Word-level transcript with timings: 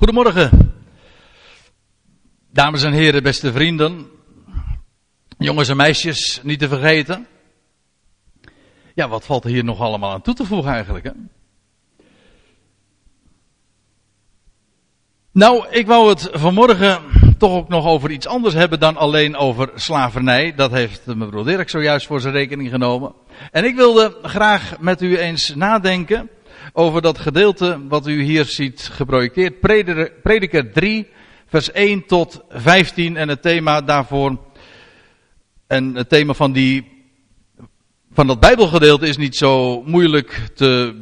Goedemorgen, 0.00 0.74
dames 2.52 2.82
en 2.82 2.92
heren, 2.92 3.22
beste 3.22 3.52
vrienden, 3.52 4.06
jongens 5.38 5.68
en 5.68 5.76
meisjes, 5.76 6.40
niet 6.42 6.58
te 6.58 6.68
vergeten. 6.68 7.26
Ja, 8.94 9.08
wat 9.08 9.24
valt 9.24 9.44
er 9.44 9.50
hier 9.50 9.64
nog 9.64 9.80
allemaal 9.80 10.12
aan 10.12 10.22
toe 10.22 10.34
te 10.34 10.44
voegen 10.44 10.72
eigenlijk? 10.72 11.04
Hè? 11.04 11.10
Nou, 15.32 15.66
ik 15.70 15.86
wou 15.86 16.08
het 16.08 16.28
vanmorgen 16.32 16.98
toch 17.38 17.52
ook 17.52 17.68
nog 17.68 17.86
over 17.86 18.10
iets 18.10 18.26
anders 18.26 18.54
hebben 18.54 18.80
dan 18.80 18.96
alleen 18.96 19.36
over 19.36 19.70
slavernij. 19.74 20.54
Dat 20.54 20.70
heeft 20.70 21.02
broer 21.18 21.44
Dirk 21.44 21.70
zojuist 21.70 22.06
voor 22.06 22.20
zijn 22.20 22.34
rekening 22.34 22.70
genomen. 22.70 23.14
En 23.50 23.64
ik 23.64 23.76
wilde 23.76 24.18
graag 24.22 24.78
met 24.78 25.02
u 25.02 25.18
eens 25.18 25.54
nadenken 25.54 26.30
over 26.72 27.02
dat 27.02 27.18
gedeelte 27.18 27.80
wat 27.88 28.06
u 28.06 28.22
hier 28.22 28.44
ziet 28.44 28.90
geprojecteerd. 28.92 29.60
Prediker 30.22 30.72
3, 30.72 31.08
vers 31.46 31.72
1 31.72 32.06
tot 32.06 32.40
15 32.48 33.16
en 33.16 33.28
het 33.28 33.42
thema 33.42 33.80
daarvoor. 33.80 34.38
En 35.66 35.94
het 35.94 36.08
thema 36.08 36.32
van, 36.32 36.52
die, 36.52 36.88
van 38.12 38.26
dat 38.26 38.40
Bijbelgedeelte 38.40 39.08
is 39.08 39.16
niet 39.16 39.36
zo 39.36 39.82
moeilijk 39.82 40.40
te 40.54 40.94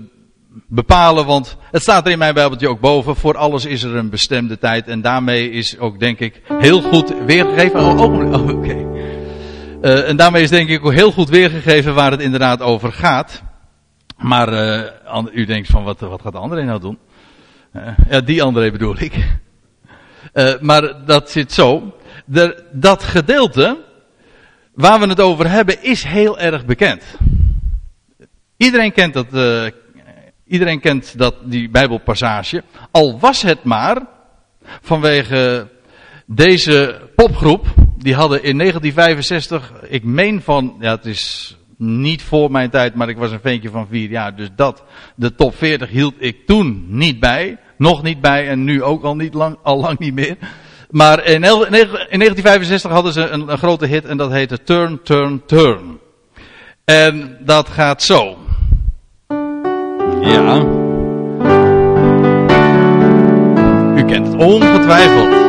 bepalen, 0.66 1.26
want 1.26 1.56
het 1.70 1.82
staat 1.82 2.06
er 2.06 2.12
in 2.12 2.18
mijn 2.18 2.34
Bijbeltje 2.34 2.68
ook 2.68 2.80
boven. 2.80 3.16
Voor 3.16 3.36
alles 3.36 3.64
is 3.64 3.82
er 3.82 3.96
een 3.96 4.10
bestemde 4.10 4.58
tijd 4.58 4.86
en 4.86 5.00
daarmee 5.00 5.50
is 5.50 5.78
ook 5.78 6.00
denk 6.00 6.18
ik 6.18 6.40
heel 6.52 6.82
goed 6.82 7.14
weergegeven. 7.26 7.80
Oh, 7.80 8.00
oh, 8.00 8.32
oh 8.32 8.48
oké. 8.48 8.86
Uh, 9.82 10.08
en 10.08 10.16
daarmee 10.16 10.42
is 10.42 10.50
denk 10.50 10.68
ik 10.68 10.84
ook 10.84 10.92
heel 10.92 11.12
goed 11.12 11.28
weergegeven 11.28 11.94
waar 11.94 12.10
het 12.10 12.20
inderdaad 12.20 12.60
over 12.60 12.92
gaat. 12.92 13.42
Maar 14.18 14.52
uh, 14.52 15.24
u 15.32 15.44
denkt 15.44 15.68
van 15.68 15.84
wat, 15.84 16.00
wat 16.00 16.22
gaat 16.22 16.34
André 16.34 16.64
nou 16.64 16.80
doen? 16.80 16.98
Uh, 17.72 17.88
ja, 18.10 18.20
die 18.20 18.42
André 18.42 18.70
bedoel 18.70 18.98
ik. 18.98 19.14
Uh, 20.34 20.60
maar 20.60 21.04
dat 21.04 21.30
zit 21.30 21.52
zo. 21.52 21.96
De, 22.24 22.64
dat 22.72 23.02
gedeelte 23.02 23.84
waar 24.74 25.00
we 25.00 25.06
het 25.06 25.20
over 25.20 25.50
hebben 25.50 25.82
is 25.82 26.04
heel 26.04 26.38
erg 26.38 26.64
bekend. 26.64 27.04
Iedereen 28.56 28.92
kent 28.92 29.14
dat, 29.14 29.26
iedereen 30.46 30.80
kent 30.80 31.18
dat, 31.18 31.34
die 31.44 31.70
Bijbelpassage. 31.70 32.62
Al 32.90 33.18
was 33.18 33.42
het 33.42 33.64
maar 33.64 34.06
vanwege 34.80 35.68
deze 36.26 37.00
popgroep. 37.14 37.66
Die 37.96 38.14
hadden 38.14 38.42
in 38.42 38.58
1965, 38.58 39.72
ik 39.88 40.04
meen 40.04 40.42
van, 40.42 40.76
ja 40.80 40.90
het 40.90 41.06
is 41.06 41.56
niet 41.78 42.22
voor 42.22 42.50
mijn 42.50 42.70
tijd, 42.70 42.94
maar 42.94 43.08
ik 43.08 43.16
was 43.16 43.30
een 43.30 43.40
ventje 43.40 43.70
van 43.70 43.86
vier 43.90 44.10
jaar. 44.10 44.36
Dus 44.36 44.48
dat, 44.56 44.84
de 45.16 45.34
top 45.34 45.56
40 45.56 45.90
hield 45.90 46.14
ik 46.18 46.46
toen 46.46 46.84
niet 46.88 47.20
bij. 47.20 47.58
Nog 47.76 48.02
niet 48.02 48.20
bij 48.20 48.48
en 48.48 48.64
nu 48.64 48.82
ook 48.82 49.02
al, 49.02 49.16
niet 49.16 49.34
lang, 49.34 49.56
al 49.62 49.80
lang 49.80 49.98
niet 49.98 50.14
meer. 50.14 50.36
Maar 50.90 51.24
in, 51.24 51.40
1965 51.40 52.90
hadden 52.90 53.12
ze 53.12 53.28
een, 53.28 53.48
een 53.48 53.58
grote 53.58 53.86
hit 53.86 54.04
en 54.04 54.16
dat 54.16 54.30
heette 54.30 54.62
Turn, 54.62 55.02
Turn, 55.02 55.42
Turn. 55.46 55.98
En 56.84 57.36
dat 57.40 57.68
gaat 57.68 58.02
zo. 58.02 58.36
Ja. 60.20 60.64
U 63.96 64.04
kent 64.04 64.26
het 64.26 64.36
ongetwijfeld. 64.36 65.46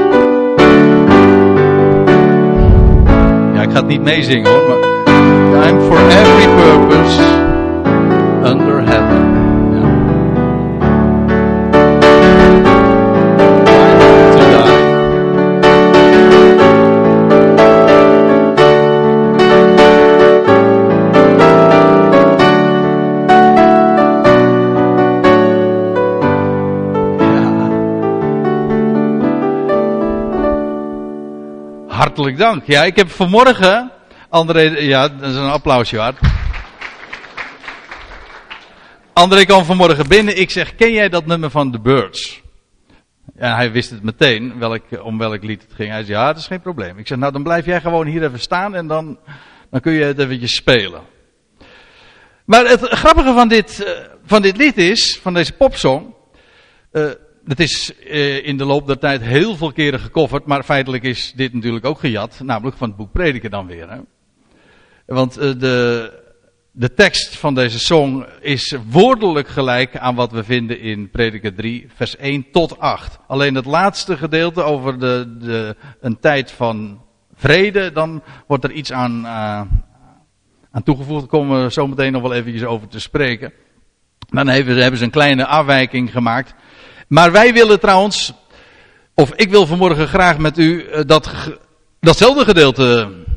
Ja, 3.53 3.61
ik 3.61 3.71
ga 3.71 3.75
het 3.75 3.88
niet 3.88 4.02
meezingen 4.02 4.52
hoor, 4.52 4.67
maar... 4.67 4.98
Time 5.59 5.79
for 5.89 5.99
every 6.21 6.45
purpose 6.55 7.19
under 8.49 8.81
heaven. 8.81 9.23
Hartelijk 31.87 32.37
dank. 32.37 32.64
Ja, 32.65 32.83
ik 32.83 32.95
heb 32.95 33.09
vanmorgen 33.09 33.91
André, 34.29 34.61
ja, 34.61 35.07
dat 35.07 35.29
is 35.29 35.35
een 35.35 35.49
applausje 35.49 35.97
waard. 35.97 36.19
André 39.13 39.45
kwam 39.45 39.63
vanmorgen 39.65 40.07
binnen. 40.07 40.39
Ik 40.39 40.49
zeg, 40.49 40.75
ken 40.75 40.91
jij 40.91 41.09
dat 41.09 41.25
nummer 41.25 41.49
van 41.49 41.71
The 41.71 41.79
Birds? 41.79 42.41
Ja, 43.37 43.55
hij 43.55 43.71
wist 43.71 43.89
het 43.89 44.03
meteen 44.03 44.59
welk, 44.59 44.83
om 45.01 45.17
welk 45.17 45.43
lied 45.43 45.61
het 45.61 45.73
ging. 45.73 45.91
Hij 45.91 46.03
zei, 46.03 46.17
ja, 46.17 46.27
dat 46.27 46.37
is 46.37 46.47
geen 46.47 46.61
probleem. 46.61 46.97
Ik 46.97 47.07
zeg, 47.07 47.17
nou 47.17 47.31
dan 47.31 47.43
blijf 47.43 47.65
jij 47.65 47.81
gewoon 47.81 48.07
hier 48.07 48.23
even 48.23 48.39
staan 48.39 48.75
en 48.75 48.87
dan, 48.87 49.19
dan 49.69 49.79
kun 49.81 49.93
je 49.93 50.03
het 50.03 50.19
eventjes 50.19 50.55
spelen. 50.55 51.01
Maar 52.45 52.65
het 52.65 52.81
grappige 52.81 53.33
van 53.33 53.47
dit, 53.47 53.83
uh, 53.85 53.89
van 54.25 54.41
dit 54.41 54.57
lied 54.57 54.77
is, 54.77 55.19
van 55.21 55.33
deze 55.33 55.53
popsong, 55.53 56.13
uh, 56.91 57.09
het 57.45 57.59
is 57.59 57.93
uh, 58.05 58.45
in 58.45 58.57
de 58.57 58.65
loop 58.65 58.87
der 58.87 58.99
tijd 58.99 59.21
heel 59.21 59.55
veel 59.55 59.71
keren 59.71 59.99
gecoverd, 59.99 60.45
maar 60.45 60.63
feitelijk 60.63 61.03
is 61.03 61.33
dit 61.35 61.53
natuurlijk 61.53 61.85
ook 61.85 61.99
gejat, 61.99 62.39
namelijk 62.43 62.77
van 62.77 62.87
het 62.87 62.97
boek 62.97 63.11
Prediker 63.11 63.49
dan 63.49 63.67
weer. 63.67 64.03
Want 65.09 65.39
uh, 65.39 65.52
de, 65.58 66.11
de 66.71 66.93
tekst 66.93 67.37
van 67.37 67.55
deze 67.55 67.80
song 67.80 68.25
is 68.39 68.75
woordelijk 68.89 69.47
gelijk 69.47 69.97
aan 69.97 70.15
wat 70.15 70.31
we 70.31 70.43
vinden 70.43 70.80
in 70.80 71.09
Prediker 71.09 71.55
3, 71.55 71.87
vers 71.95 72.15
1 72.15 72.45
tot 72.52 72.80
8. 72.80 73.20
Alleen 73.27 73.55
het 73.55 73.65
laatste 73.65 74.17
gedeelte 74.17 74.64
over 74.64 74.99
de, 74.99 75.37
de, 75.39 75.75
een 76.02 76.20
tijd 76.20 76.52
van 76.52 77.02
vrede, 77.36 77.92
dan 77.92 78.23
wordt 78.47 78.64
er 78.64 78.71
iets 78.71 78.92
aan, 78.92 79.21
uh, 79.23 79.61
aan 80.71 80.83
toegevoegd. 80.83 81.20
Daar 81.20 81.30
komen 81.30 81.64
we 81.64 81.71
zo 81.71 81.87
meteen 81.87 82.11
nog 82.11 82.21
wel 82.21 82.33
eventjes 82.33 82.64
over 82.64 82.87
te 82.87 82.99
spreken. 82.99 83.53
Dan 84.30 84.47
hebben, 84.47 84.77
hebben 84.77 84.99
ze 84.99 85.05
een 85.05 85.11
kleine 85.11 85.45
afwijking 85.45 86.11
gemaakt. 86.11 86.53
Maar 87.08 87.31
wij 87.31 87.53
willen 87.53 87.80
trouwens, 87.80 88.33
of 89.14 89.33
ik 89.33 89.49
wil 89.49 89.65
vanmorgen 89.65 90.08
graag 90.08 90.37
met 90.37 90.58
u 90.58 90.83
uh, 90.83 90.99
dat, 91.05 91.31
datzelfde 91.99 92.43
gedeelte 92.45 93.27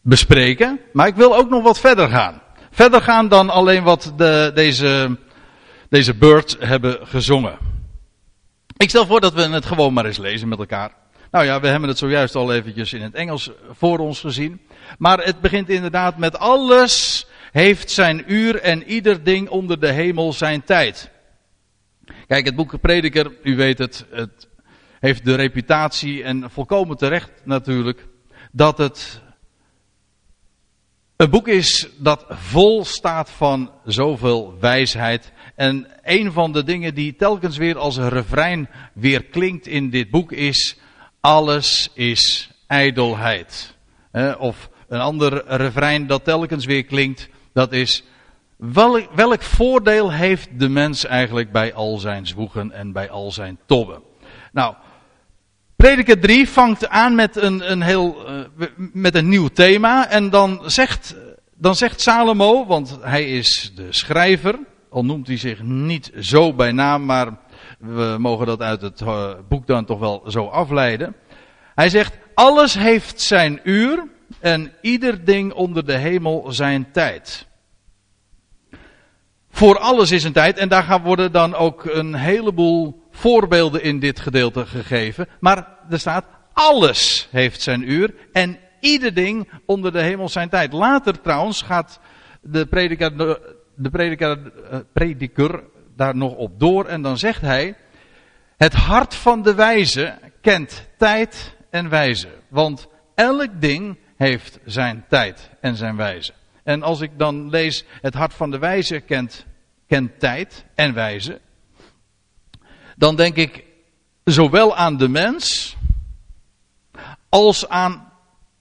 bespreken. 0.00 0.80
Maar 0.92 1.06
ik 1.06 1.14
wil 1.14 1.36
ook 1.36 1.50
nog 1.50 1.62
wat 1.62 1.80
verder 1.80 2.08
gaan. 2.08 2.42
Verder 2.70 3.02
gaan 3.02 3.28
dan 3.28 3.50
alleen 3.50 3.82
wat 3.82 4.12
de, 4.16 4.50
deze, 4.54 5.18
deze 5.88 6.14
birds 6.14 6.56
hebben 6.58 7.06
gezongen. 7.06 7.58
Ik 8.76 8.88
stel 8.88 9.06
voor 9.06 9.20
dat 9.20 9.32
we 9.32 9.42
het 9.42 9.66
gewoon 9.66 9.92
maar 9.92 10.04
eens 10.04 10.18
lezen 10.18 10.48
met 10.48 10.58
elkaar. 10.58 10.90
Nou 11.30 11.44
ja, 11.44 11.60
we 11.60 11.66
hebben 11.66 11.88
het 11.88 11.98
zojuist 11.98 12.34
al 12.34 12.52
eventjes 12.52 12.92
in 12.92 13.02
het 13.02 13.14
Engels 13.14 13.50
voor 13.70 13.98
ons 13.98 14.20
gezien. 14.20 14.60
Maar 14.98 15.24
het 15.24 15.40
begint 15.40 15.68
inderdaad 15.68 16.18
met 16.18 16.38
alles 16.38 17.26
heeft 17.52 17.90
zijn 17.90 18.32
uur 18.32 18.60
en 18.60 18.82
ieder 18.84 19.24
ding 19.24 19.48
onder 19.48 19.80
de 19.80 19.92
hemel 19.92 20.32
zijn 20.32 20.64
tijd. 20.64 21.10
Kijk, 22.26 22.44
het 22.44 22.56
boek 22.56 22.80
Prediker, 22.80 23.32
u 23.42 23.56
weet 23.56 23.78
het, 23.78 24.06
het 24.10 24.48
heeft 25.00 25.24
de 25.24 25.34
reputatie 25.34 26.22
en 26.22 26.50
volkomen 26.50 26.96
terecht 26.96 27.30
natuurlijk, 27.44 28.06
dat 28.52 28.78
het 28.78 29.20
een 31.20 31.30
boek 31.30 31.48
is 31.48 31.88
dat 31.96 32.24
vol 32.28 32.84
staat 32.84 33.30
van 33.30 33.70
zoveel 33.84 34.54
wijsheid. 34.60 35.32
En 35.54 35.86
een 36.02 36.32
van 36.32 36.52
de 36.52 36.64
dingen 36.64 36.94
die 36.94 37.16
telkens 37.16 37.56
weer 37.56 37.78
als 37.78 37.96
een 37.96 38.08
refrein 38.08 38.68
weer 38.92 39.24
klinkt 39.24 39.66
in 39.66 39.90
dit 39.90 40.10
boek 40.10 40.32
is: 40.32 40.78
alles 41.20 41.90
is 41.94 42.50
ijdelheid. 42.66 43.76
Of 44.38 44.70
een 44.88 45.00
ander 45.00 45.44
refrein 45.46 46.06
dat 46.06 46.24
telkens 46.24 46.64
weer 46.64 46.84
klinkt, 46.84 47.28
dat 47.52 47.72
is: 47.72 48.04
welk, 48.56 49.08
welk 49.14 49.42
voordeel 49.42 50.12
heeft 50.12 50.48
de 50.58 50.68
mens 50.68 51.04
eigenlijk 51.04 51.52
bij 51.52 51.74
al 51.74 51.98
zijn 51.98 52.26
zwoegen 52.26 52.72
en 52.72 52.92
bij 52.92 53.10
al 53.10 53.32
zijn 53.32 53.58
tobben? 53.66 54.02
Nou, 54.52 54.74
Prediker 55.80 56.20
3 56.20 56.48
vangt 56.48 56.88
aan 56.88 57.14
met 57.14 57.36
een, 57.36 57.70
een 57.70 57.82
heel, 57.82 58.16
uh, 58.56 58.66
met 58.92 59.14
een 59.14 59.28
nieuw 59.28 59.48
thema. 59.48 60.08
En 60.08 60.30
dan 60.30 60.60
zegt, 60.66 61.16
dan 61.54 61.74
zegt 61.74 62.00
Salomo, 62.00 62.66
want 62.66 62.98
hij 63.00 63.24
is 63.24 63.72
de 63.74 63.86
schrijver, 63.90 64.58
al 64.90 65.04
noemt 65.04 65.26
hij 65.26 65.36
zich 65.36 65.62
niet 65.62 66.12
zo 66.18 66.54
bij 66.54 66.72
naam, 66.72 67.04
maar 67.04 67.38
we 67.78 68.16
mogen 68.18 68.46
dat 68.46 68.62
uit 68.62 68.80
het 68.82 69.00
uh, 69.00 69.30
boek 69.48 69.66
dan 69.66 69.84
toch 69.84 69.98
wel 69.98 70.24
zo 70.26 70.46
afleiden. 70.46 71.14
Hij 71.74 71.88
zegt, 71.88 72.18
alles 72.34 72.74
heeft 72.74 73.20
zijn 73.20 73.60
uur 73.62 74.04
en 74.40 74.72
ieder 74.80 75.24
ding 75.24 75.52
onder 75.52 75.86
de 75.86 75.96
hemel 75.96 76.52
zijn 76.52 76.90
tijd. 76.92 77.46
Voor 79.50 79.78
alles 79.78 80.10
is 80.10 80.24
een 80.24 80.32
tijd 80.32 80.58
en 80.58 80.68
daar 80.68 80.82
gaan 80.82 81.02
worden 81.02 81.32
dan 81.32 81.54
ook 81.54 81.84
een 81.84 82.14
heleboel 82.14 82.99
voorbeelden 83.20 83.82
in 83.82 83.98
dit 83.98 84.20
gedeelte 84.20 84.66
gegeven. 84.66 85.28
Maar 85.40 85.66
er 85.90 85.98
staat, 85.98 86.24
alles 86.52 87.28
heeft 87.30 87.60
zijn 87.60 87.90
uur 87.90 88.14
en 88.32 88.58
ieder 88.80 89.14
ding 89.14 89.50
onder 89.66 89.92
de 89.92 90.02
hemel 90.02 90.28
zijn 90.28 90.48
tijd. 90.48 90.72
Later 90.72 91.20
trouwens 91.20 91.62
gaat 91.62 92.00
de 92.40 92.66
prediker, 92.66 93.16
de 93.74 93.90
prediker, 93.90 94.52
eh, 94.70 94.78
prediker 94.92 95.62
daar 95.96 96.16
nog 96.16 96.34
op 96.34 96.60
door 96.60 96.84
en 96.86 97.02
dan 97.02 97.18
zegt 97.18 97.40
hij, 97.40 97.74
Het 98.56 98.72
hart 98.72 99.14
van 99.14 99.42
de 99.42 99.54
wijze 99.54 100.18
kent 100.40 100.86
tijd 100.96 101.56
en 101.70 101.88
wijze. 101.88 102.28
Want 102.48 102.88
elk 103.14 103.60
ding 103.60 103.98
heeft 104.16 104.58
zijn 104.64 105.04
tijd 105.08 105.50
en 105.60 105.76
zijn 105.76 105.96
wijze. 105.96 106.32
En 106.64 106.82
als 106.82 107.00
ik 107.00 107.10
dan 107.16 107.50
lees, 107.50 107.84
het 108.00 108.14
hart 108.14 108.34
van 108.34 108.50
de 108.50 108.58
wijze 108.58 109.00
kent, 109.00 109.46
kent 109.86 110.20
tijd 110.20 110.64
en 110.74 110.94
wijze. 110.94 111.40
Dan 113.00 113.16
denk 113.16 113.36
ik 113.36 113.64
zowel 114.24 114.76
aan 114.76 114.96
de 114.96 115.08
mens 115.08 115.76
als 117.28 117.68
aan 117.68 118.12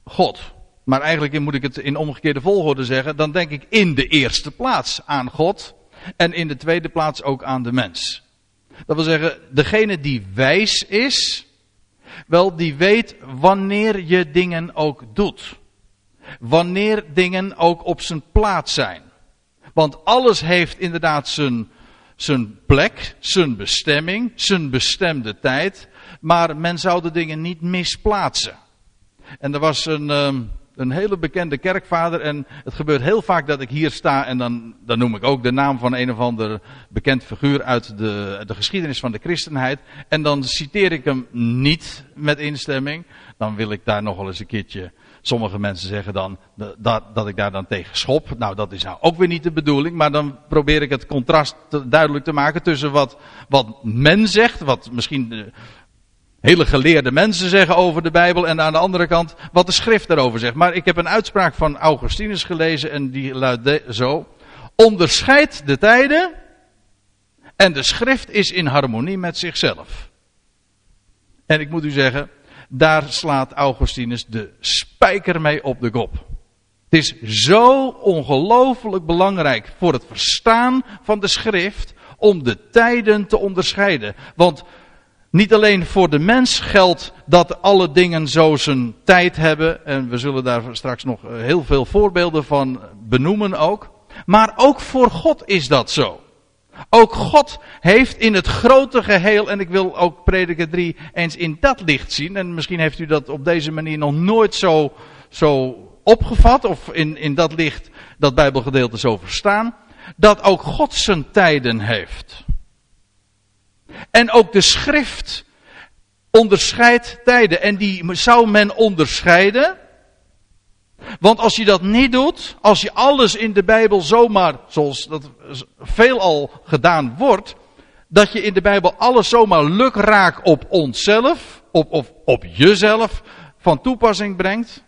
God. 0.03 0.39
Maar 0.83 1.01
eigenlijk 1.01 1.39
moet 1.39 1.53
ik 1.53 1.61
het 1.61 1.77
in 1.77 1.95
omgekeerde 1.95 2.41
volgorde 2.41 2.85
zeggen. 2.85 3.15
Dan 3.15 3.31
denk 3.31 3.49
ik 3.49 3.65
in 3.69 3.95
de 3.95 4.07
eerste 4.07 4.51
plaats 4.51 5.01
aan 5.05 5.29
God. 5.29 5.73
En 6.15 6.33
in 6.33 6.47
de 6.47 6.55
tweede 6.55 6.89
plaats 6.89 7.23
ook 7.23 7.43
aan 7.43 7.63
de 7.63 7.71
mens. 7.71 8.23
Dat 8.85 8.95
wil 8.95 9.05
zeggen, 9.05 9.37
degene 9.51 9.99
die 9.99 10.27
wijs 10.33 10.83
is, 10.83 11.47
wel 12.27 12.55
die 12.55 12.75
weet 12.75 13.15
wanneer 13.21 14.01
je 14.03 14.31
dingen 14.31 14.75
ook 14.75 15.03
doet. 15.13 15.59
Wanneer 16.39 17.05
dingen 17.13 17.57
ook 17.57 17.85
op 17.85 18.01
zijn 18.01 18.23
plaats 18.31 18.73
zijn. 18.73 19.01
Want 19.73 20.05
alles 20.05 20.41
heeft 20.41 20.79
inderdaad 20.79 21.27
zijn, 21.27 21.69
zijn 22.21 22.59
plek, 22.65 23.15
zijn 23.19 23.55
bestemming, 23.55 24.31
zijn 24.35 24.69
bestemde 24.69 25.39
tijd. 25.39 25.87
Maar 26.21 26.57
men 26.57 26.79
zou 26.79 27.01
de 27.01 27.11
dingen 27.11 27.41
niet 27.41 27.61
misplaatsen. 27.61 28.55
En 29.39 29.53
er 29.53 29.59
was 29.59 29.85
een, 29.85 30.09
ehm, 30.09 30.41
een 30.75 30.91
hele 30.91 31.17
bekende 31.17 31.57
kerkvader. 31.57 32.21
En 32.21 32.45
het 32.63 32.73
gebeurt 32.73 33.01
heel 33.01 33.21
vaak 33.21 33.47
dat 33.47 33.61
ik 33.61 33.69
hier 33.69 33.91
sta 33.91 34.25
en 34.25 34.37
dan, 34.37 34.75
dan 34.85 34.97
noem 34.97 35.15
ik 35.15 35.23
ook 35.23 35.43
de 35.43 35.51
naam 35.51 35.79
van 35.79 35.95
een 35.95 36.11
of 36.11 36.17
ander 36.17 36.61
bekend 36.89 37.23
figuur 37.23 37.63
uit 37.63 37.97
de, 37.97 38.43
de 38.45 38.55
geschiedenis 38.55 38.99
van 38.99 39.11
de 39.11 39.19
christenheid. 39.21 39.79
En 40.07 40.21
dan 40.21 40.43
citeer 40.43 40.91
ik 40.91 41.03
hem 41.03 41.27
niet 41.31 42.03
met 42.15 42.39
instemming. 42.39 43.05
Dan 43.37 43.55
wil 43.55 43.71
ik 43.71 43.81
daar 43.83 44.03
nog 44.03 44.17
wel 44.17 44.27
eens 44.27 44.39
een 44.39 44.45
keertje. 44.45 44.91
Sommige 45.21 45.59
mensen 45.59 45.87
zeggen 45.87 46.13
dan 46.13 46.37
dat, 46.77 47.03
dat 47.13 47.27
ik 47.27 47.35
daar 47.35 47.51
dan 47.51 47.67
tegen 47.67 47.97
schop. 47.97 48.37
Nou, 48.37 48.55
dat 48.55 48.71
is 48.71 48.83
nou 48.83 48.97
ook 49.01 49.17
weer 49.17 49.27
niet 49.27 49.43
de 49.43 49.51
bedoeling. 49.51 49.95
Maar 49.95 50.11
dan 50.11 50.37
probeer 50.49 50.81
ik 50.81 50.89
het 50.89 51.05
contrast 51.05 51.55
duidelijk 51.85 52.25
te 52.25 52.33
maken 52.33 52.63
tussen 52.63 52.91
wat, 52.91 53.17
wat 53.49 53.83
men 53.83 54.27
zegt. 54.27 54.59
Wat 54.59 54.89
misschien 54.91 55.31
eh, 55.31 55.39
hele 56.39 56.65
geleerde 56.65 57.11
mensen 57.11 57.49
zeggen 57.49 57.75
over 57.75 58.03
de 58.03 58.11
Bijbel 58.11 58.47
en 58.47 58.61
aan 58.61 58.73
de 58.73 58.79
andere 58.79 59.07
kant 59.07 59.35
wat 59.51 59.65
de 59.65 59.71
schrift 59.71 60.07
daarover 60.07 60.39
zegt. 60.39 60.55
Maar 60.55 60.73
ik 60.73 60.85
heb 60.85 60.97
een 60.97 61.09
uitspraak 61.09 61.53
van 61.53 61.77
Augustinus 61.77 62.43
gelezen 62.43 62.91
en 62.91 63.09
die 63.09 63.33
luidt 63.33 63.83
zo. 63.89 64.27
Onderscheid 64.75 65.61
de 65.65 65.77
tijden 65.77 66.31
en 67.55 67.73
de 67.73 67.83
schrift 67.83 68.31
is 68.31 68.51
in 68.51 68.65
harmonie 68.65 69.17
met 69.17 69.37
zichzelf. 69.37 70.09
En 71.45 71.59
ik 71.59 71.69
moet 71.69 71.83
u 71.83 71.89
zeggen, 71.89 72.29
daar 72.69 73.03
slaat 73.07 73.51
Augustinus 73.51 74.25
de 74.25 74.49
spijker 74.59 75.41
mee 75.41 75.63
op 75.63 75.81
de 75.81 75.89
kop. 75.89 76.11
Het 76.89 76.99
is 76.99 77.21
zo 77.21 77.87
ongelooflijk 77.87 79.05
belangrijk 79.05 79.73
voor 79.77 79.93
het 79.93 80.05
verstaan 80.07 80.81
van 81.03 81.19
de 81.19 81.27
schrift 81.27 81.93
om 82.17 82.43
de 82.43 82.69
tijden 82.69 83.27
te 83.27 83.37
onderscheiden. 83.37 84.15
Want 84.35 84.63
niet 85.31 85.53
alleen 85.53 85.85
voor 85.85 86.09
de 86.09 86.19
mens 86.19 86.59
geldt 86.59 87.13
dat 87.25 87.61
alle 87.61 87.91
dingen 87.91 88.27
zo 88.27 88.55
zijn 88.55 88.95
tijd 89.03 89.35
hebben. 89.35 89.85
En 89.85 90.09
we 90.09 90.17
zullen 90.17 90.43
daar 90.43 90.63
straks 90.71 91.03
nog 91.03 91.23
eh, 91.23 91.41
heel 91.41 91.63
veel 91.63 91.85
voorbeelden 91.85 92.43
van 92.43 92.79
benoemen 93.09 93.53
ook. 93.53 93.91
Maar 94.25 94.53
ook 94.55 94.79
voor 94.79 95.11
God 95.11 95.43
is 95.45 95.67
dat 95.67 95.91
zo. 95.91 96.19
Ook 96.89 97.13
God 97.13 97.59
heeft 97.79 98.17
in 98.17 98.33
het 98.33 98.47
grote 98.47 99.03
geheel, 99.03 99.51
en 99.51 99.59
ik 99.59 99.69
wil 99.69 99.97
ook 99.97 100.23
prediker 100.23 100.69
3 100.69 100.95
eens 101.13 101.35
in 101.35 101.57
dat 101.59 101.81
licht 101.85 102.11
zien. 102.11 102.35
En 102.35 102.53
misschien 102.53 102.79
heeft 102.79 102.99
u 102.99 103.05
dat 103.05 103.29
op 103.29 103.45
deze 103.45 103.71
manier 103.71 103.97
nog 103.97 104.13
nooit 104.13 104.55
zo, 104.55 104.93
zo 105.29 105.75
opgevat, 106.03 106.65
of 106.65 106.89
in, 106.91 107.17
in 107.17 107.35
dat 107.35 107.53
licht 107.53 107.89
dat 108.17 108.35
Bijbelgedeelte 108.35 108.97
zo 108.97 109.17
verstaan. 109.17 109.75
Dat 110.15 110.43
ook 110.43 110.61
God 110.61 110.93
zijn 110.93 111.31
tijden 111.31 111.79
heeft. 111.79 112.43
En 114.11 114.31
ook 114.31 114.51
de 114.51 114.61
schrift 114.61 115.45
onderscheidt 116.31 117.19
tijden. 117.23 117.61
En 117.61 117.75
die 117.75 118.15
zou 118.15 118.47
men 118.47 118.75
onderscheiden. 118.75 119.77
Want 121.19 121.39
als 121.39 121.55
je 121.55 121.65
dat 121.65 121.81
niet 121.81 122.11
doet, 122.11 122.55
als 122.61 122.81
je 122.81 122.93
alles 122.93 123.35
in 123.35 123.53
de 123.53 123.63
Bijbel 123.63 124.01
zomaar, 124.01 124.55
zoals 124.67 125.05
dat 125.05 125.29
veelal 125.79 126.51
gedaan 126.63 127.15
wordt, 127.17 127.55
dat 128.07 128.31
je 128.31 128.41
in 128.41 128.53
de 128.53 128.61
Bijbel 128.61 128.93
alles 128.97 129.29
zomaar 129.29 129.63
lukraak 129.63 130.39
op 130.43 130.65
onszelf, 130.69 131.63
op, 131.71 131.91
of 131.91 132.11
op 132.25 132.45
jezelf, 132.53 133.23
van 133.57 133.81
toepassing 133.81 134.35
brengt, 134.35 134.83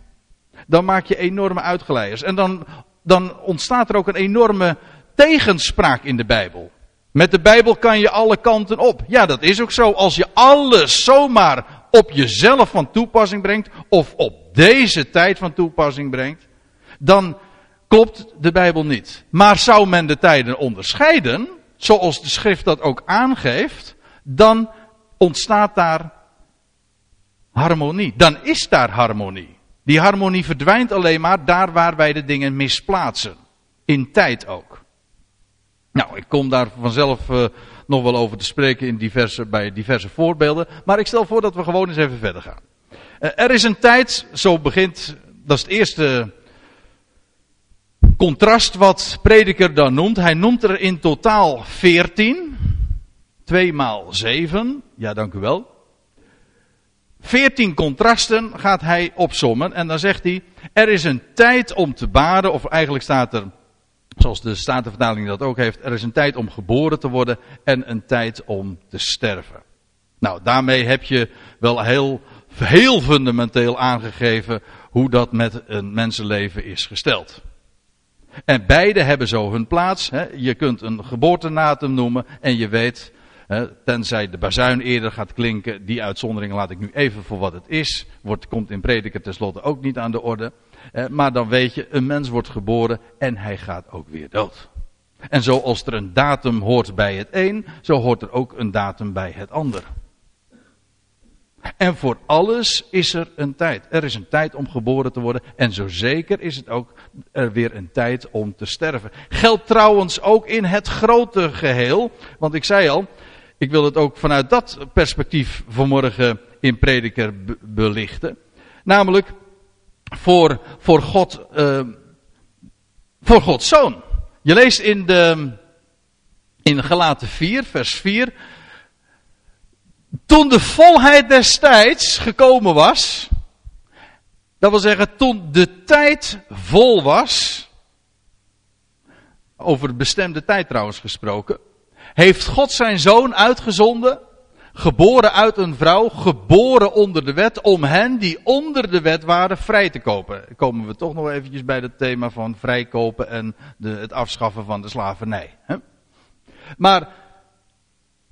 dan 0.66 0.84
maak 0.84 1.06
je 1.06 1.16
enorme 1.16 1.60
uitgeleiders. 1.60 2.22
En 2.22 2.34
dan, 2.34 2.66
dan 3.02 3.40
ontstaat 3.40 3.88
er 3.88 3.96
ook 3.96 4.08
een 4.08 4.14
enorme 4.14 4.76
tegenspraak 5.14 6.04
in 6.04 6.16
de 6.16 6.24
Bijbel. 6.24 6.70
Met 7.12 7.30
de 7.30 7.40
Bijbel 7.40 7.76
kan 7.76 7.98
je 7.98 8.10
alle 8.10 8.36
kanten 8.36 8.78
op. 8.78 9.02
Ja, 9.06 9.26
dat 9.26 9.42
is 9.42 9.60
ook 9.60 9.70
zo. 9.70 9.90
Als 9.90 10.16
je 10.16 10.26
alles 10.32 11.04
zomaar 11.04 11.81
op 11.92 12.10
jezelf 12.10 12.70
van 12.70 12.90
toepassing 12.90 13.42
brengt, 13.42 13.68
of 13.88 14.14
op 14.16 14.54
deze 14.54 15.10
tijd 15.10 15.38
van 15.38 15.52
toepassing 15.52 16.10
brengt, 16.10 16.48
dan 16.98 17.38
klopt 17.88 18.26
de 18.40 18.52
Bijbel 18.52 18.84
niet. 18.84 19.24
Maar 19.30 19.58
zou 19.58 19.86
men 19.86 20.06
de 20.06 20.18
tijden 20.18 20.58
onderscheiden, 20.58 21.48
zoals 21.76 22.22
de 22.22 22.28
schrift 22.28 22.64
dat 22.64 22.80
ook 22.80 23.02
aangeeft, 23.06 23.96
dan 24.22 24.70
ontstaat 25.18 25.74
daar 25.74 26.12
harmonie. 27.50 28.12
Dan 28.16 28.36
is 28.42 28.68
daar 28.68 28.90
harmonie. 28.90 29.58
Die 29.84 30.00
harmonie 30.00 30.44
verdwijnt 30.44 30.92
alleen 30.92 31.20
maar 31.20 31.44
daar 31.44 31.72
waar 31.72 31.96
wij 31.96 32.12
de 32.12 32.24
dingen 32.24 32.56
misplaatsen. 32.56 33.36
In 33.84 34.12
tijd 34.12 34.46
ook. 34.46 34.81
Nou, 35.92 36.16
ik 36.16 36.24
kom 36.28 36.48
daar 36.48 36.68
vanzelf 36.80 37.28
uh, 37.28 37.44
nog 37.86 38.02
wel 38.02 38.16
over 38.16 38.36
te 38.36 38.44
spreken 38.44 38.86
in 38.86 38.96
diverse, 38.96 39.46
bij 39.46 39.72
diverse 39.72 40.08
voorbeelden. 40.08 40.66
Maar 40.84 40.98
ik 40.98 41.06
stel 41.06 41.26
voor 41.26 41.40
dat 41.40 41.54
we 41.54 41.62
gewoon 41.62 41.88
eens 41.88 41.96
even 41.96 42.18
verder 42.18 42.42
gaan. 42.42 42.60
Uh, 42.90 43.30
er 43.34 43.50
is 43.50 43.62
een 43.62 43.78
tijd, 43.78 44.26
zo 44.32 44.58
begint, 44.58 45.16
dat 45.44 45.56
is 45.56 45.62
het 45.62 45.72
eerste 45.72 46.32
contrast 48.16 48.74
wat 48.74 49.18
prediker 49.22 49.74
dan 49.74 49.94
noemt. 49.94 50.16
Hij 50.16 50.34
noemt 50.34 50.62
er 50.62 50.80
in 50.80 50.98
totaal 50.98 51.62
14. 51.64 52.56
2 53.44 53.72
maal 53.72 54.06
7. 54.14 54.82
Ja, 54.96 55.14
dank 55.14 55.32
u 55.32 55.38
wel. 55.38 55.70
14 57.20 57.74
contrasten 57.74 58.52
gaat 58.56 58.80
hij 58.80 59.12
opsommen. 59.14 59.72
En 59.72 59.86
dan 59.86 59.98
zegt 59.98 60.24
hij: 60.24 60.42
Er 60.72 60.88
is 60.88 61.04
een 61.04 61.22
tijd 61.34 61.74
om 61.74 61.94
te 61.94 62.08
baden, 62.08 62.52
of 62.52 62.64
eigenlijk 62.64 63.04
staat 63.04 63.34
er 63.34 63.50
Zoals 64.16 64.40
de 64.40 64.54
Statenvertaling 64.54 65.26
dat 65.26 65.42
ook 65.42 65.56
heeft. 65.56 65.84
Er 65.84 65.92
is 65.92 66.02
een 66.02 66.12
tijd 66.12 66.36
om 66.36 66.50
geboren 66.50 67.00
te 67.00 67.08
worden 67.08 67.38
en 67.64 67.90
een 67.90 68.06
tijd 68.06 68.44
om 68.44 68.78
te 68.88 68.98
sterven. 68.98 69.62
Nou, 70.18 70.40
daarmee 70.42 70.84
heb 70.84 71.02
je 71.02 71.28
wel 71.58 71.82
heel, 71.82 72.20
heel 72.54 73.00
fundamenteel 73.00 73.78
aangegeven 73.78 74.62
hoe 74.90 75.10
dat 75.10 75.32
met 75.32 75.62
een 75.66 75.94
mensenleven 75.94 76.64
is 76.64 76.86
gesteld. 76.86 77.42
En 78.44 78.66
beide 78.66 79.02
hebben 79.02 79.28
zo 79.28 79.52
hun 79.52 79.66
plaats. 79.66 80.10
Hè. 80.10 80.26
Je 80.34 80.54
kunt 80.54 80.82
een 80.82 81.04
geboortenatum 81.04 81.94
noemen 81.94 82.26
en 82.40 82.56
je 82.56 82.68
weet, 82.68 83.12
hè, 83.46 83.74
tenzij 83.84 84.30
de 84.30 84.38
bazuin 84.38 84.80
eerder 84.80 85.12
gaat 85.12 85.32
klinken, 85.32 85.84
die 85.84 86.02
uitzondering 86.02 86.52
laat 86.52 86.70
ik 86.70 86.78
nu 86.78 86.90
even 86.92 87.22
voor 87.22 87.38
wat 87.38 87.52
het 87.52 87.68
is. 87.68 88.06
Wordt, 88.22 88.48
komt 88.48 88.70
in 88.70 88.80
prediker 88.80 89.22
tenslotte 89.22 89.62
ook 89.62 89.82
niet 89.82 89.98
aan 89.98 90.10
de 90.10 90.22
orde. 90.22 90.52
Eh, 90.92 91.06
maar 91.06 91.32
dan 91.32 91.48
weet 91.48 91.74
je, 91.74 91.86
een 91.90 92.06
mens 92.06 92.28
wordt 92.28 92.48
geboren 92.48 93.00
en 93.18 93.36
hij 93.36 93.58
gaat 93.58 93.90
ook 93.90 94.08
weer 94.08 94.28
dood. 94.28 94.68
En 95.28 95.42
zoals 95.42 95.86
er 95.86 95.94
een 95.94 96.12
datum 96.12 96.60
hoort 96.60 96.94
bij 96.94 97.14
het 97.14 97.28
een, 97.30 97.66
zo 97.80 97.94
hoort 97.94 98.22
er 98.22 98.32
ook 98.32 98.54
een 98.56 98.70
datum 98.70 99.12
bij 99.12 99.32
het 99.36 99.50
ander. 99.50 99.82
En 101.76 101.96
voor 101.96 102.18
alles 102.26 102.84
is 102.90 103.14
er 103.14 103.28
een 103.36 103.54
tijd. 103.54 103.86
Er 103.90 104.04
is 104.04 104.14
een 104.14 104.28
tijd 104.28 104.54
om 104.54 104.68
geboren 104.68 105.12
te 105.12 105.20
worden. 105.20 105.42
En 105.56 105.72
zo 105.72 105.88
zeker 105.88 106.40
is 106.40 106.56
het 106.56 106.68
ook 106.68 106.92
er 107.32 107.52
weer 107.52 107.76
een 107.76 107.90
tijd 107.92 108.30
om 108.30 108.54
te 108.56 108.66
sterven. 108.66 109.10
Geldt 109.28 109.66
trouwens 109.66 110.20
ook 110.20 110.46
in 110.46 110.64
het 110.64 110.88
grote 110.88 111.52
geheel. 111.52 112.10
Want 112.38 112.54
ik 112.54 112.64
zei 112.64 112.88
al, 112.88 113.06
ik 113.58 113.70
wil 113.70 113.84
het 113.84 113.96
ook 113.96 114.16
vanuit 114.16 114.50
dat 114.50 114.78
perspectief 114.92 115.64
vanmorgen 115.68 116.40
in 116.60 116.78
prediker 116.78 117.34
belichten. 117.60 118.38
Namelijk, 118.84 119.32
voor, 120.16 120.60
voor 120.78 121.02
God, 121.02 121.40
uh, 121.56 121.80
voor 123.22 123.42
Gods 123.42 123.68
zoon. 123.68 124.02
Je 124.42 124.54
leest 124.54 124.80
in 124.80 125.06
de, 125.06 125.52
in 126.62 126.82
Galaten 126.82 127.28
4, 127.28 127.64
vers 127.64 127.94
4. 127.94 128.32
Toen 130.26 130.48
de 130.48 130.60
volheid 130.60 131.28
des 131.28 131.58
tijds 131.58 132.18
gekomen 132.18 132.74
was, 132.74 133.28
dat 134.58 134.70
wil 134.70 134.80
zeggen 134.80 135.16
toen 135.16 135.48
de 135.52 135.84
tijd 135.84 136.38
vol 136.50 137.02
was, 137.02 137.66
over 139.56 139.88
de 139.88 139.94
bestemde 139.94 140.44
tijd 140.44 140.68
trouwens 140.68 140.98
gesproken, 140.98 141.58
heeft 142.14 142.46
God 142.46 142.72
zijn 142.72 142.98
zoon 142.98 143.34
uitgezonden, 143.34 144.18
Geboren 144.72 145.32
uit 145.32 145.56
een 145.56 145.74
vrouw, 145.74 146.08
geboren 146.08 146.92
onder 146.92 147.24
de 147.24 147.32
wet, 147.32 147.60
om 147.60 147.84
hen 147.84 148.18
die 148.18 148.38
onder 148.44 148.90
de 148.90 149.00
wet 149.00 149.24
waren 149.24 149.56
vrij 149.56 149.90
te 149.90 150.00
kopen. 150.00 150.44
komen 150.56 150.86
we 150.86 150.94
toch 150.94 151.14
nog 151.14 151.30
eventjes 151.30 151.64
bij 151.64 151.78
het 151.78 151.98
thema 151.98 152.30
van 152.30 152.56
vrijkopen 152.56 153.28
en 153.28 153.56
de, 153.76 153.88
het 153.88 154.12
afschaffen 154.12 154.64
van 154.64 154.82
de 154.82 154.88
slavernij. 154.88 155.58
Hè? 155.62 155.76
Maar 156.76 157.08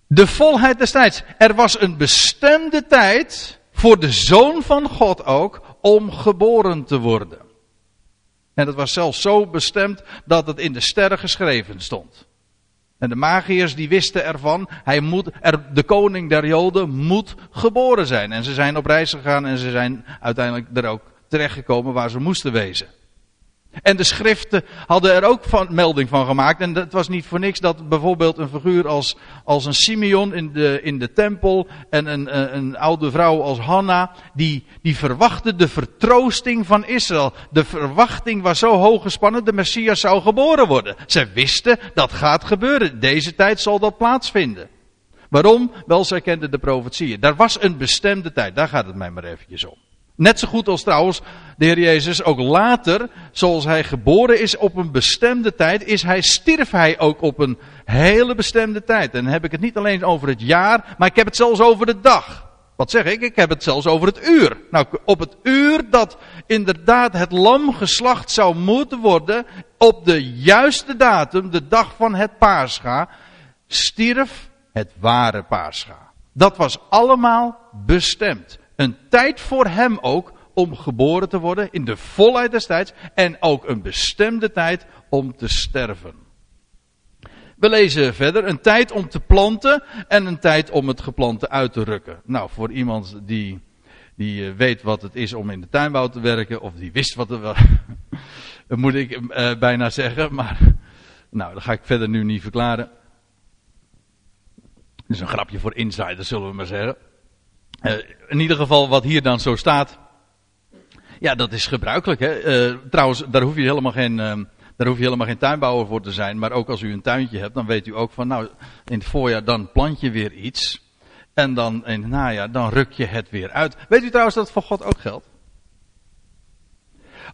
de 0.06 0.26
volheid 0.26 0.78
des 0.78 0.90
tijds. 0.90 1.22
Er 1.38 1.54
was 1.54 1.80
een 1.80 1.96
bestemde 1.96 2.86
tijd 2.86 3.60
voor 3.72 3.98
de 3.98 4.12
zoon 4.12 4.62
van 4.62 4.88
God 4.88 5.24
ook 5.24 5.60
om 5.80 6.10
geboren 6.10 6.84
te 6.84 6.98
worden. 6.98 7.38
En 8.54 8.66
dat 8.66 8.74
was 8.74 8.92
zelfs 8.92 9.20
zo 9.20 9.46
bestemd 9.46 10.02
dat 10.24 10.46
het 10.46 10.58
in 10.58 10.72
de 10.72 10.80
sterren 10.80 11.18
geschreven 11.18 11.80
stond. 11.80 12.28
En 13.00 13.08
de 13.08 13.16
magiërs 13.16 13.74
die 13.74 13.88
wisten 13.88 14.24
ervan, 14.24 14.68
hij 14.84 15.00
moet, 15.00 15.30
er, 15.40 15.74
de 15.74 15.82
koning 15.82 16.28
der 16.28 16.46
Joden 16.46 16.90
moet 16.90 17.34
geboren 17.50 18.06
zijn. 18.06 18.32
En 18.32 18.44
ze 18.44 18.54
zijn 18.54 18.76
op 18.76 18.86
reis 18.86 19.10
gegaan 19.10 19.46
en 19.46 19.58
ze 19.58 19.70
zijn 19.70 20.04
uiteindelijk 20.20 20.66
er 20.74 20.86
ook 20.86 21.02
terechtgekomen 21.28 21.92
waar 21.92 22.10
ze 22.10 22.18
moesten 22.18 22.52
wezen. 22.52 22.86
En 23.82 23.96
de 23.96 24.04
schriften 24.04 24.64
hadden 24.86 25.14
er 25.14 25.24
ook 25.24 25.44
van, 25.44 25.66
melding 25.70 26.08
van 26.08 26.26
gemaakt. 26.26 26.60
En 26.60 26.74
het 26.74 26.92
was 26.92 27.08
niet 27.08 27.26
voor 27.26 27.38
niks 27.38 27.60
dat 27.60 27.88
bijvoorbeeld 27.88 28.38
een 28.38 28.48
figuur 28.48 28.88
als, 28.88 29.16
als 29.44 29.64
een 29.64 29.74
Simeon 29.74 30.34
in 30.34 30.52
de, 30.52 30.80
in 30.82 30.98
de 30.98 31.12
tempel 31.12 31.68
en 31.90 32.06
een, 32.06 32.38
een, 32.38 32.56
een 32.56 32.76
oude 32.76 33.10
vrouw 33.10 33.42
als 33.42 33.58
Hanna, 33.58 34.10
die, 34.34 34.64
die 34.82 34.96
verwachtte 34.96 35.56
de 35.56 35.68
vertroosting 35.68 36.66
van 36.66 36.86
Israël. 36.86 37.32
De 37.50 37.64
verwachting 37.64 38.42
was 38.42 38.58
zo 38.58 38.76
hoog 38.76 39.02
gespannen, 39.02 39.44
de 39.44 39.52
Messias 39.52 40.00
zou 40.00 40.22
geboren 40.22 40.66
worden. 40.66 40.96
Ze 41.06 41.28
wisten 41.34 41.78
dat 41.94 42.12
gaat 42.12 42.44
gebeuren. 42.44 43.00
Deze 43.00 43.34
tijd 43.34 43.60
zal 43.60 43.78
dat 43.78 43.98
plaatsvinden. 43.98 44.68
Waarom? 45.28 45.72
Wel, 45.86 46.04
zij 46.04 46.20
kenden 46.20 46.50
de 46.50 46.58
profetieën. 46.58 47.20
Daar 47.20 47.36
was 47.36 47.62
een 47.62 47.76
bestemde 47.76 48.32
tijd. 48.32 48.56
Daar 48.56 48.68
gaat 48.68 48.86
het 48.86 48.94
mij 48.94 49.10
maar 49.10 49.24
eventjes 49.24 49.64
om. 49.64 49.76
Net 50.20 50.38
zo 50.38 50.48
goed 50.48 50.68
als 50.68 50.82
trouwens 50.82 51.20
de 51.56 51.64
Heer 51.64 51.78
Jezus 51.78 52.22
ook 52.22 52.38
later, 52.38 53.08
zoals 53.32 53.64
hij 53.64 53.84
geboren 53.84 54.40
is 54.40 54.56
op 54.56 54.76
een 54.76 54.90
bestemde 54.90 55.54
tijd, 55.54 55.84
is 55.84 56.02
hij, 56.02 56.20
stierf 56.20 56.70
hij 56.70 56.98
ook 56.98 57.22
op 57.22 57.38
een 57.38 57.58
hele 57.84 58.34
bestemde 58.34 58.84
tijd. 58.84 59.14
En 59.14 59.24
dan 59.24 59.32
heb 59.32 59.44
ik 59.44 59.52
het 59.52 59.60
niet 59.60 59.76
alleen 59.76 60.04
over 60.04 60.28
het 60.28 60.40
jaar, 60.40 60.94
maar 60.98 61.08
ik 61.08 61.16
heb 61.16 61.26
het 61.26 61.36
zelfs 61.36 61.60
over 61.60 61.86
de 61.86 62.00
dag. 62.00 62.48
Wat 62.76 62.90
zeg 62.90 63.04
ik? 63.04 63.20
Ik 63.20 63.36
heb 63.36 63.50
het 63.50 63.62
zelfs 63.62 63.86
over 63.86 64.06
het 64.06 64.28
uur. 64.28 64.56
Nou, 64.70 64.86
op 65.04 65.18
het 65.18 65.36
uur 65.42 65.90
dat 65.90 66.16
inderdaad 66.46 67.12
het 67.12 67.32
lam 67.32 67.74
geslacht 67.74 68.30
zou 68.30 68.56
moeten 68.56 68.98
worden, 68.98 69.46
op 69.78 70.04
de 70.04 70.32
juiste 70.32 70.96
datum, 70.96 71.50
de 71.50 71.68
dag 71.68 71.94
van 71.96 72.14
het 72.14 72.38
paascha, 72.38 73.08
stierf 73.66 74.50
het 74.72 74.92
ware 74.98 75.42
paascha. 75.42 76.12
Dat 76.32 76.56
was 76.56 76.78
allemaal 76.90 77.58
bestemd. 77.72 78.59
Een 78.80 78.96
tijd 79.08 79.40
voor 79.40 79.66
hem 79.66 79.98
ook 80.00 80.32
om 80.54 80.76
geboren 80.76 81.28
te 81.28 81.38
worden 81.38 81.68
in 81.70 81.84
de 81.84 81.96
volheid 81.96 82.50
des 82.50 82.66
tijds 82.66 82.92
en 83.14 83.36
ook 83.40 83.68
een 83.68 83.82
bestemde 83.82 84.52
tijd 84.52 84.86
om 85.08 85.36
te 85.36 85.48
sterven. 85.48 86.14
We 87.56 87.68
lezen 87.68 88.14
verder 88.14 88.46
een 88.46 88.60
tijd 88.60 88.92
om 88.92 89.08
te 89.08 89.20
planten 89.20 89.82
en 90.08 90.26
een 90.26 90.38
tijd 90.38 90.70
om 90.70 90.88
het 90.88 91.00
geplante 91.00 91.48
uit 91.48 91.72
te 91.72 91.84
rukken. 91.84 92.20
Nou, 92.24 92.50
voor 92.50 92.72
iemand 92.72 93.20
die, 93.22 93.60
die 94.16 94.46
eh, 94.46 94.54
weet 94.56 94.82
wat 94.82 95.02
het 95.02 95.16
is 95.16 95.32
om 95.32 95.50
in 95.50 95.60
de 95.60 95.68
tuinbouw 95.68 96.08
te 96.08 96.20
werken, 96.20 96.60
of 96.60 96.74
die 96.74 96.92
wist 96.92 97.14
wat 97.14 97.28
het 97.28 97.40
was, 97.40 97.58
moet 98.68 98.94
ik 98.94 99.20
uh, 99.20 99.58
bijna 99.58 99.90
zeggen, 99.90 100.34
maar 100.34 100.58
nou, 101.30 101.54
dat 101.54 101.62
ga 101.62 101.72
ik 101.72 101.80
verder 101.82 102.08
nu 102.08 102.24
niet 102.24 102.42
verklaren. 102.42 102.90
Dat 104.96 105.16
is 105.16 105.20
een 105.20 105.28
grapje 105.28 105.58
voor 105.58 105.74
insiders, 105.74 106.28
zullen 106.28 106.48
we 106.48 106.54
maar 106.54 106.66
zeggen. 106.66 106.96
Uh, 107.82 107.92
in 108.28 108.40
ieder 108.40 108.56
geval 108.56 108.88
wat 108.88 109.04
hier 109.04 109.22
dan 109.22 109.40
zo 109.40 109.56
staat. 109.56 109.98
Ja, 111.20 111.34
dat 111.34 111.52
is 111.52 111.66
gebruikelijk. 111.66 112.20
Hè? 112.20 112.68
Uh, 112.70 112.76
trouwens, 112.90 113.24
daar 113.28 113.42
hoef 113.42 113.56
je 113.56 113.62
helemaal 113.62 113.92
geen, 113.92 114.12
uh, 114.12 114.36
daar 114.76 114.86
hoef 114.86 114.96
je 114.96 115.04
helemaal 115.04 115.26
geen 115.26 115.38
tuinbouwer 115.38 115.86
voor 115.86 116.02
te 116.02 116.12
zijn. 116.12 116.38
Maar 116.38 116.52
ook 116.52 116.68
als 116.68 116.80
u 116.80 116.92
een 116.92 117.02
tuintje 117.02 117.38
hebt, 117.38 117.54
dan 117.54 117.66
weet 117.66 117.86
u 117.86 117.96
ook 117.96 118.12
van, 118.12 118.26
nou, 118.26 118.48
in 118.84 118.98
het 118.98 119.04
voorjaar 119.04 119.44
dan 119.44 119.72
plant 119.72 120.00
je 120.00 120.10
weer 120.10 120.32
iets. 120.32 120.88
En 121.34 121.54
dan 121.54 121.86
in 121.86 122.00
het 122.02 122.10
najaar, 122.10 122.52
dan 122.52 122.68
ruk 122.68 122.92
je 122.92 123.06
het 123.06 123.30
weer 123.30 123.50
uit. 123.50 123.76
Weet 123.88 124.02
u 124.02 124.08
trouwens 124.08 124.34
dat 124.34 124.44
het 124.44 124.52
voor 124.52 124.62
God 124.62 124.84
ook 124.84 124.98
geldt? 124.98 125.28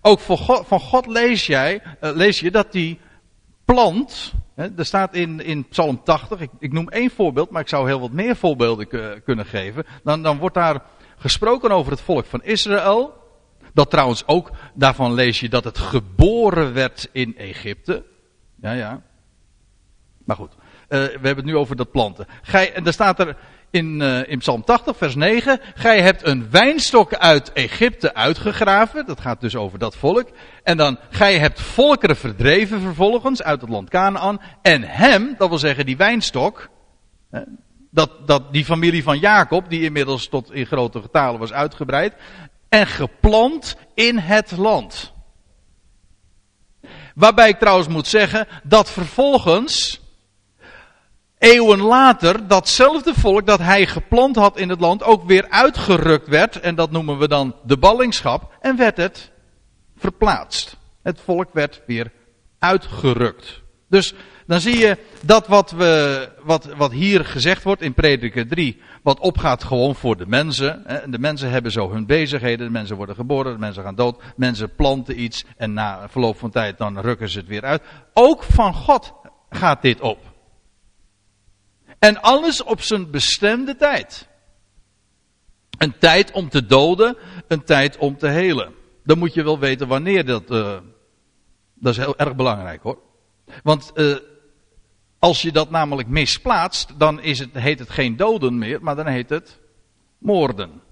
Ook 0.01 0.21
voor 0.21 0.39
God, 0.39 0.67
van 0.67 0.81
God 0.81 1.07
lees, 1.07 1.47
jij, 1.47 1.83
lees 2.01 2.41
je 2.41 2.51
dat 2.51 2.73
die 2.73 3.01
plant, 3.67 4.33
er 4.55 4.87
staat 4.87 5.15
in, 5.15 5.41
in 5.41 5.69
Psalm 5.69 6.03
80, 6.05 6.41
ik, 6.41 6.51
ik, 6.59 6.73
noem 6.73 6.89
één 6.89 7.11
voorbeeld, 7.11 7.51
maar 7.51 7.61
ik 7.61 7.69
zou 7.69 7.87
heel 7.87 8.01
wat 8.01 8.13
meer 8.13 8.37
voorbeelden 8.37 8.89
kunnen 9.23 9.47
geven. 9.47 9.85
Dan, 10.03 10.23
dan 10.23 10.39
wordt 10.39 10.55
daar 10.55 10.83
gesproken 11.17 11.71
over 11.71 11.93
het 11.93 12.01
volk 12.01 12.27
van 12.27 12.43
Israël. 12.43 13.15
Dat 13.73 13.91
trouwens 13.91 14.27
ook, 14.27 14.51
daarvan 14.75 15.15
lees 15.15 15.41
je 15.41 15.49
dat 15.49 15.65
het 15.65 15.79
geboren 15.79 16.73
werd 16.75 17.09
in 17.13 17.37
Egypte. 17.37 18.05
Ja, 18.61 18.73
ja. 18.73 19.03
Maar 20.25 20.37
goed, 20.37 20.53
uh, 20.53 20.59
we 20.89 21.11
hebben 21.11 21.37
het 21.37 21.45
nu 21.45 21.57
over 21.57 21.77
dat 21.77 21.91
planten. 21.91 22.27
Gij, 22.43 22.73
en 22.73 22.85
daar 22.85 22.93
staat 22.93 23.21
er 23.21 23.37
in, 23.77 24.01
uh, 24.01 24.29
in 24.29 24.39
Psalm 24.39 24.65
80, 24.65 24.97
vers 24.97 25.15
9. 25.15 25.61
Gij 25.75 26.01
hebt 26.01 26.27
een 26.27 26.51
wijnstok 26.51 27.15
uit 27.15 27.53
Egypte 27.53 28.15
uitgegraven. 28.15 29.07
Dat 29.07 29.21
gaat 29.21 29.41
dus 29.41 29.57
over 29.57 29.79
dat 29.79 29.97
volk. 29.97 30.29
En 30.63 30.77
dan, 30.77 30.99
gij 31.11 31.39
hebt 31.39 31.61
volkeren 31.61 32.17
verdreven 32.17 32.81
vervolgens 32.81 33.43
uit 33.43 33.61
het 33.61 33.71
land 33.71 33.91
Canaan. 33.91 34.41
En 34.63 34.83
hem, 34.83 35.35
dat 35.39 35.49
wil 35.49 35.59
zeggen 35.59 35.87
die 35.87 35.97
wijnstok. 35.97 36.69
Dat, 37.91 38.11
dat 38.27 38.53
die 38.53 38.65
familie 38.65 39.03
van 39.03 39.19
Jacob, 39.19 39.71
die 39.71 39.83
inmiddels 39.83 40.29
tot 40.29 40.53
in 40.53 40.67
grote 40.67 41.01
getalen 41.01 41.41
was 41.41 41.53
uitgebreid. 41.53 42.15
En 42.69 42.87
geplant 42.87 43.77
in 43.95 44.19
het 44.19 44.57
land. 44.57 45.13
Waarbij 47.15 47.49
ik 47.49 47.59
trouwens 47.59 47.89
moet 47.89 48.07
zeggen 48.07 48.47
dat 48.63 48.91
vervolgens 48.91 50.01
eeuwen 51.39 51.81
later 51.81 52.47
datzelfde 52.47 53.15
volk 53.15 53.47
dat 53.47 53.59
hij 53.59 53.87
geplant 53.87 54.37
had 54.37 54.59
in 54.59 54.69
het 54.69 54.81
land 54.81 55.03
ook 55.03 55.25
weer 55.25 55.47
uitgerukt 55.49 56.29
werd. 56.29 56.61
En 56.61 56.75
dat 56.75 56.91
noemen 56.91 57.19
we 57.19 57.29
dan 57.29 57.55
de 57.65 57.79
ballingschap. 57.79 58.57
En 58.61 58.77
werd 58.77 58.97
het 58.97 59.31
verplaatst. 59.97 60.77
Het 61.03 61.21
volk 61.21 61.49
werd 61.53 61.83
weer 61.87 62.13
uitgerukt. 62.59 63.63
Dus 63.89 64.15
dan 64.47 64.61
zie 64.61 64.79
je 64.79 64.99
dat 65.23 65.47
wat, 65.47 65.71
we, 65.71 66.29
wat, 66.43 66.65
wat 66.77 66.93
hier 66.93 67.25
gezegd 67.25 67.63
wordt 67.63 67.83
in 67.83 67.95
Prediker 67.95 68.49
3, 68.49 68.81
wat 69.03 69.19
opgaat 69.19 69.65
gewoon 69.65 69.95
voor 69.95 70.17
de 70.17 70.27
mensen. 70.27 70.85
De 71.11 71.19
mensen 71.19 71.51
hebben 71.51 71.73
zo 71.73 71.91
hun 71.91 72.07
bezigheden, 72.07 72.67
de 72.67 72.73
mensen 72.73 72.97
worden 72.97 73.15
geboren, 73.15 73.53
de 73.53 73.59
mensen 73.59 73.83
gaan 73.83 73.95
dood, 73.95 74.23
mensen 74.37 74.75
planten 74.75 75.23
iets 75.23 75.45
en 75.57 75.73
na 75.73 76.09
verloop 76.09 76.39
van 76.39 76.51
tijd 76.51 76.79
dan 76.79 77.01
rukken 77.01 77.29
ze 77.29 77.39
het 77.39 77.49
weer 77.49 77.65
uit. 77.65 77.83
Ook 78.13 78.43
van 78.43 78.75
God 78.75 79.15
gaat 79.51 79.83
dit 79.83 80.01
op. 80.01 80.19
En 81.99 82.23
alles 82.23 82.63
op 82.63 82.81
zijn 82.81 83.11
bestemde 83.11 83.77
tijd. 83.77 84.29
Een 85.79 85.99
tijd 85.99 86.33
om 86.33 86.49
te 86.49 86.67
doden, 86.67 87.17
een 87.49 87.65
tijd 87.65 87.97
om 87.97 88.19
te 88.19 88.27
helen. 88.27 88.75
Dan 89.05 89.19
moet 89.19 89.35
je 89.35 89.43
wel 89.43 89.59
weten 89.59 89.89
wanneer 89.89 90.25
dat. 90.25 90.51
Uh, 90.51 90.79
dat 91.75 91.93
is 91.93 92.05
heel 92.05 92.19
erg 92.19 92.37
belangrijk 92.37 92.83
hoor. 92.83 92.99
Want 93.63 93.93
uh, 93.95 94.17
als 95.19 95.43
je 95.43 95.53
dat 95.53 95.71
namelijk 95.71 96.09
misplaatst, 96.09 96.99
dan 96.99 97.21
is 97.21 97.39
het, 97.39 97.51
heet 97.53 97.79
het 97.79 97.91
geen 97.91 98.17
doden 98.17 98.59
meer, 98.59 98.83
maar 98.83 98.97
dan 98.97 99.07
heet 99.07 99.31
het 99.31 99.61
moorden. 100.19 100.83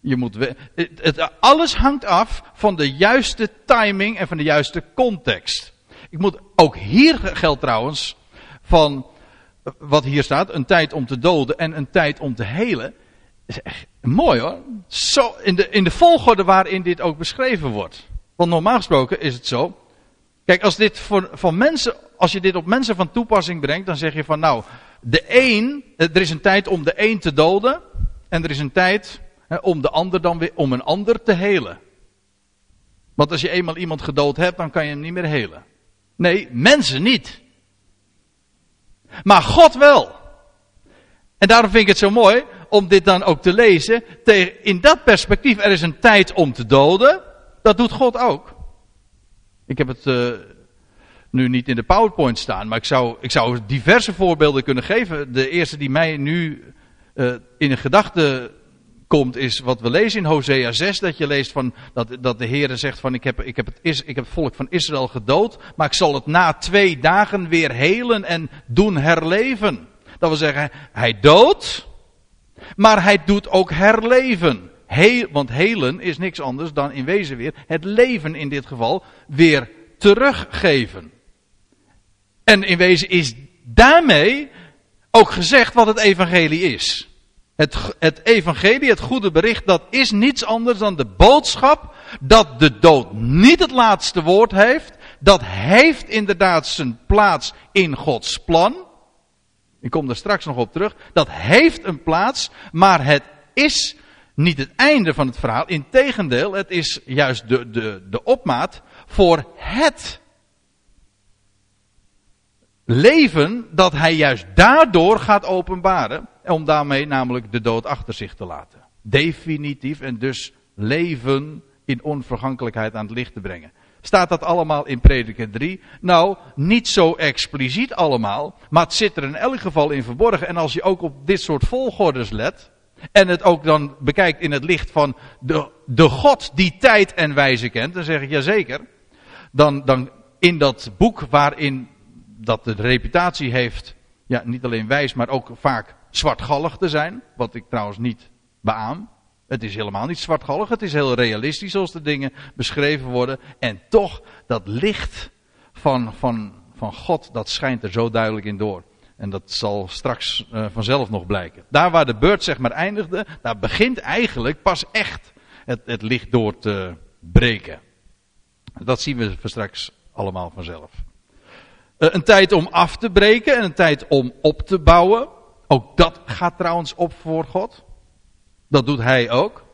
Je 0.00 0.16
moet, 0.16 0.36
het, 0.74 0.90
het, 1.02 1.40
alles 1.40 1.74
hangt 1.74 2.04
af 2.04 2.42
van 2.54 2.76
de 2.76 2.92
juiste 2.92 3.50
timing 3.64 4.18
en 4.18 4.28
van 4.28 4.36
de 4.36 4.42
juiste 4.42 4.84
context. 4.94 5.72
Ik 6.10 6.18
moet, 6.18 6.38
ook 6.56 6.76
hier 6.76 7.18
geldt 7.18 7.60
trouwens 7.60 8.16
van 8.62 9.06
wat 9.78 10.04
hier 10.04 10.22
staat, 10.22 10.54
een 10.54 10.64
tijd 10.64 10.92
om 10.92 11.06
te 11.06 11.18
doden 11.18 11.56
en 11.56 11.76
een 11.76 11.90
tijd 11.90 12.20
om 12.20 12.34
te 12.34 12.44
helen. 12.44 12.94
is 13.46 13.62
echt 13.62 13.86
mooi 14.00 14.40
hoor. 14.40 14.58
Zo, 14.86 15.34
in, 15.42 15.54
de, 15.54 15.68
in 15.68 15.84
de 15.84 15.90
volgorde 15.90 16.44
waarin 16.44 16.82
dit 16.82 17.00
ook 17.00 17.18
beschreven 17.18 17.70
wordt. 17.70 18.06
Want 18.36 18.50
normaal 18.50 18.76
gesproken 18.76 19.20
is 19.20 19.34
het 19.34 19.46
zo. 19.46 19.78
Kijk, 20.44 20.62
als, 20.62 20.76
dit 20.76 20.98
voor, 20.98 21.28
van 21.32 21.56
mensen, 21.56 21.94
als 22.16 22.32
je 22.32 22.40
dit 22.40 22.54
op 22.54 22.66
mensen 22.66 22.96
van 22.96 23.10
toepassing 23.10 23.60
brengt, 23.60 23.86
dan 23.86 23.96
zeg 23.96 24.14
je 24.14 24.24
van 24.24 24.38
nou, 24.38 24.62
de 25.00 25.24
een, 25.28 25.84
er 25.96 26.20
is 26.20 26.30
een 26.30 26.40
tijd 26.40 26.68
om 26.68 26.84
de 26.84 26.92
een 26.96 27.18
te 27.18 27.32
doden. 27.32 27.80
En 28.28 28.44
er 28.44 28.50
is 28.50 28.58
een 28.58 28.72
tijd 28.72 29.20
hè, 29.48 29.56
om 29.56 29.82
de 29.82 29.90
ander 29.90 30.20
dan 30.20 30.38
weer, 30.38 30.50
om 30.54 30.72
een 30.72 30.82
ander 30.82 31.22
te 31.22 31.32
helen. 31.32 31.78
Want 33.14 33.30
als 33.30 33.40
je 33.40 33.50
eenmaal 33.50 33.76
iemand 33.76 34.02
gedood 34.02 34.36
hebt, 34.36 34.56
dan 34.56 34.70
kan 34.70 34.84
je 34.84 34.90
hem 34.90 35.00
niet 35.00 35.12
meer 35.12 35.24
helen. 35.24 35.64
Nee, 36.16 36.48
mensen 36.50 37.02
niet. 37.02 37.40
Maar 39.22 39.42
God 39.42 39.74
wel. 39.74 40.16
En 41.38 41.48
daarom 41.48 41.70
vind 41.70 41.82
ik 41.82 41.88
het 41.88 41.98
zo 41.98 42.10
mooi 42.10 42.44
om 42.68 42.88
dit 42.88 43.04
dan 43.04 43.22
ook 43.22 43.42
te 43.42 43.52
lezen. 43.52 44.04
In 44.62 44.80
dat 44.80 45.04
perspectief, 45.04 45.58
er 45.58 45.70
is 45.70 45.82
een 45.82 45.98
tijd 45.98 46.32
om 46.32 46.52
te 46.52 46.66
doden. 46.66 47.22
Dat 47.62 47.76
doet 47.76 47.92
God 47.92 48.16
ook. 48.18 48.54
Ik 49.66 49.78
heb 49.78 49.88
het 49.88 50.06
uh, 50.06 50.30
nu 51.30 51.48
niet 51.48 51.68
in 51.68 51.76
de 51.76 51.82
PowerPoint 51.82 52.38
staan, 52.38 52.68
maar 52.68 52.78
ik 52.78 52.84
zou, 52.84 53.16
ik 53.20 53.30
zou 53.30 53.58
diverse 53.66 54.12
voorbeelden 54.12 54.62
kunnen 54.62 54.84
geven. 54.84 55.32
De 55.32 55.48
eerste 55.50 55.76
die 55.76 55.90
mij 55.90 56.16
nu 56.16 56.64
uh, 57.14 57.34
in 57.58 57.70
een 57.70 57.78
gedachte 57.78 58.50
komt, 59.08 59.36
is 59.36 59.58
wat 59.58 59.80
we 59.80 59.90
lezen 59.90 60.18
in 60.20 60.26
Hosea 60.26 60.72
6. 60.72 60.98
Dat 60.98 61.18
je 61.18 61.26
leest 61.26 61.52
van, 61.52 61.74
dat, 61.94 62.16
dat 62.20 62.38
de 62.38 62.46
Heer 62.46 62.76
zegt 62.76 63.00
van 63.00 63.14
ik 63.14 63.24
heb, 63.24 63.42
ik, 63.42 63.56
heb 63.56 63.66
het, 63.66 63.78
ik 63.82 64.16
heb 64.16 64.24
het 64.24 64.34
volk 64.34 64.54
van 64.54 64.66
Israël 64.70 65.08
gedood. 65.08 65.58
Maar 65.76 65.86
ik 65.86 65.94
zal 65.94 66.14
het 66.14 66.26
na 66.26 66.52
twee 66.52 66.98
dagen 66.98 67.48
weer 67.48 67.72
helen 67.72 68.24
en 68.24 68.50
doen 68.66 68.96
herleven. 68.96 69.88
Dat 70.18 70.28
wil 70.28 70.38
zeggen, 70.38 70.70
hij 70.92 71.20
doodt, 71.20 71.88
maar 72.76 73.02
hij 73.02 73.24
doet 73.24 73.48
ook 73.48 73.70
herleven. 73.70 74.70
Heel, 74.86 75.26
want 75.32 75.50
helen 75.50 76.00
is 76.00 76.18
niks 76.18 76.40
anders 76.40 76.72
dan 76.72 76.92
in 76.92 77.04
wezen 77.04 77.36
weer 77.36 77.54
het 77.66 77.84
leven 77.84 78.34
in 78.34 78.48
dit 78.48 78.66
geval 78.66 79.04
weer 79.26 79.70
teruggeven. 79.98 81.12
En 82.44 82.62
in 82.62 82.78
wezen 82.78 83.08
is 83.08 83.34
daarmee 83.64 84.48
ook 85.10 85.30
gezegd 85.30 85.74
wat 85.74 85.86
het 85.86 85.98
evangelie 85.98 86.60
is. 86.60 87.07
Het, 87.58 87.96
het 87.98 88.20
evangelie, 88.26 88.88
het 88.88 89.00
goede 89.00 89.30
bericht, 89.30 89.66
dat 89.66 89.82
is 89.90 90.10
niets 90.10 90.44
anders 90.44 90.78
dan 90.78 90.96
de 90.96 91.04
boodschap 91.04 91.94
dat 92.20 92.60
de 92.60 92.78
dood 92.78 93.12
niet 93.12 93.58
het 93.58 93.70
laatste 93.70 94.22
woord 94.22 94.50
heeft. 94.50 94.92
Dat 95.20 95.42
heeft 95.44 96.08
inderdaad 96.08 96.66
zijn 96.66 96.98
plaats 97.06 97.52
in 97.72 97.96
Gods 97.96 98.38
plan. 98.38 98.86
Ik 99.80 99.90
kom 99.90 100.06
daar 100.06 100.16
straks 100.16 100.44
nog 100.44 100.56
op 100.56 100.72
terug. 100.72 100.96
Dat 101.12 101.28
heeft 101.30 101.84
een 101.84 102.02
plaats, 102.02 102.50
maar 102.72 103.04
het 103.04 103.22
is 103.54 103.96
niet 104.34 104.58
het 104.58 104.70
einde 104.76 105.14
van 105.14 105.26
het 105.26 105.38
verhaal. 105.38 105.66
Integendeel, 105.66 106.52
het 106.52 106.70
is 106.70 107.00
juist 107.04 107.48
de, 107.48 107.70
de, 107.70 108.06
de 108.10 108.24
opmaat 108.24 108.82
voor 109.06 109.44
het 109.56 110.20
leven 112.84 113.66
dat 113.70 113.92
hij 113.92 114.14
juist 114.14 114.46
daardoor 114.54 115.18
gaat 115.18 115.44
openbaren. 115.44 116.28
Om 116.48 116.64
daarmee 116.64 117.06
namelijk 117.06 117.52
de 117.52 117.60
dood 117.60 117.86
achter 117.86 118.14
zich 118.14 118.34
te 118.34 118.44
laten. 118.44 118.84
Definitief 119.02 120.00
en 120.00 120.18
dus 120.18 120.52
leven 120.74 121.62
in 121.84 122.02
onvergankelijkheid 122.02 122.94
aan 122.94 123.06
het 123.06 123.14
licht 123.14 123.32
te 123.32 123.40
brengen. 123.40 123.72
Staat 124.00 124.28
dat 124.28 124.42
allemaal 124.42 124.86
in 124.86 125.00
prediker 125.00 125.50
3? 125.50 125.80
Nou, 126.00 126.36
niet 126.54 126.88
zo 126.88 127.14
expliciet 127.14 127.94
allemaal, 127.94 128.58
maar 128.70 128.82
het 128.82 128.92
zit 128.92 129.16
er 129.16 129.24
in 129.24 129.34
elk 129.34 129.60
geval 129.60 129.90
in 129.90 130.02
verborgen. 130.02 130.48
En 130.48 130.56
als 130.56 130.72
je 130.72 130.82
ook 130.82 131.02
op 131.02 131.26
dit 131.26 131.40
soort 131.40 131.64
volgordes 131.64 132.30
let, 132.30 132.70
en 133.12 133.28
het 133.28 133.42
ook 133.42 133.64
dan 133.64 133.96
bekijkt 134.00 134.40
in 134.40 134.52
het 134.52 134.64
licht 134.64 134.90
van 134.90 135.16
de, 135.40 135.70
de 135.86 136.08
God 136.08 136.50
die 136.54 136.76
tijd 136.78 137.14
en 137.14 137.34
wijze 137.34 137.68
kent, 137.68 137.94
dan 137.94 138.04
zeg 138.04 138.20
ik 138.20 138.30
ja 138.30 138.40
zeker. 138.40 138.80
Dan, 139.52 139.84
dan 139.84 140.10
in 140.38 140.58
dat 140.58 140.90
boek 140.98 141.26
waarin 141.30 141.88
dat 142.26 142.64
de 142.64 142.72
reputatie 142.72 143.50
heeft, 143.50 143.94
ja, 144.26 144.42
niet 144.44 144.64
alleen 144.64 144.86
wijs, 144.86 145.14
maar 145.14 145.28
ook 145.28 145.50
vaak 145.60 145.94
zwartgallig 146.10 146.76
te 146.76 146.88
zijn. 146.88 147.22
Wat 147.36 147.54
ik 147.54 147.64
trouwens 147.68 147.98
niet 147.98 148.30
beaam. 148.60 149.08
Het 149.48 149.62
is 149.62 149.74
helemaal 149.74 150.06
niet 150.06 150.18
zwartgallig, 150.18 150.68
het 150.68 150.82
is 150.82 150.92
heel 150.92 151.14
realistisch 151.14 151.72
zoals 151.72 151.92
de 151.92 152.02
dingen 152.02 152.32
beschreven 152.54 153.08
worden. 153.08 153.38
En 153.58 153.80
toch, 153.88 154.22
dat 154.46 154.62
licht 154.66 155.30
van, 155.72 156.14
van, 156.14 156.52
van 156.74 156.92
God, 156.92 157.30
dat 157.32 157.48
schijnt 157.48 157.82
er 157.82 157.92
zo 157.92 158.10
duidelijk 158.10 158.46
in 158.46 158.56
door. 158.56 158.82
En 159.16 159.30
dat 159.30 159.50
zal 159.50 159.88
straks 159.88 160.48
uh, 160.52 160.66
vanzelf 160.72 161.10
nog 161.10 161.26
blijken. 161.26 161.64
Daar 161.70 161.90
waar 161.90 162.06
de 162.06 162.16
beurt 162.16 162.44
zeg 162.44 162.58
maar 162.58 162.70
eindigde, 162.70 163.26
daar 163.42 163.58
begint 163.58 163.98
eigenlijk 163.98 164.62
pas 164.62 164.84
echt 164.92 165.32
het, 165.64 165.80
het 165.84 166.02
licht 166.02 166.30
door 166.30 166.58
te 166.58 166.94
breken. 167.20 167.80
Dat 168.78 169.00
zien 169.00 169.16
we 169.16 169.36
straks 169.42 169.90
allemaal 170.12 170.50
vanzelf. 170.54 170.90
Uh, 171.98 172.08
een 172.12 172.22
tijd 172.22 172.52
om 172.52 172.66
af 172.66 172.96
te 172.96 173.10
breken 173.10 173.56
en 173.56 173.64
een 173.64 173.74
tijd 173.74 174.08
om 174.08 174.32
op 174.42 174.62
te 174.62 174.78
bouwen. 174.78 175.28
Ook 175.68 175.96
dat 175.96 176.20
gaat 176.24 176.56
trouwens 176.56 176.94
op 176.94 177.12
voor 177.20 177.44
God. 177.44 177.84
Dat 178.68 178.86
doet 178.86 179.02
hij 179.02 179.30
ook. 179.30 179.66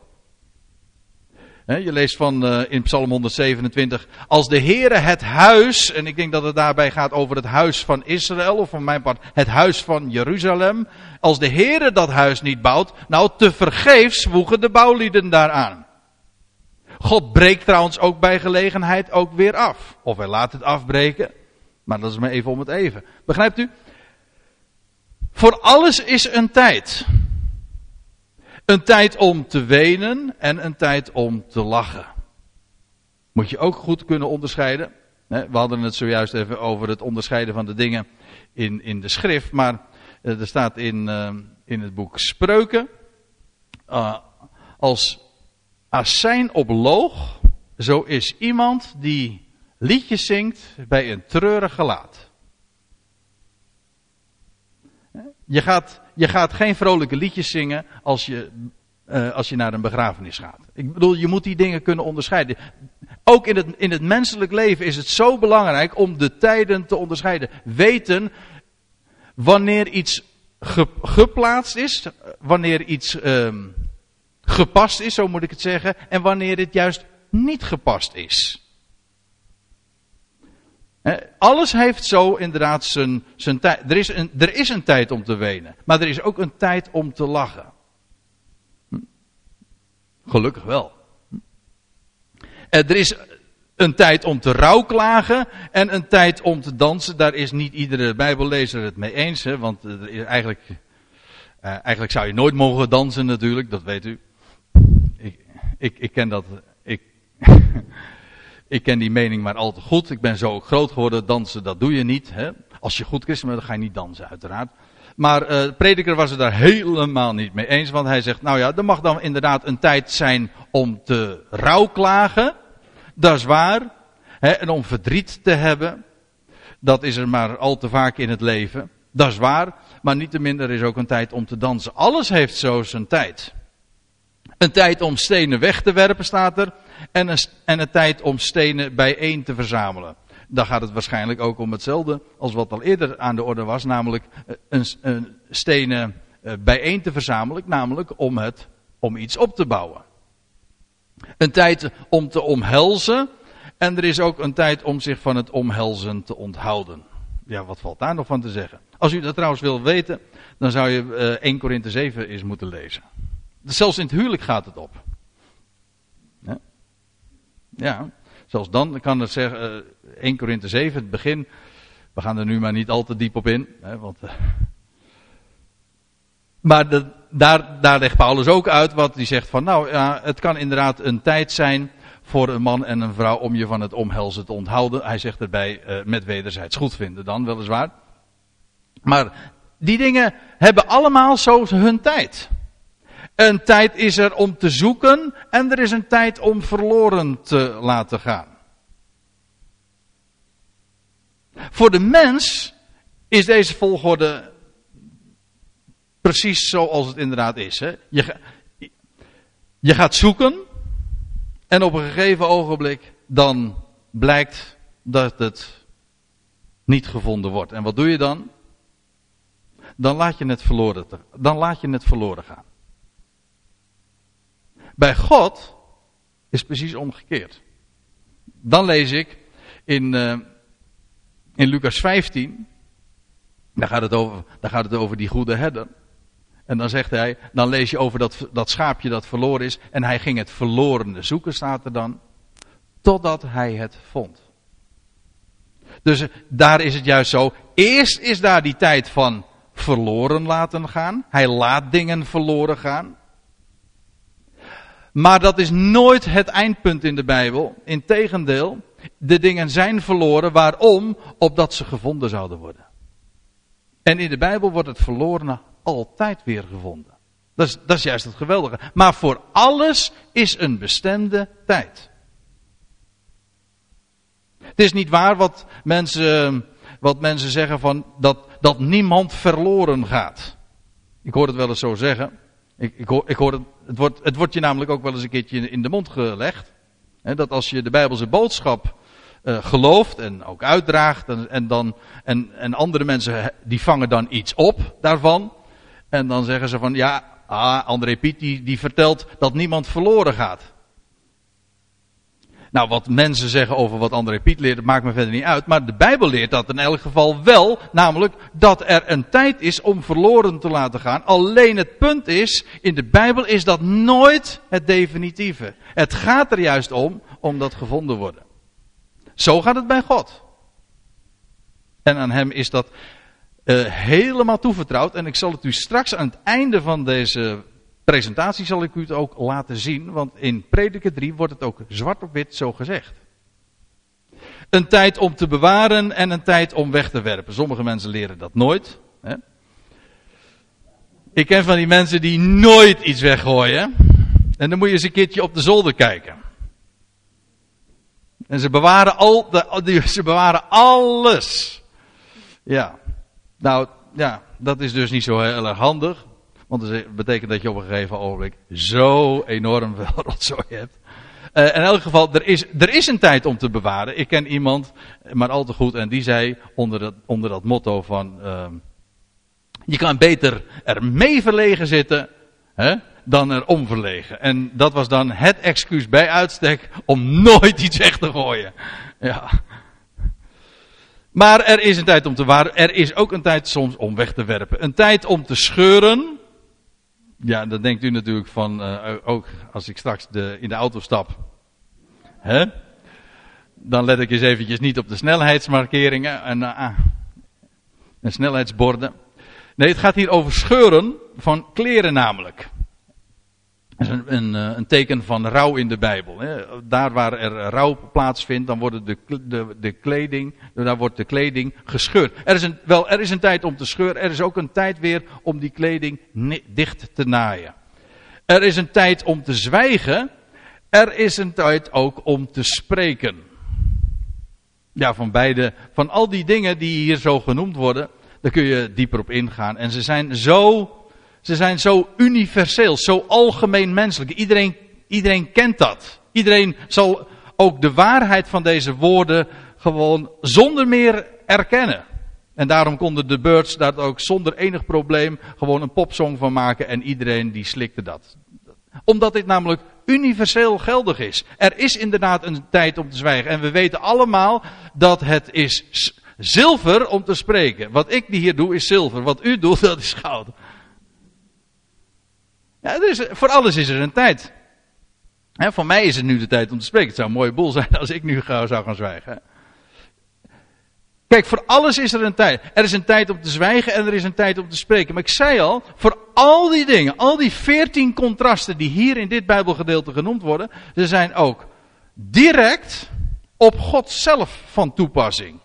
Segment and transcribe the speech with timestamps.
[1.65, 4.07] Je leest van uh, in Psalm 127.
[4.27, 7.85] Als de Heere het huis, en ik denk dat het daarbij gaat over het huis
[7.85, 10.87] van Israël, of van mijn part het huis van Jeruzalem.
[11.19, 15.85] Als de Heere dat huis niet bouwt, nou te vergeefs woegen de bouwlieden daaraan.
[16.99, 19.97] God breekt trouwens ook bij gelegenheid ook weer af.
[20.03, 21.31] Of hij laat het afbreken.
[21.83, 23.03] Maar dat is maar even om het even.
[23.25, 23.69] Begrijpt u?
[25.35, 27.05] Voor alles is een tijd.
[28.65, 32.05] Een tijd om te wenen en een tijd om te lachen.
[33.31, 34.91] Moet je ook goed kunnen onderscheiden.
[35.27, 38.07] We hadden het zojuist even over het onderscheiden van de dingen
[38.53, 39.51] in, in de schrift.
[39.51, 39.81] Maar
[40.21, 42.89] eh, er staat in, eh, in het boek Spreuken.
[43.89, 44.17] Uh,
[44.79, 45.19] als
[45.89, 47.39] assijn op loog,
[47.77, 52.24] zo is iemand die liedjes zingt bij een treurig gelaat.
[55.45, 58.49] Je gaat, je gaat geen vrolijke liedjes zingen als je,
[59.09, 60.59] uh, als je naar een begrafenis gaat.
[60.73, 62.57] Ik bedoel, je moet die dingen kunnen onderscheiden.
[63.23, 66.95] Ook in het, in het menselijk leven is het zo belangrijk om de tijden te
[66.95, 67.49] onderscheiden.
[67.63, 68.31] Weten
[69.35, 70.23] wanneer iets
[70.59, 72.07] ge, geplaatst is,
[72.39, 73.55] wanneer iets uh,
[74.41, 78.64] gepast is, zo moet ik het zeggen, en wanneer het juist niet gepast is.
[81.37, 83.91] Alles heeft zo inderdaad zijn, zijn tijd.
[83.91, 85.75] Er is, een, er is een tijd om te wenen.
[85.85, 87.73] Maar er is ook een tijd om te lachen.
[88.89, 88.97] Hm?
[90.25, 90.91] Gelukkig wel.
[91.29, 91.35] Hm?
[92.69, 93.15] Er is
[93.75, 97.17] een tijd om te rouwklagen en een tijd om te dansen.
[97.17, 99.43] Daar is niet iedere bijbellezer het mee eens.
[99.43, 99.85] Hè, want
[100.25, 100.75] eigenlijk, uh,
[101.61, 104.19] eigenlijk zou je nooit mogen dansen natuurlijk, dat weet u.
[105.17, 105.39] Ik,
[105.77, 106.45] ik, ik ken dat.
[106.83, 107.01] Ik,
[108.67, 110.09] Ik ken die mening maar al te goed.
[110.09, 111.25] Ik ben zo groot geworden.
[111.25, 112.31] Dansen, dat doe je niet.
[112.33, 112.49] Hè?
[112.79, 114.69] Als je goed christen bent, dan ga je niet dansen, uiteraard.
[115.15, 117.89] Maar uh, prediker was het daar helemaal niet mee eens.
[117.89, 122.53] Want hij zegt, nou ja, er mag dan inderdaad een tijd zijn om te rouwklagen.
[123.13, 123.81] Dat is waar.
[124.39, 124.49] Hè?
[124.49, 126.03] En om verdriet te hebben.
[126.79, 128.89] Dat is er maar al te vaak in het leven.
[129.11, 129.73] Dat is waar.
[130.01, 131.95] Maar niet te minder is ook een tijd om te dansen.
[131.95, 133.53] Alles heeft zo zijn tijd.
[134.57, 136.73] Een tijd om stenen weg te werpen staat er.
[137.11, 140.15] En een, en een tijd om stenen bijeen te verzamelen.
[140.47, 143.85] Dan gaat het waarschijnlijk ook om hetzelfde als wat al eerder aan de orde was.
[143.85, 147.63] Namelijk eh, een, een stenen eh, bijeen te verzamelen.
[147.65, 148.67] Namelijk om, het,
[148.99, 150.01] om iets op te bouwen.
[151.37, 153.29] Een tijd om te omhelzen.
[153.77, 157.03] En er is ook een tijd om zich van het omhelzen te onthouden.
[157.47, 158.79] Ja, wat valt daar nog van te zeggen?
[158.97, 160.19] Als u dat trouwens wil weten,
[160.57, 163.03] dan zou je uh, 1 Korinthe 7 eens moeten lezen.
[163.63, 165.03] Zelfs in het huwelijk gaat het op.
[167.75, 168.09] Ja,
[168.45, 169.83] Zelfs dan kan het zeggen,
[170.19, 171.47] 1 Korinthe 7, het begin.
[172.13, 173.67] We gaan er nu maar niet al te diep op in.
[173.81, 174.19] Hè, want,
[176.59, 180.39] maar de, daar, daar legt Paulus ook uit wat hij zegt van nou ja, het
[180.39, 183.93] kan inderdaad een tijd zijn voor een man en een vrouw om je van het
[183.93, 185.05] omhelzen te onthouden.
[185.05, 187.89] Hij zegt erbij uh, met wederzijds goed vinden dan weliswaar.
[189.03, 192.49] Maar die dingen hebben allemaal zo hun tijd.
[193.35, 197.77] Een tijd is er om te zoeken en er is een tijd om verloren te
[197.81, 198.47] laten gaan.
[201.53, 202.73] Voor de mens
[203.27, 204.51] is deze volgorde
[206.21, 207.79] precies zoals het inderdaad is.
[207.79, 207.95] Hè?
[208.09, 208.35] Je,
[209.79, 210.53] je gaat zoeken
[211.67, 215.85] en op een gegeven ogenblik dan blijkt dat het
[216.83, 217.71] niet gevonden wordt.
[217.71, 218.49] En wat doe je dan?
[219.95, 222.63] Dan laat je het verloren, dan laat je het verloren gaan.
[224.95, 225.75] Bij God
[226.49, 227.61] is precies omgekeerd.
[228.43, 229.37] Dan lees ik
[229.83, 230.37] in, uh,
[231.55, 232.67] in Lucas 15.
[233.73, 235.87] Daar gaat, het over, daar gaat het over die goede herder.
[236.65, 239.79] En dan zegt hij, dan lees je over dat, dat schaapje dat verloren is.
[239.91, 242.19] En hij ging het verlorene zoeken, staat er dan.
[243.01, 244.41] Totdat hij het vond.
[246.03, 247.53] Dus eh, daar is het juist zo.
[247.73, 251.25] Eerst is daar die tijd van verloren laten gaan.
[251.29, 253.17] Hij laat dingen verloren gaan.
[255.15, 257.75] Maar dat is nooit het eindpunt in de Bijbel.
[257.85, 258.77] Integendeel,
[259.17, 260.51] de dingen zijn verloren.
[260.51, 261.17] Waarom?
[261.37, 262.85] Opdat ze gevonden zouden worden.
[264.03, 267.17] En in de Bijbel wordt het verlorene altijd weer gevonden.
[267.55, 268.79] Dat is, dat is juist het geweldige.
[268.93, 272.09] Maar voor alles is een bestemde tijd.
[274.63, 276.65] Het is niet waar wat mensen,
[276.99, 280.57] wat mensen zeggen van dat, dat niemand verloren gaat.
[281.23, 282.39] Ik hoor het wel eens zo zeggen.
[282.77, 285.23] Ik, ik, hoor, ik hoor het, het, wordt, het wordt je namelijk ook wel eens
[285.23, 286.73] een keertje in de mond gelegd.
[287.21, 288.95] Hè, dat als je de Bijbelse boodschap
[289.43, 291.29] uh, gelooft en ook uitdraagt.
[291.29, 295.53] En, en, dan, en, en andere mensen die vangen dan iets op daarvan.
[296.09, 300.33] En dan zeggen ze van ja, ah, André Piet die, die vertelt dat niemand verloren
[300.33, 300.73] gaat.
[302.75, 305.65] Nou, wat mensen zeggen over wat André Piet leert, dat maakt me verder niet uit.
[305.65, 307.79] Maar de Bijbel leert dat in elk geval wel.
[307.91, 311.25] Namelijk dat er een tijd is om verloren te laten gaan.
[311.25, 315.73] Alleen het punt is, in de Bijbel is dat nooit het definitieve.
[315.93, 318.43] Het gaat er juist om, om dat gevonden worden.
[319.35, 320.43] Zo gaat het bij God.
[322.03, 322.87] En aan hem is dat
[323.65, 325.15] uh, helemaal toevertrouwd.
[325.15, 327.63] En ik zal het u straks aan het einde van deze
[328.05, 330.11] presentatie zal ik u het ook laten zien.
[330.11, 333.13] Want in Prediker 3 wordt het ook zwart op wit zo gezegd.
[334.69, 337.53] Een tijd om te bewaren en een tijd om weg te werpen.
[337.53, 338.99] Sommige mensen leren dat nooit.
[339.21, 339.35] Hè?
[341.33, 343.95] Ik ken van die mensen die nooit iets weggooien.
[344.57, 346.35] En dan moet je eens een keertje op de zolder kijken.
[348.47, 351.81] En ze bewaren, al de, ze bewaren alles.
[352.63, 352.99] Ja.
[353.57, 356.25] Nou, ja, dat is dus niet zo heel erg handig.
[356.67, 360.97] Want dat betekent dat je op een gegeven ogenblik zo enorm veel rotzooi hebt.
[361.53, 364.17] Uh, in elk geval, er is, er is een tijd om te bewaren.
[364.17, 364.93] Ik ken iemand,
[365.31, 368.39] maar al te goed, en die zei onder dat, onder dat motto van...
[368.43, 368.65] Uh,
[369.85, 372.29] je kan beter er mee verlegen zitten
[372.75, 374.41] hè, dan er om verlegen.
[374.41, 378.73] En dat was dan het excuus bij uitstek om nooit iets weg te gooien.
[379.19, 379.49] Ja.
[381.31, 382.75] Maar er is een tijd om te waren.
[382.75, 384.83] Er is ook een tijd soms om weg te werpen.
[384.83, 386.34] Een tijd om te scheuren.
[387.37, 390.99] Ja, dan denkt u natuurlijk van, uh, ook als ik straks de, in de auto
[390.99, 391.37] stap.
[392.39, 392.65] Hè?
[393.73, 396.89] Dan let ik eens eventjes niet op de snelheidsmarkeringen en, uh,
[398.21, 399.13] en snelheidsborden.
[399.75, 402.69] Nee, het gaat hier over scheuren van kleren namelijk.
[403.97, 406.41] Een, eh, een, teken van rouw in de Bijbel.
[406.83, 411.73] Daar waar er rouw plaatsvindt, dan wordt de, de, de, kleding, daar wordt de kleding
[411.85, 412.33] gescheurd.
[412.43, 414.71] Er is, een, wel, er is een tijd om te scheuren, er is ook een
[414.71, 416.19] tijd weer om die kleding
[416.67, 417.73] dicht te naaien.
[418.45, 420.29] Er is een tijd om te zwijgen,
[420.89, 423.35] er is een tijd ook om te spreken.
[424.93, 428.09] Ja, van beide, van al die dingen die hier zo genoemd worden,
[428.41, 429.77] daar kun je dieper op ingaan.
[429.77, 430.89] En ze zijn zo
[431.45, 434.31] ze zijn zo universeel, zo algemeen menselijk.
[434.31, 434.75] Iedereen,
[435.07, 436.19] iedereen kent dat.
[436.31, 442.05] Iedereen zal ook de waarheid van deze woorden gewoon zonder meer erkennen.
[442.55, 446.87] En daarom konden de Birds daar ook zonder enig probleem gewoon een popsong van maken
[446.87, 448.37] en iedereen die slikte dat.
[449.03, 451.43] Omdat dit namelijk universeel geldig is.
[451.57, 453.51] Er is inderdaad een tijd om te zwijgen.
[453.51, 455.83] En we weten allemaal dat het is
[456.37, 457.91] zilver om te spreken.
[457.91, 459.21] Wat ik hier doe is zilver.
[459.21, 460.47] Wat u doet dat is goud.
[462.85, 464.51] Ja, er voor alles is er een tijd.
[465.53, 467.07] voor mij is het nu de tijd om te spreken.
[467.07, 469.41] Het zou een mooie boel zijn als ik nu zou gaan zwijgen.
[471.27, 472.61] Kijk, voor alles is er een tijd.
[472.73, 475.13] Er is een tijd om te zwijgen en er is een tijd om te spreken.
[475.13, 479.27] Maar ik zei al, voor al die dingen, al die veertien contrasten die hier in
[479.27, 481.67] dit Bijbelgedeelte genoemd worden, ze zijn ook
[482.13, 483.09] direct
[483.57, 485.59] op God zelf van toepassing.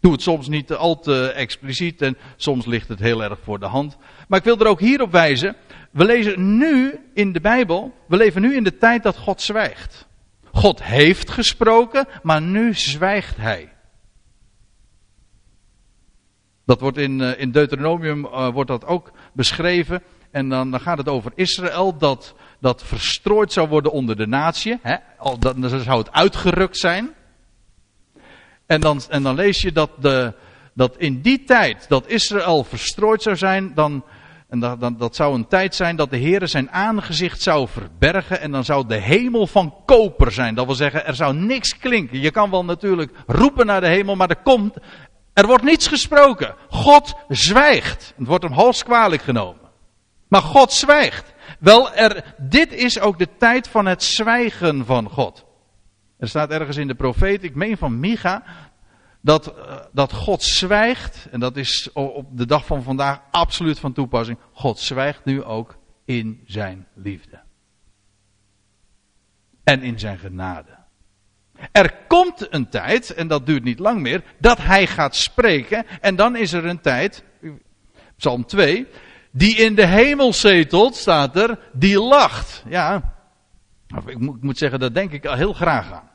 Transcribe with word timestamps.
Doe 0.00 0.12
het 0.12 0.22
soms 0.22 0.48
niet 0.48 0.72
al 0.72 0.98
te 0.98 1.32
expliciet 1.32 2.02
en 2.02 2.18
soms 2.36 2.66
ligt 2.66 2.88
het 2.88 2.98
heel 2.98 3.22
erg 3.22 3.38
voor 3.42 3.58
de 3.58 3.66
hand. 3.66 3.96
Maar 4.28 4.38
ik 4.38 4.44
wil 4.44 4.58
er 4.58 4.66
ook 4.66 4.80
hierop 4.80 5.12
wijzen. 5.12 5.56
We 5.90 6.04
lezen 6.04 6.58
nu 6.58 7.00
in 7.14 7.32
de 7.32 7.40
Bijbel, 7.40 7.94
we 8.06 8.16
leven 8.16 8.42
nu 8.42 8.56
in 8.56 8.64
de 8.64 8.76
tijd 8.76 9.02
dat 9.02 9.16
God 9.16 9.42
zwijgt. 9.42 10.06
God 10.52 10.82
heeft 10.82 11.30
gesproken, 11.30 12.08
maar 12.22 12.42
nu 12.42 12.74
zwijgt 12.74 13.36
hij. 13.36 13.72
Dat 16.64 16.80
wordt 16.80 16.96
in, 16.96 17.20
eh, 17.20 17.40
in 17.40 17.50
Deuteronomium 17.50 18.24
uh, 18.24 18.48
wordt 18.48 18.70
dat 18.70 18.84
ook 18.84 19.12
beschreven. 19.32 20.02
En 20.30 20.48
dan, 20.48 20.70
dan, 20.70 20.80
gaat 20.80 20.98
het 20.98 21.08
over 21.08 21.32
Israël 21.34 21.98
dat, 21.98 22.34
dat 22.60 22.82
verstrooid 22.82 23.52
zou 23.52 23.68
worden 23.68 23.92
onder 23.92 24.16
de 24.16 24.26
natie. 24.26 24.78
Hè? 24.82 24.96
Dan 25.38 25.68
zou 25.68 25.98
het 25.98 26.12
uitgerukt 26.12 26.78
zijn. 26.78 27.14
En 28.66 28.80
dan, 28.80 29.00
en 29.08 29.22
dan 29.22 29.34
lees 29.34 29.60
je 29.60 29.72
dat, 29.72 29.90
de, 30.00 30.34
dat 30.74 30.96
in 30.96 31.20
die 31.20 31.44
tijd 31.44 31.88
dat 31.88 32.08
Israël 32.08 32.64
verstrooid 32.64 33.22
zou 33.22 33.36
zijn, 33.36 33.74
dan, 33.74 34.04
en 34.48 34.58
dat, 34.58 34.98
dat, 34.98 35.16
zou 35.16 35.34
een 35.34 35.46
tijd 35.46 35.74
zijn 35.74 35.96
dat 35.96 36.10
de 36.10 36.16
Heer 36.16 36.48
zijn 36.48 36.70
aangezicht 36.70 37.42
zou 37.42 37.68
verbergen 37.68 38.40
en 38.40 38.50
dan 38.50 38.64
zou 38.64 38.86
de 38.86 39.00
hemel 39.00 39.46
van 39.46 39.74
koper 39.84 40.32
zijn. 40.32 40.54
Dat 40.54 40.66
wil 40.66 40.74
zeggen, 40.74 41.06
er 41.06 41.14
zou 41.14 41.34
niks 41.34 41.78
klinken. 41.78 42.20
Je 42.20 42.30
kan 42.30 42.50
wel 42.50 42.64
natuurlijk 42.64 43.12
roepen 43.26 43.66
naar 43.66 43.80
de 43.80 43.88
hemel, 43.88 44.16
maar 44.16 44.30
er 44.30 44.42
komt, 44.42 44.76
er 45.32 45.46
wordt 45.46 45.64
niets 45.64 45.86
gesproken. 45.86 46.54
God 46.68 47.14
zwijgt. 47.28 48.14
Het 48.16 48.26
wordt 48.26 48.44
hem 48.44 48.52
hoogst 48.52 48.82
kwalijk 48.82 49.22
genomen. 49.22 49.60
Maar 50.28 50.42
God 50.42 50.72
zwijgt. 50.72 51.34
Wel, 51.58 51.92
er, 51.94 52.34
dit 52.36 52.72
is 52.72 53.00
ook 53.00 53.18
de 53.18 53.28
tijd 53.38 53.68
van 53.68 53.86
het 53.86 54.02
zwijgen 54.02 54.84
van 54.84 55.08
God. 55.08 55.44
Er 56.18 56.28
staat 56.28 56.50
ergens 56.50 56.76
in 56.76 56.86
de 56.86 56.94
profeet, 56.94 57.44
ik 57.44 57.54
meen 57.54 57.76
van 57.76 58.00
Micha, 58.00 58.42
dat, 59.20 59.46
eh, 59.46 59.76
dat 59.92 60.12
God 60.12 60.42
zwijgt. 60.42 61.26
En 61.30 61.40
dat 61.40 61.56
is 61.56 61.92
op 61.92 62.38
de 62.38 62.46
dag 62.46 62.66
van 62.66 62.82
vandaag 62.82 63.20
absoluut 63.30 63.78
van 63.78 63.92
toepassing. 63.92 64.38
God 64.52 64.78
zwijgt 64.78 65.24
nu 65.24 65.44
ook 65.44 65.78
in 66.04 66.42
zijn 66.46 66.86
liefde. 66.94 67.40
En 69.64 69.82
in 69.82 69.98
zijn 69.98 70.18
genade. 70.18 70.76
Er 71.72 71.94
komt 72.08 72.54
een 72.54 72.68
tijd, 72.68 73.14
en 73.14 73.28
dat 73.28 73.46
duurt 73.46 73.64
niet 73.64 73.78
lang 73.78 74.00
meer, 74.00 74.22
dat 74.38 74.58
hij 74.58 74.86
gaat 74.86 75.16
spreken. 75.16 75.86
En 76.00 76.16
dan 76.16 76.36
is 76.36 76.52
er 76.52 76.64
een 76.64 76.80
tijd, 76.80 77.24
Psalm 78.16 78.46
2, 78.46 78.86
die 79.30 79.56
in 79.56 79.74
de 79.74 79.86
hemel 79.86 80.32
zetelt, 80.32 80.96
staat 80.96 81.36
er, 81.36 81.58
die 81.72 82.00
lacht. 82.00 82.64
Ja, 82.68 83.14
ik 84.06 84.18
moet, 84.40 84.58
zeggen, 84.58 84.80
daar 84.80 84.92
denk 84.92 85.12
ik 85.12 85.22
heel 85.22 85.52
graag 85.52 85.92
aan. 85.92 86.07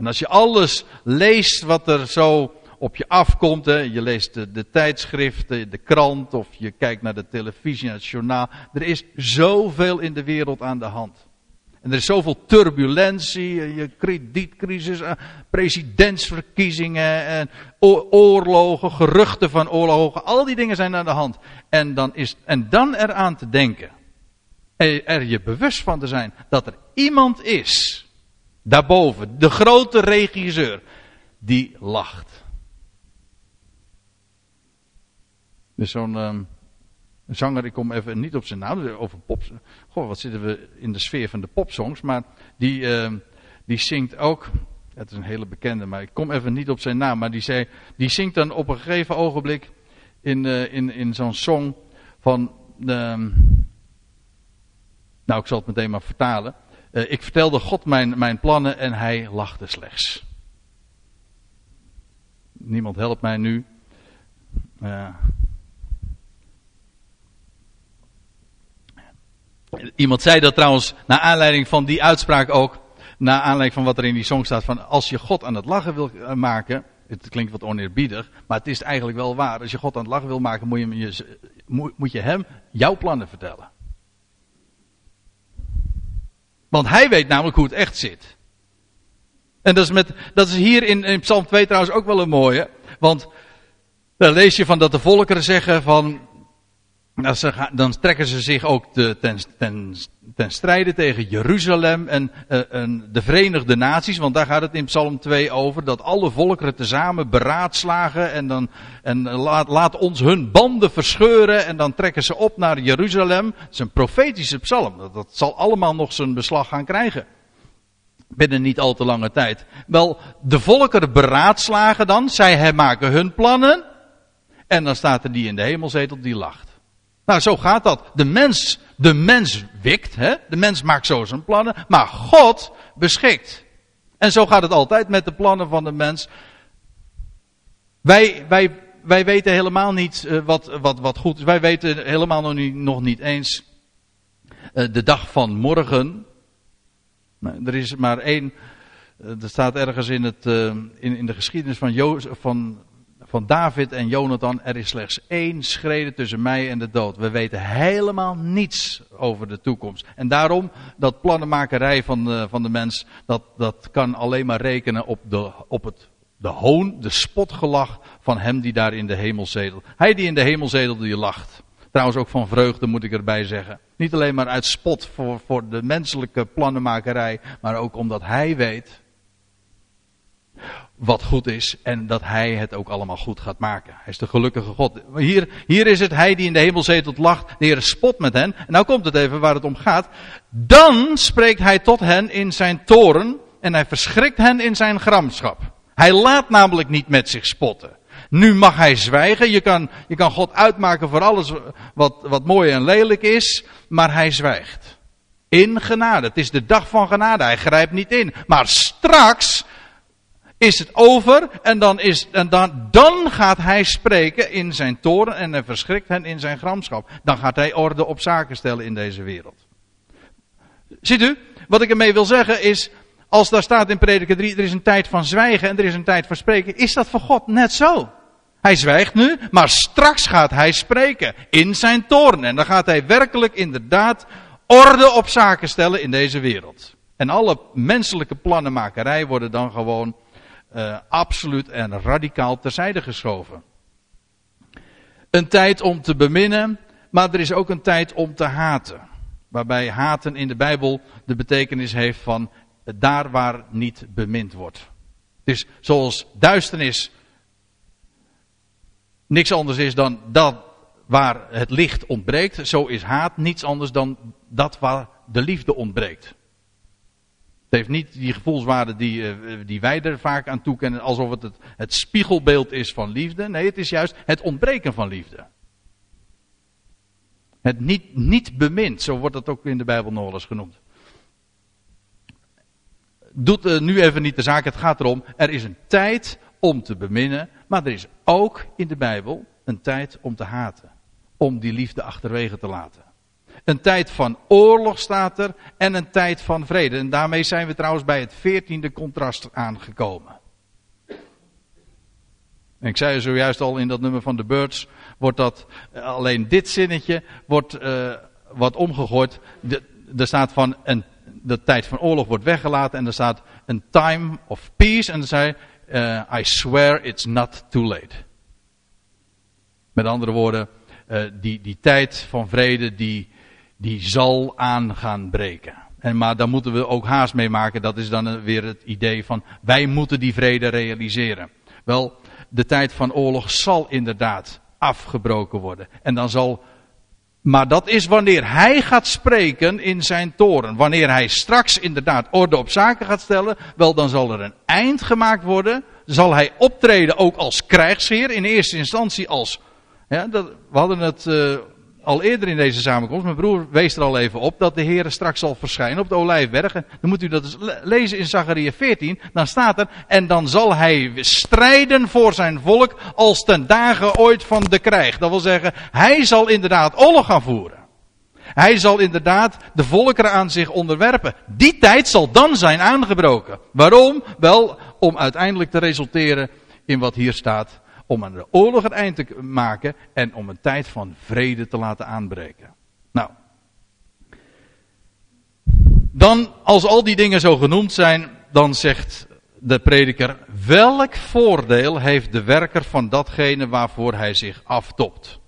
En 0.00 0.06
als 0.06 0.18
je 0.18 0.28
alles 0.28 0.84
leest 1.04 1.62
wat 1.62 1.88
er 1.88 2.06
zo 2.06 2.54
op 2.78 2.96
je 2.96 3.08
afkomt, 3.08 3.64
hè, 3.64 3.78
je 3.78 4.02
leest 4.02 4.34
de, 4.34 4.70
tijdschriften, 4.70 5.70
de 5.70 5.78
krant 5.78 6.34
of 6.34 6.46
je 6.50 6.70
kijkt 6.70 7.02
naar 7.02 7.14
de 7.14 7.28
televisie, 7.28 7.86
naar 7.86 7.94
het 7.94 8.06
journaal. 8.06 8.48
Er 8.72 8.82
is 8.82 9.04
zoveel 9.16 9.98
in 9.98 10.12
de 10.12 10.24
wereld 10.24 10.62
aan 10.62 10.78
de 10.78 10.84
hand. 10.84 11.26
En 11.82 11.90
er 11.90 11.96
is 11.96 12.04
zoveel 12.04 12.44
turbulentie, 12.46 13.60
eh, 13.60 13.76
je 13.76 13.88
kredietcrisis, 13.88 15.00
eh, 15.00 15.12
presidentsverkiezingen, 15.50 17.26
en 17.26 17.50
oorlogen, 18.10 18.90
geruchten 18.90 19.50
van 19.50 19.70
oorlogen. 19.70 20.24
Al 20.24 20.44
die 20.44 20.56
dingen 20.56 20.76
zijn 20.76 20.96
aan 20.96 21.04
de 21.04 21.10
hand. 21.10 21.38
En 21.68 21.94
dan, 21.94 22.14
is, 22.14 22.36
en 22.44 22.66
dan 22.70 22.94
eraan 22.94 23.36
te 23.36 23.48
denken, 23.48 23.90
er 25.04 25.22
je 25.22 25.40
bewust 25.40 25.82
van 25.82 25.98
te 25.98 26.06
zijn 26.06 26.34
dat 26.48 26.66
er 26.66 26.74
iemand 26.94 27.44
is, 27.44 28.04
daarboven, 28.62 29.38
de 29.38 29.50
grote 29.50 30.00
regisseur, 30.00 30.82
die 31.38 31.76
lacht. 31.78 32.44
Dus 35.74 35.90
zo'n... 35.90 36.16
Um, 36.16 36.48
een 37.30 37.36
zanger, 37.36 37.64
ik 37.64 37.72
kom 37.72 37.92
even 37.92 38.20
niet 38.20 38.34
op 38.34 38.44
zijn 38.44 38.58
naam, 38.58 38.88
over 38.88 39.18
pop. 39.18 39.42
Goh, 39.88 40.06
wat 40.06 40.18
zitten 40.18 40.42
we 40.42 40.68
in 40.76 40.92
de 40.92 40.98
sfeer 40.98 41.28
van 41.28 41.40
de 41.40 41.46
popsongs. 41.46 42.00
Maar 42.00 42.22
die, 42.56 42.80
uh, 42.80 43.12
die 43.64 43.78
zingt 43.78 44.16
ook. 44.16 44.50
Het 44.94 45.10
is 45.10 45.16
een 45.16 45.22
hele 45.22 45.46
bekende, 45.46 45.86
maar 45.86 46.02
ik 46.02 46.10
kom 46.12 46.30
even 46.30 46.52
niet 46.52 46.70
op 46.70 46.80
zijn 46.80 46.96
naam. 46.96 47.18
Maar 47.18 47.30
die, 47.30 47.40
zei, 47.40 47.68
die 47.96 48.08
zingt 48.08 48.34
dan 48.34 48.50
op 48.50 48.68
een 48.68 48.76
gegeven 48.76 49.16
ogenblik 49.16 49.70
in, 50.20 50.44
uh, 50.44 50.72
in, 50.72 50.90
in 50.90 51.14
zo'n 51.14 51.34
song 51.34 51.74
van. 52.18 52.52
Uh, 52.78 52.86
nou, 55.24 55.40
ik 55.40 55.46
zal 55.46 55.58
het 55.58 55.66
meteen 55.66 55.90
maar 55.90 56.02
vertalen. 56.02 56.54
Uh, 56.92 57.10
ik 57.10 57.22
vertelde 57.22 57.58
God 57.58 57.84
mijn, 57.84 58.18
mijn 58.18 58.40
plannen 58.40 58.78
en 58.78 58.92
hij 58.92 59.28
lachte 59.30 59.66
slechts. 59.66 60.24
Niemand 62.52 62.96
helpt 62.96 63.22
mij 63.22 63.36
nu. 63.36 63.64
Uh, 64.82 65.08
Iemand 69.96 70.22
zei 70.22 70.40
dat 70.40 70.54
trouwens, 70.54 70.94
naar 71.06 71.18
aanleiding 71.18 71.68
van 71.68 71.84
die 71.84 72.02
uitspraak 72.02 72.54
ook, 72.54 72.80
naar 73.18 73.40
aanleiding 73.40 73.72
van 73.72 73.84
wat 73.84 73.98
er 73.98 74.04
in 74.04 74.14
die 74.14 74.24
song 74.24 74.44
staat, 74.44 74.64
van 74.64 74.88
als 74.88 75.08
je 75.08 75.18
God 75.18 75.44
aan 75.44 75.54
het 75.54 75.64
lachen 75.64 75.94
wil 75.94 76.10
eh, 76.10 76.32
maken, 76.32 76.84
het 77.06 77.28
klinkt 77.28 77.52
wat 77.52 77.62
oneerbiedig, 77.62 78.30
maar 78.46 78.58
het 78.58 78.66
is 78.66 78.82
eigenlijk 78.82 79.16
wel 79.16 79.36
waar. 79.36 79.60
Als 79.60 79.70
je 79.70 79.78
God 79.78 79.96
aan 79.96 80.02
het 80.02 80.10
lachen 80.10 80.28
wil 80.28 80.38
maken, 80.38 80.68
moet 80.68 80.78
je, 80.78 81.24
moet 81.96 82.12
je 82.12 82.20
hem 82.20 82.46
jouw 82.70 82.96
plannen 82.96 83.28
vertellen. 83.28 83.70
Want 86.70 86.88
hij 86.88 87.08
weet 87.08 87.28
namelijk 87.28 87.56
hoe 87.56 87.64
het 87.64 87.74
echt 87.74 87.96
zit. 87.96 88.36
En 89.62 89.74
dat 89.74 89.84
is, 89.84 89.90
met, 89.90 90.12
dat 90.34 90.48
is 90.48 90.54
hier 90.56 90.82
in, 90.82 91.04
in 91.04 91.20
Psalm 91.20 91.46
2 91.46 91.66
trouwens 91.66 91.92
ook 91.92 92.04
wel 92.06 92.20
een 92.20 92.28
mooie. 92.28 92.70
Want 92.98 93.28
dan 94.16 94.32
lees 94.32 94.56
je 94.56 94.66
van 94.66 94.78
dat 94.78 94.92
de 94.92 94.98
volkeren 94.98 95.42
zeggen 95.42 95.82
van 95.82 96.20
dan 97.72 97.92
trekken 98.00 98.26
ze 98.26 98.40
zich 98.40 98.64
ook 98.64 98.84
ten, 98.92 99.18
ten, 99.58 99.94
ten, 100.34 100.50
strijde 100.50 100.94
tegen 100.94 101.24
Jeruzalem 101.24 102.08
en, 102.08 102.30
uh, 102.48 102.60
en, 102.70 103.08
de 103.12 103.22
Verenigde 103.22 103.76
Naties, 103.76 104.18
want 104.18 104.34
daar 104.34 104.46
gaat 104.46 104.62
het 104.62 104.74
in 104.74 104.84
Psalm 104.84 105.18
2 105.18 105.50
over, 105.50 105.84
dat 105.84 106.02
alle 106.02 106.30
volkeren 106.30 106.74
tezamen 106.74 107.30
beraadslagen 107.30 108.32
en, 108.32 108.46
dan, 108.46 108.68
en 109.02 109.22
laat, 109.28 109.98
ons 109.98 110.20
hun 110.20 110.50
banden 110.50 110.90
verscheuren 110.90 111.66
en 111.66 111.76
dan 111.76 111.94
trekken 111.94 112.22
ze 112.22 112.36
op 112.36 112.56
naar 112.56 112.80
Jeruzalem. 112.80 113.54
Het 113.56 113.72
is 113.72 113.78
een 113.78 113.90
profetische 113.90 114.58
psalm, 114.58 114.98
dat, 114.98 115.14
dat 115.14 115.28
zal 115.30 115.56
allemaal 115.56 115.94
nog 115.94 116.12
zijn 116.12 116.34
beslag 116.34 116.68
gaan 116.68 116.84
krijgen. 116.84 117.26
Binnen 118.28 118.62
niet 118.62 118.80
al 118.80 118.94
te 118.94 119.04
lange 119.04 119.30
tijd. 119.30 119.66
Wel, 119.86 120.18
de 120.42 120.60
volkeren 120.60 121.12
beraadslagen 121.12 122.06
dan, 122.06 122.28
zij 122.28 122.72
maken 122.72 123.12
hun 123.12 123.34
plannen, 123.34 123.84
en 124.70 124.84
dan 124.84 124.96
staat 124.96 125.24
er 125.24 125.32
die 125.32 125.46
in 125.46 125.56
de 125.56 125.62
hemelzetel 125.62 126.20
die 126.20 126.34
lacht. 126.34 126.69
Nou, 127.30 127.42
zo 127.42 127.56
gaat 127.56 127.84
dat. 127.84 128.10
De 128.14 128.24
mens, 128.24 128.78
de 128.96 129.14
mens 129.14 129.64
wikt, 129.82 130.16
hè? 130.16 130.34
de 130.48 130.56
mens 130.56 130.82
maakt 130.82 131.06
zo 131.06 131.24
zijn 131.24 131.44
plannen, 131.44 131.74
maar 131.88 132.06
God 132.06 132.72
beschikt. 132.94 133.64
En 134.18 134.32
zo 134.32 134.46
gaat 134.46 134.62
het 134.62 134.72
altijd 134.72 135.08
met 135.08 135.24
de 135.24 135.32
plannen 135.32 135.68
van 135.68 135.84
de 135.84 135.92
mens. 135.92 136.28
Wij, 138.00 138.46
wij, 138.48 138.78
wij 139.02 139.24
weten 139.24 139.52
helemaal 139.52 139.92
niet 139.92 140.24
uh, 140.26 140.44
wat, 140.44 140.78
wat, 140.80 141.00
wat 141.00 141.18
goed 141.18 141.38
is. 141.38 141.44
Wij 141.44 141.60
weten 141.60 142.06
helemaal 142.06 142.40
nog 142.40 142.54
niet, 142.54 142.74
nog 142.74 143.00
niet 143.00 143.18
eens 143.18 143.64
uh, 144.74 144.92
de 144.92 145.02
dag 145.02 145.30
van 145.30 145.54
morgen. 145.56 146.26
Nou, 147.38 147.64
er 147.64 147.74
is 147.74 147.96
maar 147.96 148.18
één. 148.18 148.52
Uh, 149.20 149.42
er 149.42 149.48
staat 149.48 149.76
ergens 149.76 150.08
in, 150.08 150.22
het, 150.22 150.46
in, 150.46 151.16
in 151.16 151.26
de 151.26 151.34
geschiedenis 151.34 151.78
van, 151.78 151.92
jo 151.92 152.18
van 152.40 152.78
van 153.30 153.46
David 153.46 153.92
en 153.92 154.08
Jonathan, 154.08 154.60
er 154.62 154.76
is 154.76 154.88
slechts 154.88 155.26
één 155.26 155.62
schrede 155.62 156.14
tussen 156.14 156.42
mij 156.42 156.70
en 156.70 156.78
de 156.78 156.90
dood. 156.90 157.16
We 157.16 157.30
weten 157.30 157.60
helemaal 157.60 158.34
niets 158.34 159.02
over 159.18 159.48
de 159.48 159.60
toekomst. 159.60 160.06
En 160.16 160.28
daarom, 160.28 160.70
dat 160.96 161.20
plannenmakerij 161.20 162.02
van 162.02 162.24
de, 162.24 162.46
van 162.50 162.62
de 162.62 162.68
mens, 162.68 163.06
dat, 163.26 163.42
dat 163.56 163.88
kan 163.90 164.14
alleen 164.14 164.46
maar 164.46 164.60
rekenen 164.60 165.06
op, 165.06 165.18
de, 165.28 165.50
op 165.68 165.84
het, 165.84 166.08
de 166.36 166.48
hoon, 166.48 166.96
de 167.00 167.08
spotgelach 167.08 168.00
van 168.20 168.38
hem 168.38 168.60
die 168.60 168.72
daar 168.72 168.94
in 168.94 169.06
de 169.06 169.16
hemel 169.16 169.46
zedelt. 169.46 169.84
Hij 169.96 170.14
die 170.14 170.26
in 170.26 170.34
de 170.34 170.42
hemel 170.42 170.68
zedelt, 170.68 171.00
die 171.00 171.16
lacht. 171.16 171.62
Trouwens 171.90 172.18
ook 172.18 172.28
van 172.28 172.48
vreugde 172.48 172.86
moet 172.86 173.04
ik 173.04 173.12
erbij 173.12 173.44
zeggen. 173.44 173.80
Niet 173.96 174.14
alleen 174.14 174.34
maar 174.34 174.48
uit 174.48 174.64
spot 174.64 175.06
voor, 175.06 175.40
voor 175.46 175.68
de 175.68 175.82
menselijke 175.82 176.44
plannenmakerij, 176.44 177.40
maar 177.60 177.76
ook 177.76 177.96
omdat 177.96 178.22
hij 178.22 178.56
weet 178.56 179.00
wat 181.00 181.22
goed 181.22 181.46
is 181.46 181.76
en 181.82 182.06
dat 182.06 182.20
hij 182.24 182.54
het 182.54 182.74
ook 182.74 182.88
allemaal 182.88 183.16
goed 183.16 183.40
gaat 183.40 183.58
maken. 183.58 183.92
Hij 183.96 184.12
is 184.12 184.18
de 184.18 184.26
gelukkige 184.26 184.72
God. 184.72 185.00
Hier, 185.16 185.48
hier 185.66 185.86
is 185.86 186.00
het 186.00 186.10
hij 186.10 186.34
die 186.34 186.46
in 186.46 186.52
de 186.52 186.58
hemel 186.58 186.82
zetelt 186.82 187.18
lacht, 187.18 187.48
de 187.58 187.66
Heer 187.66 187.82
spot 187.82 188.18
met 188.18 188.32
hen. 188.32 188.56
En 188.56 188.66
nou 188.68 188.84
komt 188.84 189.04
het 189.04 189.14
even 189.14 189.40
waar 189.40 189.54
het 189.54 189.64
om 189.64 189.76
gaat. 189.76 190.08
Dan 190.50 191.10
spreekt 191.16 191.60
hij 191.60 191.78
tot 191.78 192.00
hen 192.00 192.30
in 192.30 192.52
zijn 192.52 192.84
toren 192.84 193.36
en 193.60 193.74
hij 193.74 193.86
verschrikt 193.86 194.36
hen 194.36 194.60
in 194.60 194.76
zijn 194.76 195.00
gramschap. 195.00 195.58
Hij 195.94 196.12
laat 196.12 196.50
namelijk 196.50 196.88
niet 196.88 197.08
met 197.08 197.28
zich 197.28 197.46
spotten. 197.46 197.96
Nu 198.30 198.54
mag 198.54 198.76
hij 198.76 198.96
zwijgen. 198.96 199.50
Je 199.50 199.60
kan, 199.60 199.90
je 200.08 200.16
kan 200.16 200.30
God 200.30 200.52
uitmaken 200.52 201.08
voor 201.08 201.20
alles 201.20 201.52
wat, 201.94 202.14
wat 202.22 202.44
mooi 202.44 202.70
en 202.70 202.84
lelijk 202.84 203.22
is, 203.22 203.64
maar 203.88 204.12
hij 204.12 204.30
zwijgt. 204.30 204.98
In 205.48 205.80
genade. 205.80 206.26
Het 206.26 206.36
is 206.36 206.50
de 206.50 206.66
dag 206.66 206.88
van 206.88 207.08
genade. 207.08 207.44
Hij 207.44 207.56
grijpt 207.56 207.92
niet 207.92 208.12
in. 208.12 208.34
Maar 208.46 208.66
straks 208.66 209.64
is 210.60 210.78
het 210.78 210.94
over 210.94 211.48
en 211.62 211.78
dan, 211.78 212.00
is, 212.00 212.28
en 212.30 212.48
dan, 212.48 212.88
dan 212.90 213.30
gaat 213.30 213.56
hij 213.56 213.82
spreken 213.82 214.52
in 214.52 214.72
zijn 214.72 215.00
toren 215.00 215.36
en 215.36 215.64
verschrikt 215.64 216.08
hen 216.08 216.24
in 216.24 216.40
zijn 216.40 216.58
gramschap. 216.58 217.10
Dan 217.22 217.38
gaat 217.38 217.56
hij 217.56 217.74
orde 217.74 218.06
op 218.06 218.20
zaken 218.20 218.56
stellen 218.56 218.84
in 218.84 218.94
deze 218.94 219.22
wereld. 219.22 219.66
Ziet 221.00 221.22
u, 221.22 221.38
wat 221.68 221.82
ik 221.82 221.90
ermee 221.90 222.12
wil 222.12 222.24
zeggen 222.24 222.62
is, 222.62 222.90
als 223.28 223.50
daar 223.50 223.62
staat 223.62 223.90
in 223.90 223.98
Prediker 223.98 224.36
3, 224.36 224.52
er 224.52 224.64
is 224.64 224.72
een 224.72 224.82
tijd 224.82 225.08
van 225.08 225.24
zwijgen 225.24 225.68
en 225.68 225.78
er 225.78 225.84
is 225.84 225.94
een 225.94 226.04
tijd 226.04 226.26
van 226.26 226.36
spreken, 226.36 226.76
is 226.76 226.92
dat 226.92 227.06
voor 227.06 227.20
God 227.20 227.46
net 227.46 227.72
zo. 227.72 228.10
Hij 228.60 228.76
zwijgt 228.76 229.14
nu, 229.14 229.38
maar 229.50 229.68
straks 229.68 230.26
gaat 230.26 230.50
hij 230.50 230.72
spreken 230.72 231.34
in 231.50 231.74
zijn 231.74 232.06
toren. 232.06 232.44
En 232.44 232.56
dan 232.56 232.64
gaat 232.64 232.86
hij 232.86 233.06
werkelijk 233.06 233.54
inderdaad 233.54 234.26
orde 234.66 235.10
op 235.10 235.28
zaken 235.28 235.68
stellen 235.68 236.02
in 236.02 236.10
deze 236.10 236.40
wereld. 236.40 236.94
En 237.16 237.30
alle 237.30 237.60
menselijke 237.74 238.34
plannenmakerij 238.34 239.26
worden 239.26 239.50
dan 239.50 239.70
gewoon 239.70 240.14
uh, 240.76 240.98
absoluut 241.08 241.68
en 241.68 242.00
radicaal 242.00 242.58
terzijde 242.58 243.02
geschoven. 243.02 243.62
Een 245.30 245.48
tijd 245.48 245.80
om 245.80 246.02
te 246.02 246.16
beminnen, 246.16 246.78
maar 247.10 247.34
er 247.34 247.40
is 247.40 247.52
ook 247.52 247.70
een 247.70 247.82
tijd 247.82 248.12
om 248.12 248.34
te 248.34 248.44
haten. 248.44 249.08
Waarbij 249.48 249.90
haten 249.90 250.36
in 250.36 250.48
de 250.48 250.56
Bijbel 250.56 251.00
de 251.24 251.36
betekenis 251.36 251.92
heeft 251.92 252.20
van 252.20 252.50
daar 252.84 253.30
waar 253.30 253.64
niet 253.70 254.06
bemind 254.08 254.52
wordt. 254.52 254.90
Dus 255.44 255.66
zoals 255.80 256.26
duisternis 256.34 257.10
niks 259.26 259.52
anders 259.52 259.78
is 259.78 259.94
dan 259.94 260.20
dat 260.26 260.56
waar 261.06 261.46
het 261.50 261.70
licht 261.70 262.06
ontbreekt, 262.06 262.68
zo 262.68 262.86
is 262.86 263.02
haat 263.02 263.36
niets 263.36 263.64
anders 263.64 263.92
dan 263.92 264.18
dat 264.48 264.78
waar 264.78 265.08
de 265.26 265.42
liefde 265.42 265.74
ontbreekt. 265.74 266.34
Het 267.70 267.78
heeft 267.78 267.88
niet 267.88 268.12
die 268.12 268.32
gevoelswaarde 268.32 268.96
die, 268.96 269.30
eh, 269.30 269.58
die 269.66 269.80
wij 269.80 270.00
er 270.00 270.18
vaak 270.18 270.48
aan 270.48 270.62
toekennen, 270.62 271.00
alsof 271.00 271.30
het, 271.30 271.58
het 271.62 271.94
spiegelbeeld 271.94 272.72
is 272.72 272.92
van 272.92 273.10
liefde. 273.10 273.48
Nee, 273.48 273.66
het 273.66 273.78
is 273.78 273.88
juist 273.88 274.14
het 274.26 274.40
ontbreken 274.40 274.94
van 274.94 275.08
liefde. 275.08 275.46
Het 277.60 277.80
niet, 277.80 278.16
niet 278.16 278.58
bemind, 278.58 279.02
zo 279.02 279.18
wordt 279.18 279.34
dat 279.34 279.48
ook 279.48 279.66
in 279.66 279.78
de 279.78 279.84
Bijbel 279.84 280.12
nog 280.12 280.32
eens 280.32 280.44
genoemd. 280.44 280.80
Doet 283.32 283.66
uh, 283.66 283.80
nu 283.80 284.02
even 284.02 284.22
niet 284.22 284.36
de 284.36 284.42
zaak, 284.42 284.64
het 284.64 284.76
gaat 284.76 285.00
erom, 285.00 285.24
er 285.36 285.50
is 285.50 285.64
een 285.64 285.76
tijd 285.86 286.38
om 286.58 286.82
te 286.82 286.96
beminnen, 286.96 287.48
maar 287.66 287.86
er 287.86 287.92
is 287.92 288.06
ook 288.24 288.66
in 288.76 288.88
de 288.88 288.96
Bijbel 288.96 289.44
een 289.64 289.80
tijd 289.80 290.18
om 290.20 290.34
te 290.34 290.44
haten. 290.44 290.90
Om 291.36 291.58
die 291.58 291.72
liefde 291.72 292.02
achterwege 292.02 292.58
te 292.58 292.66
laten. 292.66 293.09
Een 293.64 293.80
tijd 293.80 294.10
van 294.10 294.38
oorlog 294.48 294.98
staat 294.98 295.38
er 295.38 295.54
en 295.76 295.94
een 295.94 296.10
tijd 296.10 296.42
van 296.42 296.66
vrede. 296.66 296.98
En 296.98 297.10
daarmee 297.10 297.42
zijn 297.42 297.66
we 297.66 297.74
trouwens 297.74 298.04
bij 298.04 298.20
het 298.20 298.34
veertiende 298.34 298.92
contrast 298.92 299.48
aangekomen. 299.52 300.38
En 302.80 302.88
ik 302.88 302.96
zei 302.96 303.20
zojuist 303.20 303.60
al 303.60 303.78
in 303.78 303.88
dat 303.88 304.00
nummer 304.00 304.22
van 304.22 304.36
de 304.36 304.44
Birds, 304.44 304.88
wordt 305.18 305.36
dat, 305.36 305.66
eh, 305.92 306.02
alleen 306.02 306.48
dit 306.48 306.68
zinnetje 306.68 307.22
wordt 307.46 307.82
uh, 307.82 308.12
wat 308.52 308.76
omgegooid. 308.76 309.40
Er 310.16 310.26
staat 310.26 310.52
van 310.52 310.76
een, 310.84 311.04
de 311.42 311.62
tijd 311.62 311.86
van 311.86 311.98
oorlog 311.98 312.26
wordt 312.26 312.44
weggelaten 312.44 312.98
en 312.98 313.06
er 313.06 313.12
staat 313.12 313.42
een 313.66 313.82
time 313.90 314.38
of 314.46 314.70
peace. 314.76 315.12
En 315.12 315.18
dan 315.18 315.28
zei 315.28 315.54
uh, 315.88 316.22
I 316.38 316.44
swear 316.44 317.04
it's 317.04 317.24
not 317.24 317.64
too 317.70 317.84
late. 317.84 318.14
Met 319.92 320.06
andere 320.06 320.32
woorden, 320.32 320.68
die, 321.40 321.60
die 321.60 321.78
tijd 321.80 322.18
van 322.28 322.48
vrede 322.48 322.94
die, 322.94 323.28
die 323.80 324.00
zal 324.00 324.52
aan 324.56 324.96
gaan 324.96 325.30
breken. 325.30 325.74
En, 325.98 326.16
maar 326.16 326.36
daar 326.36 326.48
moeten 326.48 326.72
we 326.72 326.86
ook 326.86 327.06
haast 327.06 327.34
mee 327.34 327.50
maken. 327.50 327.82
Dat 327.82 327.96
is 327.96 328.08
dan 328.08 328.42
weer 328.42 328.64
het 328.64 328.82
idee 328.84 329.24
van 329.24 329.42
wij 329.62 329.86
moeten 329.86 330.20
die 330.20 330.34
vrede 330.34 330.68
realiseren. 330.68 331.50
Wel, 331.84 332.20
de 332.48 332.64
tijd 332.64 332.92
van 332.92 333.12
oorlog 333.12 333.50
zal 333.50 333.86
inderdaad 333.88 334.60
afgebroken 334.78 335.58
worden. 335.58 335.88
En 336.02 336.14
dan 336.14 336.28
zal 336.28 336.62
maar 337.40 337.68
dat 337.68 337.88
is 337.88 338.06
wanneer 338.06 338.52
hij 338.52 338.82
gaat 338.82 339.06
spreken 339.06 339.78
in 339.78 340.02
zijn 340.02 340.34
toren. 340.36 340.76
Wanneer 340.76 341.10
hij 341.10 341.28
straks 341.28 341.78
inderdaad 341.78 342.28
orde 342.30 342.56
op 342.56 342.70
zaken 342.70 343.06
gaat 343.06 343.20
stellen, 343.20 343.56
wel 343.76 343.94
dan 343.94 344.08
zal 344.08 344.32
er 344.32 344.40
een 344.40 344.54
eind 344.66 345.02
gemaakt 345.02 345.44
worden. 345.44 345.84
Zal 346.04 346.34
hij 346.34 346.52
optreden 346.58 347.16
ook 347.16 347.36
als 347.36 347.66
krijgsheer, 347.66 348.30
in 348.30 348.44
eerste 348.44 348.76
instantie 348.76 349.28
als. 349.28 349.60
Ja, 350.08 350.26
dat, 350.26 350.46
we 350.70 350.78
hadden 350.78 350.98
het 350.98 351.26
uh, 351.26 351.56
al 352.04 352.22
eerder 352.22 352.48
in 352.48 352.56
deze 352.56 352.80
samenkomst, 352.80 353.24
mijn 353.24 353.36
broer 353.36 353.66
wees 353.70 353.96
er 353.96 354.02
al 354.02 354.18
even 354.18 354.40
op, 354.40 354.58
dat 354.58 354.74
de 354.74 354.82
Heer 354.82 355.10
straks 355.10 355.40
zal 355.40 355.54
verschijnen 355.54 355.98
op 355.98 356.08
de 356.08 356.14
Olijfbergen. 356.14 356.86
Dan 357.00 357.10
moet 357.10 357.22
u 357.22 357.28
dat 357.28 357.58
lezen 357.82 358.18
in 358.18 358.26
Zachariah 358.26 358.72
14, 358.76 359.20
dan 359.32 359.46
staat 359.46 359.78
er, 359.78 359.88
en 360.06 360.26
dan 360.26 360.48
zal 360.48 360.74
hij 360.74 361.12
strijden 361.16 362.08
voor 362.08 362.32
zijn 362.32 362.60
volk 362.60 362.98
als 363.14 363.40
ten 363.44 363.66
dagen 363.66 364.16
ooit 364.16 364.44
van 364.44 364.64
de 364.64 364.78
krijg. 364.78 365.18
Dat 365.18 365.30
wil 365.30 365.40
zeggen, 365.40 365.72
hij 365.90 366.24
zal 366.24 366.48
inderdaad 366.48 367.00
oorlog 367.00 367.26
gaan 367.26 367.42
voeren. 367.42 367.78
Hij 368.40 368.76
zal 368.76 368.98
inderdaad 368.98 369.56
de 369.74 369.84
volkeren 369.84 370.32
aan 370.32 370.50
zich 370.50 370.70
onderwerpen. 370.70 371.34
Die 371.46 371.78
tijd 371.78 372.08
zal 372.08 372.30
dan 372.30 372.56
zijn 372.56 372.80
aangebroken. 372.80 373.58
Waarom? 373.72 374.22
Wel, 374.38 374.78
om 374.98 375.18
uiteindelijk 375.18 375.70
te 375.70 375.78
resulteren 375.78 376.50
in 376.86 376.98
wat 376.98 377.14
hier 377.14 377.32
staat 377.32 377.80
om 378.10 378.24
aan 378.24 378.32
de 378.32 378.46
oorlog 378.50 378.82
het 378.82 378.92
eind 378.92 379.16
te 379.16 379.26
maken 379.40 379.94
en 380.12 380.34
om 380.34 380.48
een 380.48 380.60
tijd 380.60 380.88
van 380.88 381.14
vrede 381.18 381.66
te 381.66 381.76
laten 381.76 382.06
aanbreken. 382.06 382.74
Nou, 383.12 383.30
dan 386.12 386.52
als 386.64 386.86
al 386.86 387.04
die 387.04 387.16
dingen 387.16 387.40
zo 387.40 387.56
genoemd 387.56 387.92
zijn, 387.92 388.28
dan 388.52 388.74
zegt 388.74 389.26
de 389.58 389.78
prediker, 389.78 390.38
welk 390.66 391.16
voordeel 391.16 391.98
heeft 391.98 392.32
de 392.32 392.42
werker 392.42 392.84
van 392.84 393.08
datgene 393.08 393.68
waarvoor 393.68 394.14
hij 394.14 394.34
zich 394.34 394.62
aftopt? 394.64 395.40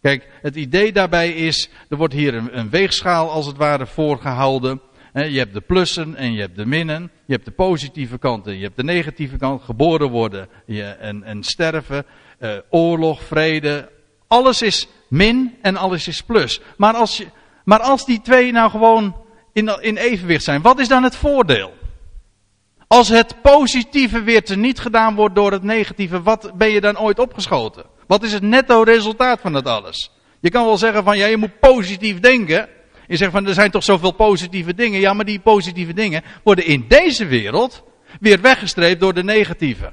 Kijk, 0.00 0.28
het 0.42 0.56
idee 0.56 0.92
daarbij 0.92 1.32
is, 1.32 1.70
er 1.88 1.96
wordt 1.96 2.14
hier 2.14 2.34
een, 2.34 2.58
een 2.58 2.70
weegschaal 2.70 3.30
als 3.30 3.46
het 3.46 3.56
ware 3.56 3.86
voorgehouden. 3.86 4.80
Je 5.12 5.38
hebt 5.38 5.54
de 5.54 5.60
plussen 5.60 6.16
en 6.16 6.32
je 6.32 6.40
hebt 6.40 6.56
de 6.56 6.66
minnen. 6.66 7.10
Je 7.26 7.32
hebt 7.32 7.44
de 7.44 7.50
positieve 7.50 8.18
kant 8.18 8.46
en 8.46 8.56
je 8.56 8.62
hebt 8.62 8.76
de 8.76 8.84
negatieve 8.84 9.36
kant. 9.36 9.62
Geboren 9.62 10.10
worden 10.10 10.48
en, 11.00 11.22
en 11.22 11.42
sterven. 11.42 12.06
Uh, 12.40 12.56
oorlog, 12.70 13.22
vrede. 13.22 13.88
Alles 14.26 14.62
is 14.62 14.88
min 15.08 15.56
en 15.62 15.76
alles 15.76 16.08
is 16.08 16.22
plus. 16.22 16.60
Maar 16.76 16.94
als, 16.94 17.16
je, 17.16 17.26
maar 17.64 17.80
als 17.80 18.06
die 18.06 18.20
twee 18.20 18.52
nou 18.52 18.70
gewoon 18.70 19.16
in, 19.52 19.96
evenwicht 19.96 20.44
zijn, 20.44 20.62
wat 20.62 20.78
is 20.78 20.88
dan 20.88 21.02
het 21.02 21.16
voordeel? 21.16 21.72
Als 22.86 23.08
het 23.08 23.42
positieve 23.42 24.22
weer 24.22 24.44
teniet 24.44 24.80
gedaan 24.80 25.14
wordt 25.14 25.34
door 25.34 25.52
het 25.52 25.62
negatieve, 25.62 26.22
wat 26.22 26.52
ben 26.54 26.70
je 26.70 26.80
dan 26.80 26.98
ooit 26.98 27.18
opgeschoten? 27.18 27.84
Wat 28.06 28.22
is 28.22 28.32
het 28.32 28.42
netto 28.42 28.82
resultaat 28.82 29.40
van 29.40 29.52
dat 29.52 29.66
alles? 29.66 30.10
Je 30.40 30.50
kan 30.50 30.64
wel 30.64 30.76
zeggen 30.76 31.04
van 31.04 31.18
ja, 31.18 31.26
je 31.26 31.36
moet 31.36 31.60
positief 31.60 32.20
denken. 32.20 32.68
Je 33.06 33.16
zegt 33.16 33.32
van 33.32 33.46
er 33.46 33.54
zijn 33.54 33.70
toch 33.70 33.84
zoveel 33.84 34.12
positieve 34.12 34.74
dingen. 34.74 35.00
Ja, 35.00 35.12
maar 35.12 35.24
die 35.24 35.40
positieve 35.40 35.92
dingen 35.92 36.22
worden 36.42 36.66
in 36.66 36.84
deze 36.88 37.26
wereld 37.26 37.84
weer 38.20 38.40
weggestreept 38.40 39.00
door 39.00 39.14
de 39.14 39.24
negatieve. 39.24 39.92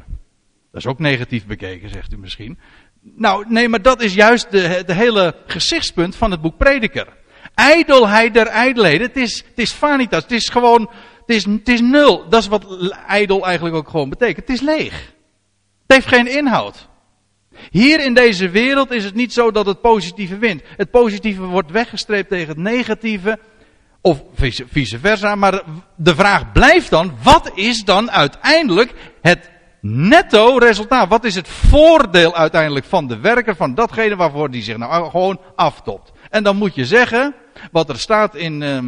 Dat 0.72 0.82
is 0.82 0.88
ook 0.88 1.00
negatief 1.00 1.46
bekeken, 1.46 1.90
zegt 1.90 2.14
u 2.14 2.18
misschien. 2.18 2.60
Nou, 3.02 3.46
nee, 3.48 3.70
maar 3.70 3.82
dat 3.82 4.02
is 4.02 4.14
juist 4.14 4.52
de, 4.52 4.60
het 4.60 4.92
hele 4.92 5.36
gezichtspunt 5.46 6.16
van 6.16 6.32
het 6.32 6.42
boek 6.42 6.58
Prediker. 6.58 7.08
Ijdelheid 7.56 8.34
der 8.34 8.48
ijdelheden. 8.48 9.08
Het 9.08 9.18
is, 9.18 9.44
het 9.48 9.58
is 9.60 9.72
vanitas. 9.72 10.22
Het 10.22 10.32
is 10.32 10.50
gewoon, 10.50 10.82
het 11.20 11.30
is, 11.36 11.46
het 11.46 11.68
is 11.68 11.82
nul. 11.82 12.30
Dat 12.30 12.42
is 12.42 12.48
wat 12.48 12.92
ijdel 13.08 13.46
eigenlijk 13.46 13.76
ook 13.76 13.90
gewoon 13.90 14.10
betekent. 14.10 14.48
Het 14.48 14.56
is 14.56 14.62
leeg. 14.62 15.14
Het 15.88 15.98
heeft 15.98 16.08
geen 16.08 16.28
inhoud. 16.38 16.88
Hier 17.70 18.06
in 18.06 18.14
deze 18.14 18.50
wereld 18.50 18.92
is 18.92 19.04
het 19.04 19.16
niet 19.16 19.34
zo 19.34 19.52
dat 19.52 19.66
het 19.66 19.82
positieve 19.82 20.38
wint. 20.38 20.62
Het 20.78 20.92
positieve 20.92 21.44
wordt 21.44 21.72
weggestreept 21.72 22.30
tegen 22.30 22.48
het 22.48 22.58
negatieve. 22.58 23.40
Of 24.02 24.24
vice 24.70 25.00
versa. 25.00 25.36
Maar 25.36 25.64
de 25.96 26.16
vraag 26.16 26.52
blijft 26.52 26.90
dan, 26.90 27.14
wat 27.24 27.52
is 27.56 27.84
dan 27.84 28.12
uiteindelijk 28.12 28.94
het 29.22 29.50
netto 29.82 30.58
resultaat? 30.58 31.10
Wat 31.10 31.24
is 31.24 31.36
het 31.36 31.48
voordeel 31.48 32.36
uiteindelijk 32.36 32.86
van 32.86 33.08
de 33.08 33.20
werker, 33.20 33.56
van 33.56 33.76
datgene 33.76 34.16
waarvoor 34.16 34.52
die 34.52 34.64
zich 34.64 34.78
nou 34.78 35.10
gewoon 35.10 35.40
aftopt? 35.56 36.12
En 36.30 36.44
dan 36.44 36.56
moet 36.56 36.76
je 36.76 36.86
zeggen, 36.86 37.36
wat 37.72 37.90
er 37.90 38.00
staat 38.00 38.36
in 38.36 38.62
uh, 38.62 38.80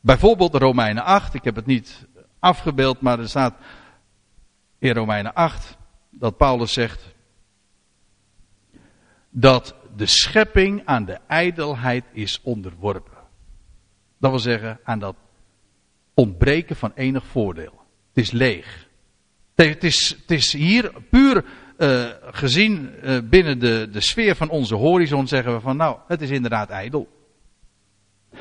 bijvoorbeeld 0.00 0.54
Romeinen 0.54 1.04
8. 1.04 1.34
Ik 1.34 1.44
heb 1.44 1.56
het 1.56 1.66
niet 1.66 2.06
afgebeeld, 2.38 3.00
maar 3.00 3.18
er 3.18 3.28
staat 3.28 3.54
in 4.78 4.94
Romeinen 4.94 5.34
8 5.34 5.76
dat 6.10 6.36
Paulus 6.36 6.72
zegt 6.72 7.13
dat 9.36 9.74
de 9.96 10.06
schepping 10.06 10.82
aan 10.84 11.04
de 11.04 11.18
ijdelheid 11.26 12.04
is 12.12 12.40
onderworpen. 12.42 13.18
Dat 14.18 14.30
wil 14.30 14.40
zeggen 14.40 14.80
aan 14.84 14.98
dat 14.98 15.16
ontbreken 16.14 16.76
van 16.76 16.92
enig 16.94 17.26
voordeel. 17.26 17.82
Het 18.08 18.24
is 18.24 18.30
leeg. 18.30 18.88
Het 19.54 19.84
is, 19.84 20.16
het 20.20 20.30
is 20.30 20.52
hier 20.52 20.92
puur 21.10 21.44
uh, 21.78 22.04
gezien 22.20 22.94
uh, 23.02 23.18
binnen 23.24 23.58
de, 23.58 23.88
de 23.92 24.00
sfeer 24.00 24.36
van 24.36 24.48
onze 24.48 24.74
horizon 24.74 25.26
zeggen 25.26 25.54
we 25.54 25.60
van 25.60 25.76
nou, 25.76 25.98
het 26.08 26.20
is 26.20 26.30
inderdaad 26.30 26.68
ijdel. 26.70 27.08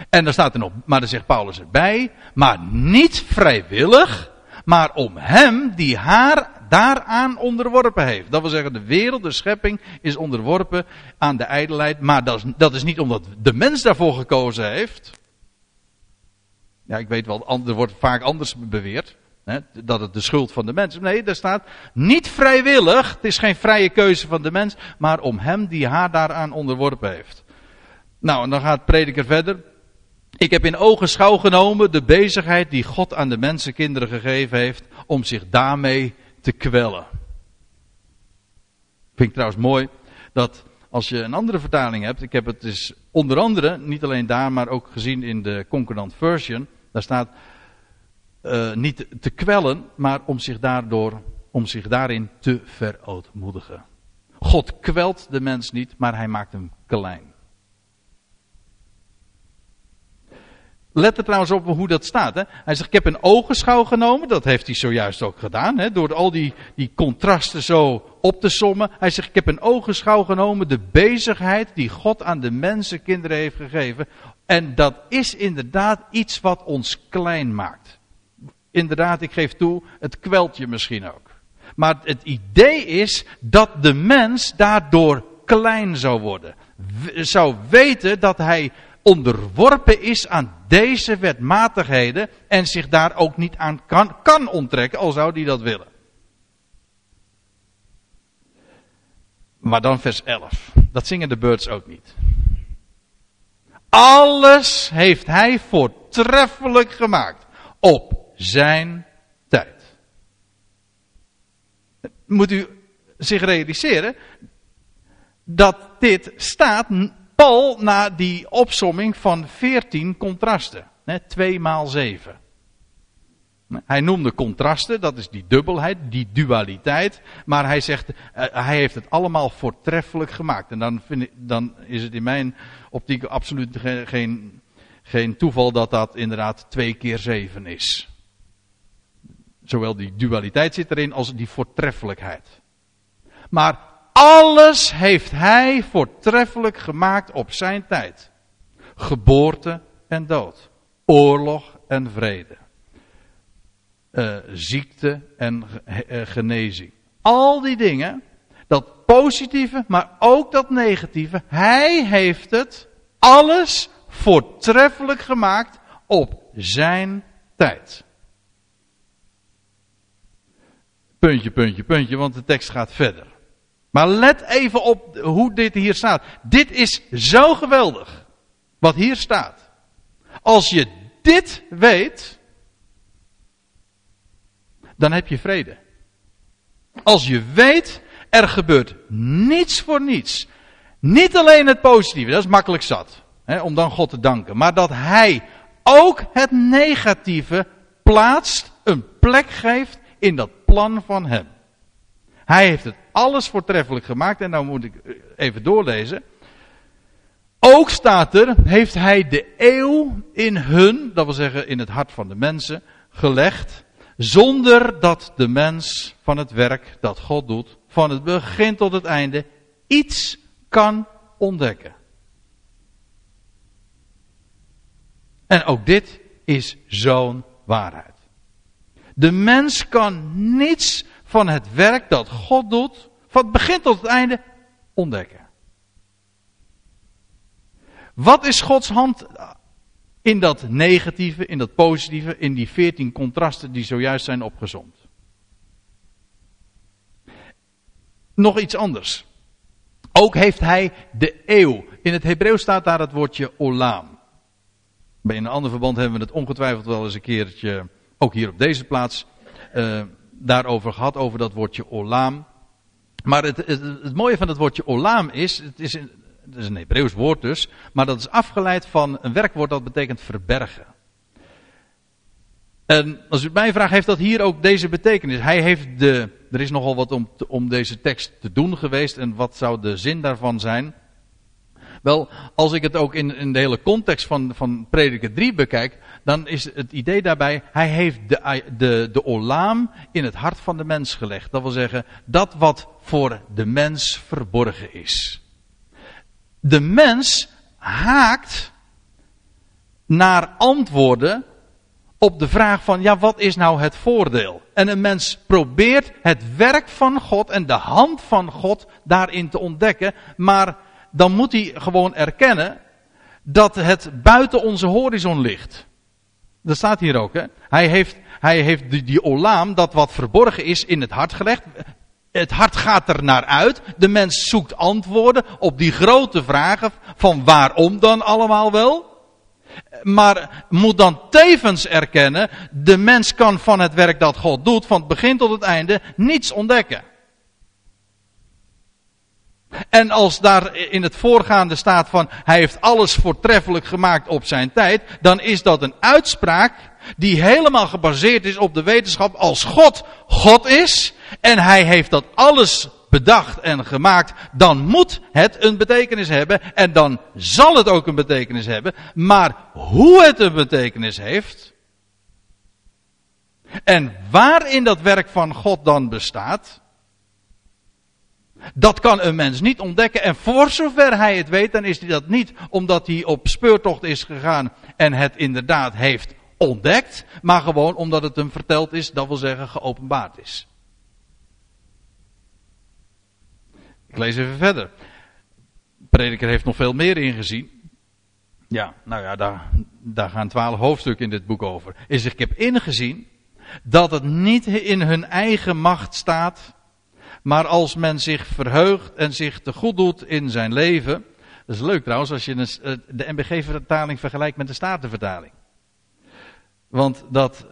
En 0.10 0.24
dan 0.24 0.34
staat 0.34 0.54
er 0.54 0.60
nog, 0.60 0.72
maar 0.86 1.00
dan 1.00 1.10
zegt 1.10 1.26
Paulus 1.26 1.60
erbij, 1.60 2.12
maar 2.34 2.60
niet 2.72 3.24
vrijwillig, 3.28 4.32
maar 4.64 4.94
om 4.94 5.18
hem 5.18 5.74
die 5.76 5.98
haar 5.98 6.50
daaraan 6.70 7.38
onderworpen 7.38 8.06
heeft. 8.06 8.32
Dat 8.32 8.42
wil 8.42 8.50
zeggen, 8.50 8.74
de 8.74 8.84
wereld, 8.84 9.24
de 9.24 9.32
schepping 9.32 9.82
is 10.02 10.16
onderworpen 10.16 10.86
aan 11.18 11.38
de 11.38 11.44
ijdelheid, 11.44 12.00
maar 12.00 12.24
dat 12.58 12.74
is, 12.74 12.84
niet 12.84 13.00
omdat 13.00 13.28
de 13.42 13.54
mens 13.54 13.82
daarvoor 13.82 14.14
gekozen 14.14 14.72
heeft. 14.72 15.12
Ja, 16.86 16.98
ik 16.98 17.08
weet 17.08 17.26
wel, 17.26 17.62
er 17.66 17.74
wordt 17.74 17.94
vaak 18.00 18.22
anders 18.22 18.56
beweerd. 18.58 19.18
Hè, 19.46 19.60
dat 19.84 20.00
het 20.00 20.14
de 20.14 20.22
schuld 20.22 20.52
van 20.52 20.66
de 20.66 20.74
mens 20.74 20.96
is. 20.96 21.02
Nee, 21.02 21.24
daar 21.24 21.36
staat 21.36 21.64
niet 21.94 22.28
vrijwillig. 22.28 23.14
Het 23.14 23.24
is 23.24 23.38
geen 23.38 23.56
vrije 23.56 23.90
keuze 23.90 24.28
van 24.28 24.42
de 24.42 24.52
mens. 24.52 24.76
Maar 24.98 25.20
om 25.20 25.40
hem 25.40 25.68
die 25.68 25.88
haar 25.88 26.12
daaraan 26.12 26.52
onderworpen 26.52 27.12
heeft. 27.12 27.44
Nou, 28.20 28.44
en 28.44 28.50
dan 28.50 28.62
gaat 28.62 28.86
prediker 28.86 29.26
verder. 29.26 29.64
Ik 30.38 30.52
heb 30.52 30.66
in 30.66 30.78
ogenschouw 30.78 31.38
genomen 31.38 31.92
de 31.92 32.04
bezigheid 32.04 32.72
die 32.72 32.84
God 32.84 33.14
aan 33.14 33.30
de 33.30 33.38
mensenkinderen 33.38 34.08
gegeven 34.08 34.58
heeft. 34.58 34.84
Om 35.06 35.24
zich 35.24 35.50
daarmee 35.50 36.14
te 36.42 36.52
kwellen. 36.52 37.06
Vind 39.16 39.30
ik 39.30 39.34
trouwens 39.34 39.62
mooi 39.62 39.88
dat 40.34 40.66
als 40.90 41.10
je 41.10 41.18
een 41.18 41.34
andere 41.34 41.60
vertaling 41.60 42.04
hebt. 42.04 42.22
Ik 42.22 42.32
heb 42.32 42.46
het 42.46 42.62
dus 42.62 42.94
onder 43.12 43.38
andere, 43.38 43.78
niet 43.78 44.04
alleen 44.04 44.26
daar, 44.26 44.52
maar 44.52 44.68
ook 44.68 44.88
gezien 44.92 45.24
in 45.24 45.42
de 45.42 45.66
Concordant 45.70 46.14
Version. 46.14 46.68
Daar 46.92 47.02
staat 47.02 47.30
uh, 48.44 48.74
niet 48.74 49.06
te 49.20 49.30
kwellen, 49.30 49.86
maar 49.96 50.22
om 50.26 50.40
zich, 50.40 50.60
daardoor, 50.60 51.22
om 51.52 51.66
zich 51.66 51.88
daarin 51.88 52.30
te 52.40 52.62
verootmoedigen. 52.64 53.86
God 54.40 54.80
kwelt 54.80 55.28
de 55.30 55.42
mens 55.42 55.72
niet, 55.72 55.94
maar 55.98 56.16
hij 56.16 56.28
maakt 56.28 56.52
hem 56.52 56.72
klein. 56.86 57.33
Let 60.94 61.18
er 61.18 61.24
trouwens 61.24 61.52
op 61.52 61.66
hoe 61.66 61.88
dat 61.88 62.06
staat. 62.06 62.36
Hè? 62.36 62.42
Hij 62.48 62.76
zegt, 62.76 62.88
ik 62.88 62.94
heb 62.94 63.06
een 63.06 63.24
ogenschouw 63.24 63.84
genomen. 63.84 64.28
Dat 64.28 64.44
heeft 64.44 64.66
hij 64.66 64.76
zojuist 64.76 65.22
ook 65.22 65.40
gedaan. 65.40 65.78
Hè? 65.78 65.92
Door 65.92 66.14
al 66.14 66.32
die, 66.32 66.54
die 66.76 66.92
contrasten 66.96 67.64
zo 67.64 68.04
op 68.22 68.42
te 68.42 68.50
sommen. 68.50 68.90
Hij 69.00 69.10
zegt, 69.10 69.28
ik 69.28 69.36
heb 69.36 69.48
een 69.48 69.62
ogenschouw 69.62 70.24
genomen. 70.24 70.68
De 70.68 70.80
bezigheid 70.92 71.72
die 71.74 71.90
God 71.90 72.24
aan 72.24 72.40
de 72.40 72.52
mensen, 72.52 73.04
kinderen 73.04 73.38
heeft 73.38 73.56
gegeven. 73.56 74.08
En 74.46 74.76
dat 74.76 74.96
is 75.10 75.36
inderdaad 75.36 76.00
iets 76.12 76.42
wat 76.42 76.64
ons 76.64 77.10
klein 77.10 77.56
maakt 77.56 78.02
inderdaad, 78.74 79.22
ik 79.22 79.32
geef 79.32 79.54
toe, 79.54 79.84
het 80.00 80.20
kwelt 80.20 80.58
je 80.58 80.68
misschien 80.68 81.06
ook. 81.06 81.32
Maar 81.76 82.00
het 82.04 82.24
idee 82.24 82.86
is 82.86 83.26
dat 83.40 83.84
de 83.84 83.94
mens 83.94 84.56
daardoor 84.56 85.24
klein 85.46 85.98
zou 85.98 86.22
worden. 86.22 86.56
Zou 87.16 87.56
weten 87.70 88.20
dat 88.20 88.38
hij 88.38 88.72
onderworpen 89.04 90.02
is 90.02 90.28
aan 90.28 90.64
deze 90.68 91.18
wetmatigheden 91.18 92.30
en 92.48 92.66
zich 92.66 92.88
daar 92.88 93.16
ook 93.16 93.38
niet 93.38 93.56
aan 93.56 93.86
kan, 93.86 94.22
kan 94.24 94.50
onttrekken, 94.50 95.00
al 95.00 95.12
zou 95.12 95.32
hij 95.32 95.44
dat 95.44 95.62
willen. 95.62 95.88
Maar 99.60 99.82
dan 99.82 100.00
vers 100.00 100.24
11. 100.24 100.72
Dat 100.92 101.08
zingen 101.08 101.30
de 101.30 101.38
birds 101.38 101.68
ook 101.68 101.88
niet. 101.88 102.16
Alles 103.90 104.90
heeft 104.90 105.28
hij 105.28 105.60
voortreffelijk 105.60 106.92
gemaakt. 106.92 107.46
Op 107.80 108.32
zijn 108.36 109.06
tijd. 109.48 109.98
Moet 112.26 112.52
u 112.52 112.68
zich 113.18 113.42
realiseren 113.42 114.16
dat 115.44 115.90
dit 116.00 116.32
staat 116.36 116.90
pal 117.36 117.78
na 117.80 118.10
die 118.10 118.52
opsomming 118.52 119.18
van 119.18 119.48
14 119.48 120.18
contrasten. 120.18 120.88
2 121.28 121.60
maal 121.60 121.88
7. 121.88 122.42
Hij 123.86 124.02
noemde 124.02 124.34
contrasten, 124.34 125.02
dat 125.02 125.18
is 125.18 125.30
die 125.30 125.46
dubbelheid, 125.48 125.98
die 126.10 126.28
dualiteit. 126.32 127.22
Maar 127.46 127.66
hij 127.66 127.82
zegt, 127.82 128.10
eh, 128.34 128.46
hij 128.52 128.78
heeft 128.78 128.96
het 128.96 129.10
allemaal 129.10 129.50
voortreffelijk 129.50 130.32
gemaakt. 130.32 130.72
En 130.72 130.80
dan, 130.80 131.02
vind 131.06 131.22
ik, 131.22 131.32
dan 131.36 131.76
is 131.86 132.04
het 132.04 132.14
in 132.14 132.24
mijn 132.24 132.56
optiek 132.90 133.24
absoluut 133.24 133.78
geen, 134.06 134.62
geen 135.04 135.38
toeval 135.38 135.72
dat 135.72 135.92
dat 135.92 136.16
inderdaad 136.16 136.66
2 136.70 136.94
keer 136.94 137.18
7 137.18 137.66
is. 137.66 138.10
Zowel 139.64 139.96
die 139.96 140.16
dualiteit 140.16 140.74
zit 140.74 140.92
erin 140.92 141.14
als 141.14 141.36
die 141.36 141.50
voortreffelijkheid. 141.50 142.62
Maar 143.50 143.93
alles 144.24 144.92
heeft 144.92 145.32
hij 145.32 145.84
voortreffelijk 145.84 146.78
gemaakt 146.78 147.32
op 147.32 147.52
zijn 147.52 147.88
tijd. 147.88 148.32
Geboorte 148.96 149.82
en 150.08 150.26
dood. 150.26 150.70
Oorlog 151.06 151.80
en 151.88 152.12
vrede. 152.12 152.58
Uh, 154.12 154.38
ziekte 154.52 155.22
en 155.38 155.64
uh, 155.88 156.22
genezing. 156.24 156.94
Al 157.22 157.62
die 157.62 157.78
dingen, 157.78 158.24
dat 158.68 159.06
positieve, 159.06 159.84
maar 159.88 160.16
ook 160.20 160.52
dat 160.52 160.70
negatieve, 160.70 161.44
hij 161.48 162.06
heeft 162.06 162.52
het 162.52 162.88
alles 163.20 163.90
voortreffelijk 164.08 165.20
gemaakt 165.20 165.80
op 166.08 166.44
zijn 166.56 167.24
tijd. 167.56 168.04
Puntje, 171.20 171.52
puntje, 171.52 171.84
puntje, 171.84 172.18
want 172.18 172.34
de 172.34 172.44
tekst 172.44 172.70
gaat 172.70 172.92
verder. 172.92 173.33
Maar 173.94 174.08
let 174.08 174.42
even 174.42 174.84
op 174.84 175.18
hoe 175.18 175.54
dit 175.54 175.74
hier 175.74 175.94
staat. 175.94 176.24
Dit 176.42 176.72
is 176.72 177.02
zo 177.12 177.56
geweldig. 177.56 178.26
Wat 178.80 178.96
hier 178.96 179.16
staat. 179.16 179.70
Als 180.42 180.70
je 180.70 180.88
dit 181.22 181.64
weet, 181.70 182.40
dan 184.98 185.12
heb 185.12 185.28
je 185.28 185.38
vrede. 185.38 185.78
Als 187.04 187.28
je 187.28 187.44
weet, 187.54 188.02
er 188.30 188.48
gebeurt 188.48 188.96
niets 189.48 189.82
voor 189.82 190.02
niets. 190.02 190.48
Niet 191.00 191.38
alleen 191.38 191.68
het 191.68 191.82
positieve, 191.82 192.32
dat 192.32 192.44
is 192.44 192.50
makkelijk 192.50 192.84
zat. 192.84 193.24
Hè, 193.46 193.62
om 193.62 193.76
dan 193.76 193.92
God 193.92 194.10
te 194.10 194.20
danken. 194.20 194.58
Maar 194.58 194.74
dat 194.74 194.90
Hij 194.90 195.44
ook 195.84 196.24
het 196.32 196.52
negatieve 196.52 197.68
plaatst, 198.04 198.72
een 198.84 199.20
plek 199.20 199.50
geeft 199.50 200.00
in 200.20 200.36
dat 200.36 200.66
plan 200.66 201.04
van 201.06 201.26
hem. 201.26 201.53
Hij 202.46 202.68
heeft 202.68 202.84
het 202.84 202.96
alles 203.12 203.48
voortreffelijk 203.48 204.06
gemaakt. 204.06 204.42
En 204.42 204.50
nou 204.50 204.66
moet 204.66 204.84
ik 204.84 204.94
even 205.36 205.64
doorlezen. 205.64 206.24
Ook 207.60 207.90
staat 207.90 208.36
er, 208.36 208.56
heeft 208.64 208.94
hij 208.94 209.28
de 209.28 209.54
eeuw 209.58 210.22
in 210.34 210.58
hun, 210.58 211.12
dat 211.14 211.26
wil 211.26 211.34
zeggen 211.34 211.68
in 211.68 211.80
het 211.80 211.90
hart 211.90 212.12
van 212.12 212.28
de 212.28 212.36
mensen, 212.36 212.84
gelegd. 213.10 213.84
Zonder 214.18 215.00
dat 215.00 215.34
de 215.36 215.48
mens 215.48 216.16
van 216.22 216.38
het 216.38 216.52
werk 216.52 216.98
dat 217.02 217.20
God 217.20 217.48
doet, 217.48 217.78
van 217.88 218.10
het 218.10 218.24
begin 218.24 218.76
tot 218.76 218.92
het 218.92 219.06
einde, 219.06 219.46
iets 219.88 220.38
kan 220.70 221.08
ontdekken. 221.38 221.96
En 225.48 225.64
ook 225.64 225.86
dit 225.86 226.20
is 226.46 226.78
zo'n 226.88 227.44
waarheid. 227.66 228.14
De 229.16 229.32
mens 229.32 229.88
kan 229.88 230.32
niets 230.58 231.06
van 231.34 231.48
het 231.48 231.74
werk 231.74 232.10
dat 232.10 232.30
God 232.30 232.70
doet, 232.70 233.10
van 233.28 233.44
het 233.44 233.52
begin 233.52 233.82
tot 233.82 234.02
het 234.02 234.10
einde, 234.10 234.42
ontdekken. 234.94 235.50
Wat 238.14 238.46
is 238.46 238.62
Gods 238.62 238.90
hand 238.90 239.26
in 240.22 240.40
dat 240.40 240.70
negatieve, 240.70 241.46
in 241.46 241.58
dat 241.58 241.76
positieve, 241.76 242.38
in 242.38 242.54
die 242.54 242.70
veertien 242.70 243.12
contrasten 243.12 243.72
die 243.72 243.84
zojuist 243.84 244.26
zijn 244.26 244.42
opgezomd? 244.42 244.96
Nog 248.34 248.60
iets 248.60 248.76
anders. 248.76 249.26
Ook 250.12 250.36
heeft 250.36 250.60
hij 250.60 250.94
de 251.12 251.42
eeuw. 251.46 251.86
In 252.02 252.14
het 252.14 252.24
Hebreeuws 252.24 252.62
staat 252.62 252.84
daar 252.86 253.00
het 253.00 253.12
woordje 253.12 253.52
olam. 253.58 254.20
Bij 255.22 255.38
een 255.38 255.48
ander 255.48 255.70
verband 255.70 255.98
hebben 255.98 256.20
we 256.20 256.26
het 256.26 256.34
ongetwijfeld 256.34 256.86
wel 256.86 257.04
eens 257.04 257.14
een 257.14 257.22
keertje 257.22 257.90
ook 258.18 258.34
hier 258.34 258.50
op 258.50 258.58
deze 258.58 258.84
plaats, 258.84 259.26
uh, 259.76 260.02
daarover 260.40 260.94
gehad, 260.94 261.18
over 261.18 261.40
dat 261.40 261.54
woordje 261.54 261.92
olam. 261.92 262.46
Maar 263.24 263.44
het, 263.44 263.58
het, 263.58 264.16
mooie 264.16 264.38
van 264.38 264.48
het 264.48 264.58
woordje 264.58 264.88
olam 264.88 265.30
is, 265.30 265.58
het 265.58 265.80
is, 265.80 265.94
een, 265.94 266.12
het 266.46 266.56
is 266.56 266.68
een 266.68 266.76
Hebreeuws 266.76 267.14
woord 267.14 267.42
dus, 267.42 267.70
maar 267.94 268.06
dat 268.06 268.20
is 268.20 268.30
afgeleid 268.30 268.86
van 268.86 269.18
een 269.22 269.34
werkwoord 269.34 269.70
dat 269.70 269.84
betekent 269.84 270.22
verbergen. 270.22 270.86
En 272.86 273.20
als 273.30 273.44
u 273.44 273.50
mij 273.54 273.74
vraagt, 273.74 273.92
heeft 273.92 274.06
dat 274.06 274.18
hier 274.18 274.42
ook 274.42 274.62
deze 274.62 274.90
betekenis. 274.90 275.40
Hij 275.40 275.62
heeft 275.62 276.00
de, 276.00 276.30
er 276.52 276.62
is 276.62 276.72
nogal 276.72 276.96
wat 276.96 277.12
om, 277.12 277.30
om 277.48 277.70
deze 277.70 278.02
tekst 278.02 278.32
te 278.42 278.52
doen 278.52 278.78
geweest 278.78 279.18
en 279.18 279.36
wat 279.36 279.56
zou 279.56 279.82
de 279.82 279.98
zin 279.98 280.22
daarvan 280.22 280.60
zijn? 280.60 280.94
Wel, 282.04 282.30
als 282.56 282.72
ik 282.72 282.82
het 282.82 282.96
ook 282.96 283.16
in, 283.16 283.54
de 283.54 283.60
hele 283.60 283.82
context 283.82 284.28
van, 284.28 284.52
van 284.56 284.88
Prediker 284.90 285.34
3 285.34 285.54
bekijk, 285.54 285.98
dan 286.24 286.48
is 286.48 286.64
het 286.74 286.92
idee 286.92 287.22
daarbij, 287.22 287.64
hij 287.72 287.88
heeft 287.88 288.20
de, 288.28 288.64
de, 288.78 289.10
de 289.12 289.26
olaam 289.26 289.92
in 290.12 290.24
het 290.24 290.36
hart 290.36 290.60
van 290.60 290.78
de 290.78 290.84
mens 290.84 291.16
gelegd. 291.16 291.52
Dat 291.52 291.62
wil 291.62 291.72
zeggen, 291.72 292.06
dat 292.26 292.56
wat 292.58 292.88
voor 293.02 293.42
de 293.54 293.66
mens 293.66 294.22
verborgen 294.28 294.94
is. 294.94 295.42
De 296.60 296.80
mens 296.80 297.50
haakt 297.78 298.72
naar 300.06 300.56
antwoorden 300.58 301.46
op 302.18 302.40
de 302.40 302.48
vraag 302.48 302.84
van, 302.84 303.02
ja, 303.02 303.18
wat 303.18 303.40
is 303.40 303.56
nou 303.56 303.82
het 303.82 303.96
voordeel? 303.96 304.62
En 304.74 304.88
een 304.88 305.02
mens 305.02 305.38
probeert 305.48 306.12
het 306.22 306.56
werk 306.56 306.88
van 306.88 307.22
God 307.22 307.50
en 307.50 307.66
de 307.66 307.74
hand 307.74 308.22
van 308.22 308.52
God 308.52 308.88
daarin 309.04 309.50
te 309.50 309.60
ontdekken, 309.60 310.14
maar 310.38 310.78
dan 311.16 311.32
moet 311.32 311.52
hij 311.52 311.72
gewoon 311.76 312.16
erkennen 312.16 312.80
dat 313.44 313.76
het 313.76 314.10
buiten 314.24 314.64
onze 314.64 314.88
horizon 314.88 315.42
ligt. 315.42 315.86
Dat 316.62 316.78
staat 316.78 317.00
hier 317.00 317.16
ook, 317.16 317.34
hè. 317.34 317.44
Hij 317.70 317.88
heeft, 317.88 318.16
hij 318.40 318.62
heeft 318.62 318.92
die, 318.92 319.04
die 319.04 319.24
olaam, 319.24 319.76
dat 319.76 319.94
wat 319.94 320.12
verborgen 320.12 320.66
is, 320.66 320.86
in 320.86 321.02
het 321.02 321.12
hart 321.12 321.34
gelegd. 321.34 321.62
Het 322.32 322.52
hart 322.52 322.76
gaat 322.76 323.10
er 323.10 323.24
naar 323.24 323.46
uit. 323.46 323.82
De 323.98 324.08
mens 324.08 324.48
zoekt 324.50 324.76
antwoorden 324.76 325.44
op 325.60 325.78
die 325.78 325.92
grote 325.92 326.44
vragen 326.44 326.92
van 327.16 327.44
waarom 327.44 328.00
dan 328.00 328.22
allemaal 328.22 328.72
wel. 328.72 329.12
Maar 330.02 330.66
moet 330.70 330.98
dan 330.98 331.20
tevens 331.30 331.88
erkennen, 331.88 332.50
de 332.72 332.98
mens 332.98 333.36
kan 333.36 333.60
van 333.60 333.80
het 333.80 333.94
werk 333.94 334.20
dat 334.20 334.38
God 334.38 334.66
doet, 334.66 334.86
van 334.86 335.00
het 335.00 335.08
begin 335.08 335.38
tot 335.38 335.52
het 335.52 335.62
einde, 335.62 336.02
niets 336.16 336.52
ontdekken. 336.52 337.04
En 339.90 340.12
als 340.12 340.40
daar 340.40 340.76
in 340.76 341.04
het 341.04 341.16
voorgaande 341.16 341.76
staat 341.76 342.10
van 342.10 342.30
hij 342.44 342.58
heeft 342.58 342.82
alles 342.82 343.14
voortreffelijk 343.14 343.86
gemaakt 343.86 344.28
op 344.28 344.46
zijn 344.46 344.74
tijd, 344.74 345.02
dan 345.22 345.40
is 345.40 345.64
dat 345.64 345.82
een 345.82 345.94
uitspraak 346.00 346.74
die 347.18 347.44
helemaal 347.44 347.88
gebaseerd 347.88 348.46
is 348.46 348.58
op 348.58 348.74
de 348.74 348.84
wetenschap 348.84 349.36
als 349.36 349.64
God 349.64 350.04
God 350.28 350.68
is 350.68 351.14
en 351.42 351.60
hij 351.60 351.84
heeft 351.84 352.12
dat 352.12 352.26
alles 352.36 352.90
bedacht 353.10 353.60
en 353.60 353.86
gemaakt, 353.86 354.34
dan 354.52 354.78
moet 354.78 355.22
het 355.32 355.64
een 355.64 355.78
betekenis 355.78 356.28
hebben 356.28 356.76
en 356.76 356.94
dan 356.94 357.20
zal 357.36 357.76
het 357.76 357.90
ook 357.90 358.08
een 358.08 358.16
betekenis 358.16 358.66
hebben. 358.66 358.94
Maar 359.14 359.56
hoe 359.74 360.24
het 360.24 360.40
een 360.40 360.54
betekenis 360.54 361.18
heeft 361.18 361.74
en 363.84 364.16
waarin 364.30 364.84
dat 364.84 365.02
werk 365.02 365.30
van 365.30 365.54
God 365.54 365.86
dan 365.86 366.10
bestaat, 366.10 366.82
dat 368.74 369.00
kan 369.00 369.22
een 369.22 369.36
mens 369.36 369.62
niet 369.62 369.80
ontdekken. 369.80 370.24
En 370.24 370.36
voor 370.36 370.70
zover 370.70 371.18
hij 371.18 371.38
het 371.38 371.50
weet, 371.50 371.72
dan 371.72 371.86
is 371.86 372.00
hij 372.00 372.10
dat 372.10 372.28
niet 372.28 372.54
omdat 372.70 373.08
hij 373.08 373.24
op 373.24 373.48
speurtocht 373.48 374.04
is 374.04 374.24
gegaan 374.24 374.74
en 374.96 375.14
het 375.14 375.36
inderdaad 375.36 375.94
heeft 375.94 376.34
ontdekt. 376.58 377.26
Maar 377.42 377.62
gewoon 377.62 377.96
omdat 377.96 378.24
het 378.24 378.36
hem 378.36 378.52
verteld 378.52 378.94
is, 378.94 379.12
dat 379.12 379.28
wil 379.28 379.38
zeggen 379.38 379.68
geopenbaard 379.68 380.38
is. 380.38 380.68
Ik 384.08 384.18
lees 384.18 384.36
even 384.36 384.58
verder. 384.58 384.90
De 385.98 386.08
prediker 386.10 386.50
heeft 386.50 386.66
nog 386.66 386.76
veel 386.76 386.94
meer 386.94 387.18
ingezien. 387.18 387.82
Ja, 388.68 388.94
nou 389.04 389.22
ja, 389.22 389.36
daar, 389.36 389.70
daar 390.00 390.30
gaan 390.30 390.48
twaalf 390.48 390.80
hoofdstukken 390.80 391.26
in 391.26 391.32
dit 391.32 391.46
boek 391.46 391.62
over. 391.62 391.96
Is 392.08 392.26
ik 392.26 392.40
heb 392.40 392.54
ingezien 392.54 393.28
dat 393.84 394.12
het 394.12 394.24
niet 394.24 394.68
in 394.68 395.02
hun 395.02 395.26
eigen 395.26 395.78
macht 395.78 396.16
staat 396.16 396.74
maar 397.44 397.68
als 397.68 397.96
men 397.96 398.20
zich 398.20 398.46
verheugt 398.46 399.14
en 399.14 399.34
zich 399.34 399.60
te 399.60 399.74
goed 399.74 399.98
doet 399.98 400.28
in 400.28 400.50
zijn 400.50 400.74
leven. 400.74 401.26
Dat 401.66 401.76
is 401.76 401.82
leuk 401.82 402.04
trouwens 402.04 402.32
als 402.32 402.46
je 402.46 402.54
eh, 402.56 402.94
de 403.08 403.26
MBG-vertaling 403.32 404.20
vergelijkt 404.20 404.58
met 404.58 404.68
de 404.68 404.74
Statenvertaling. 404.74 405.52
Want 406.88 407.26
dat, 407.30 407.66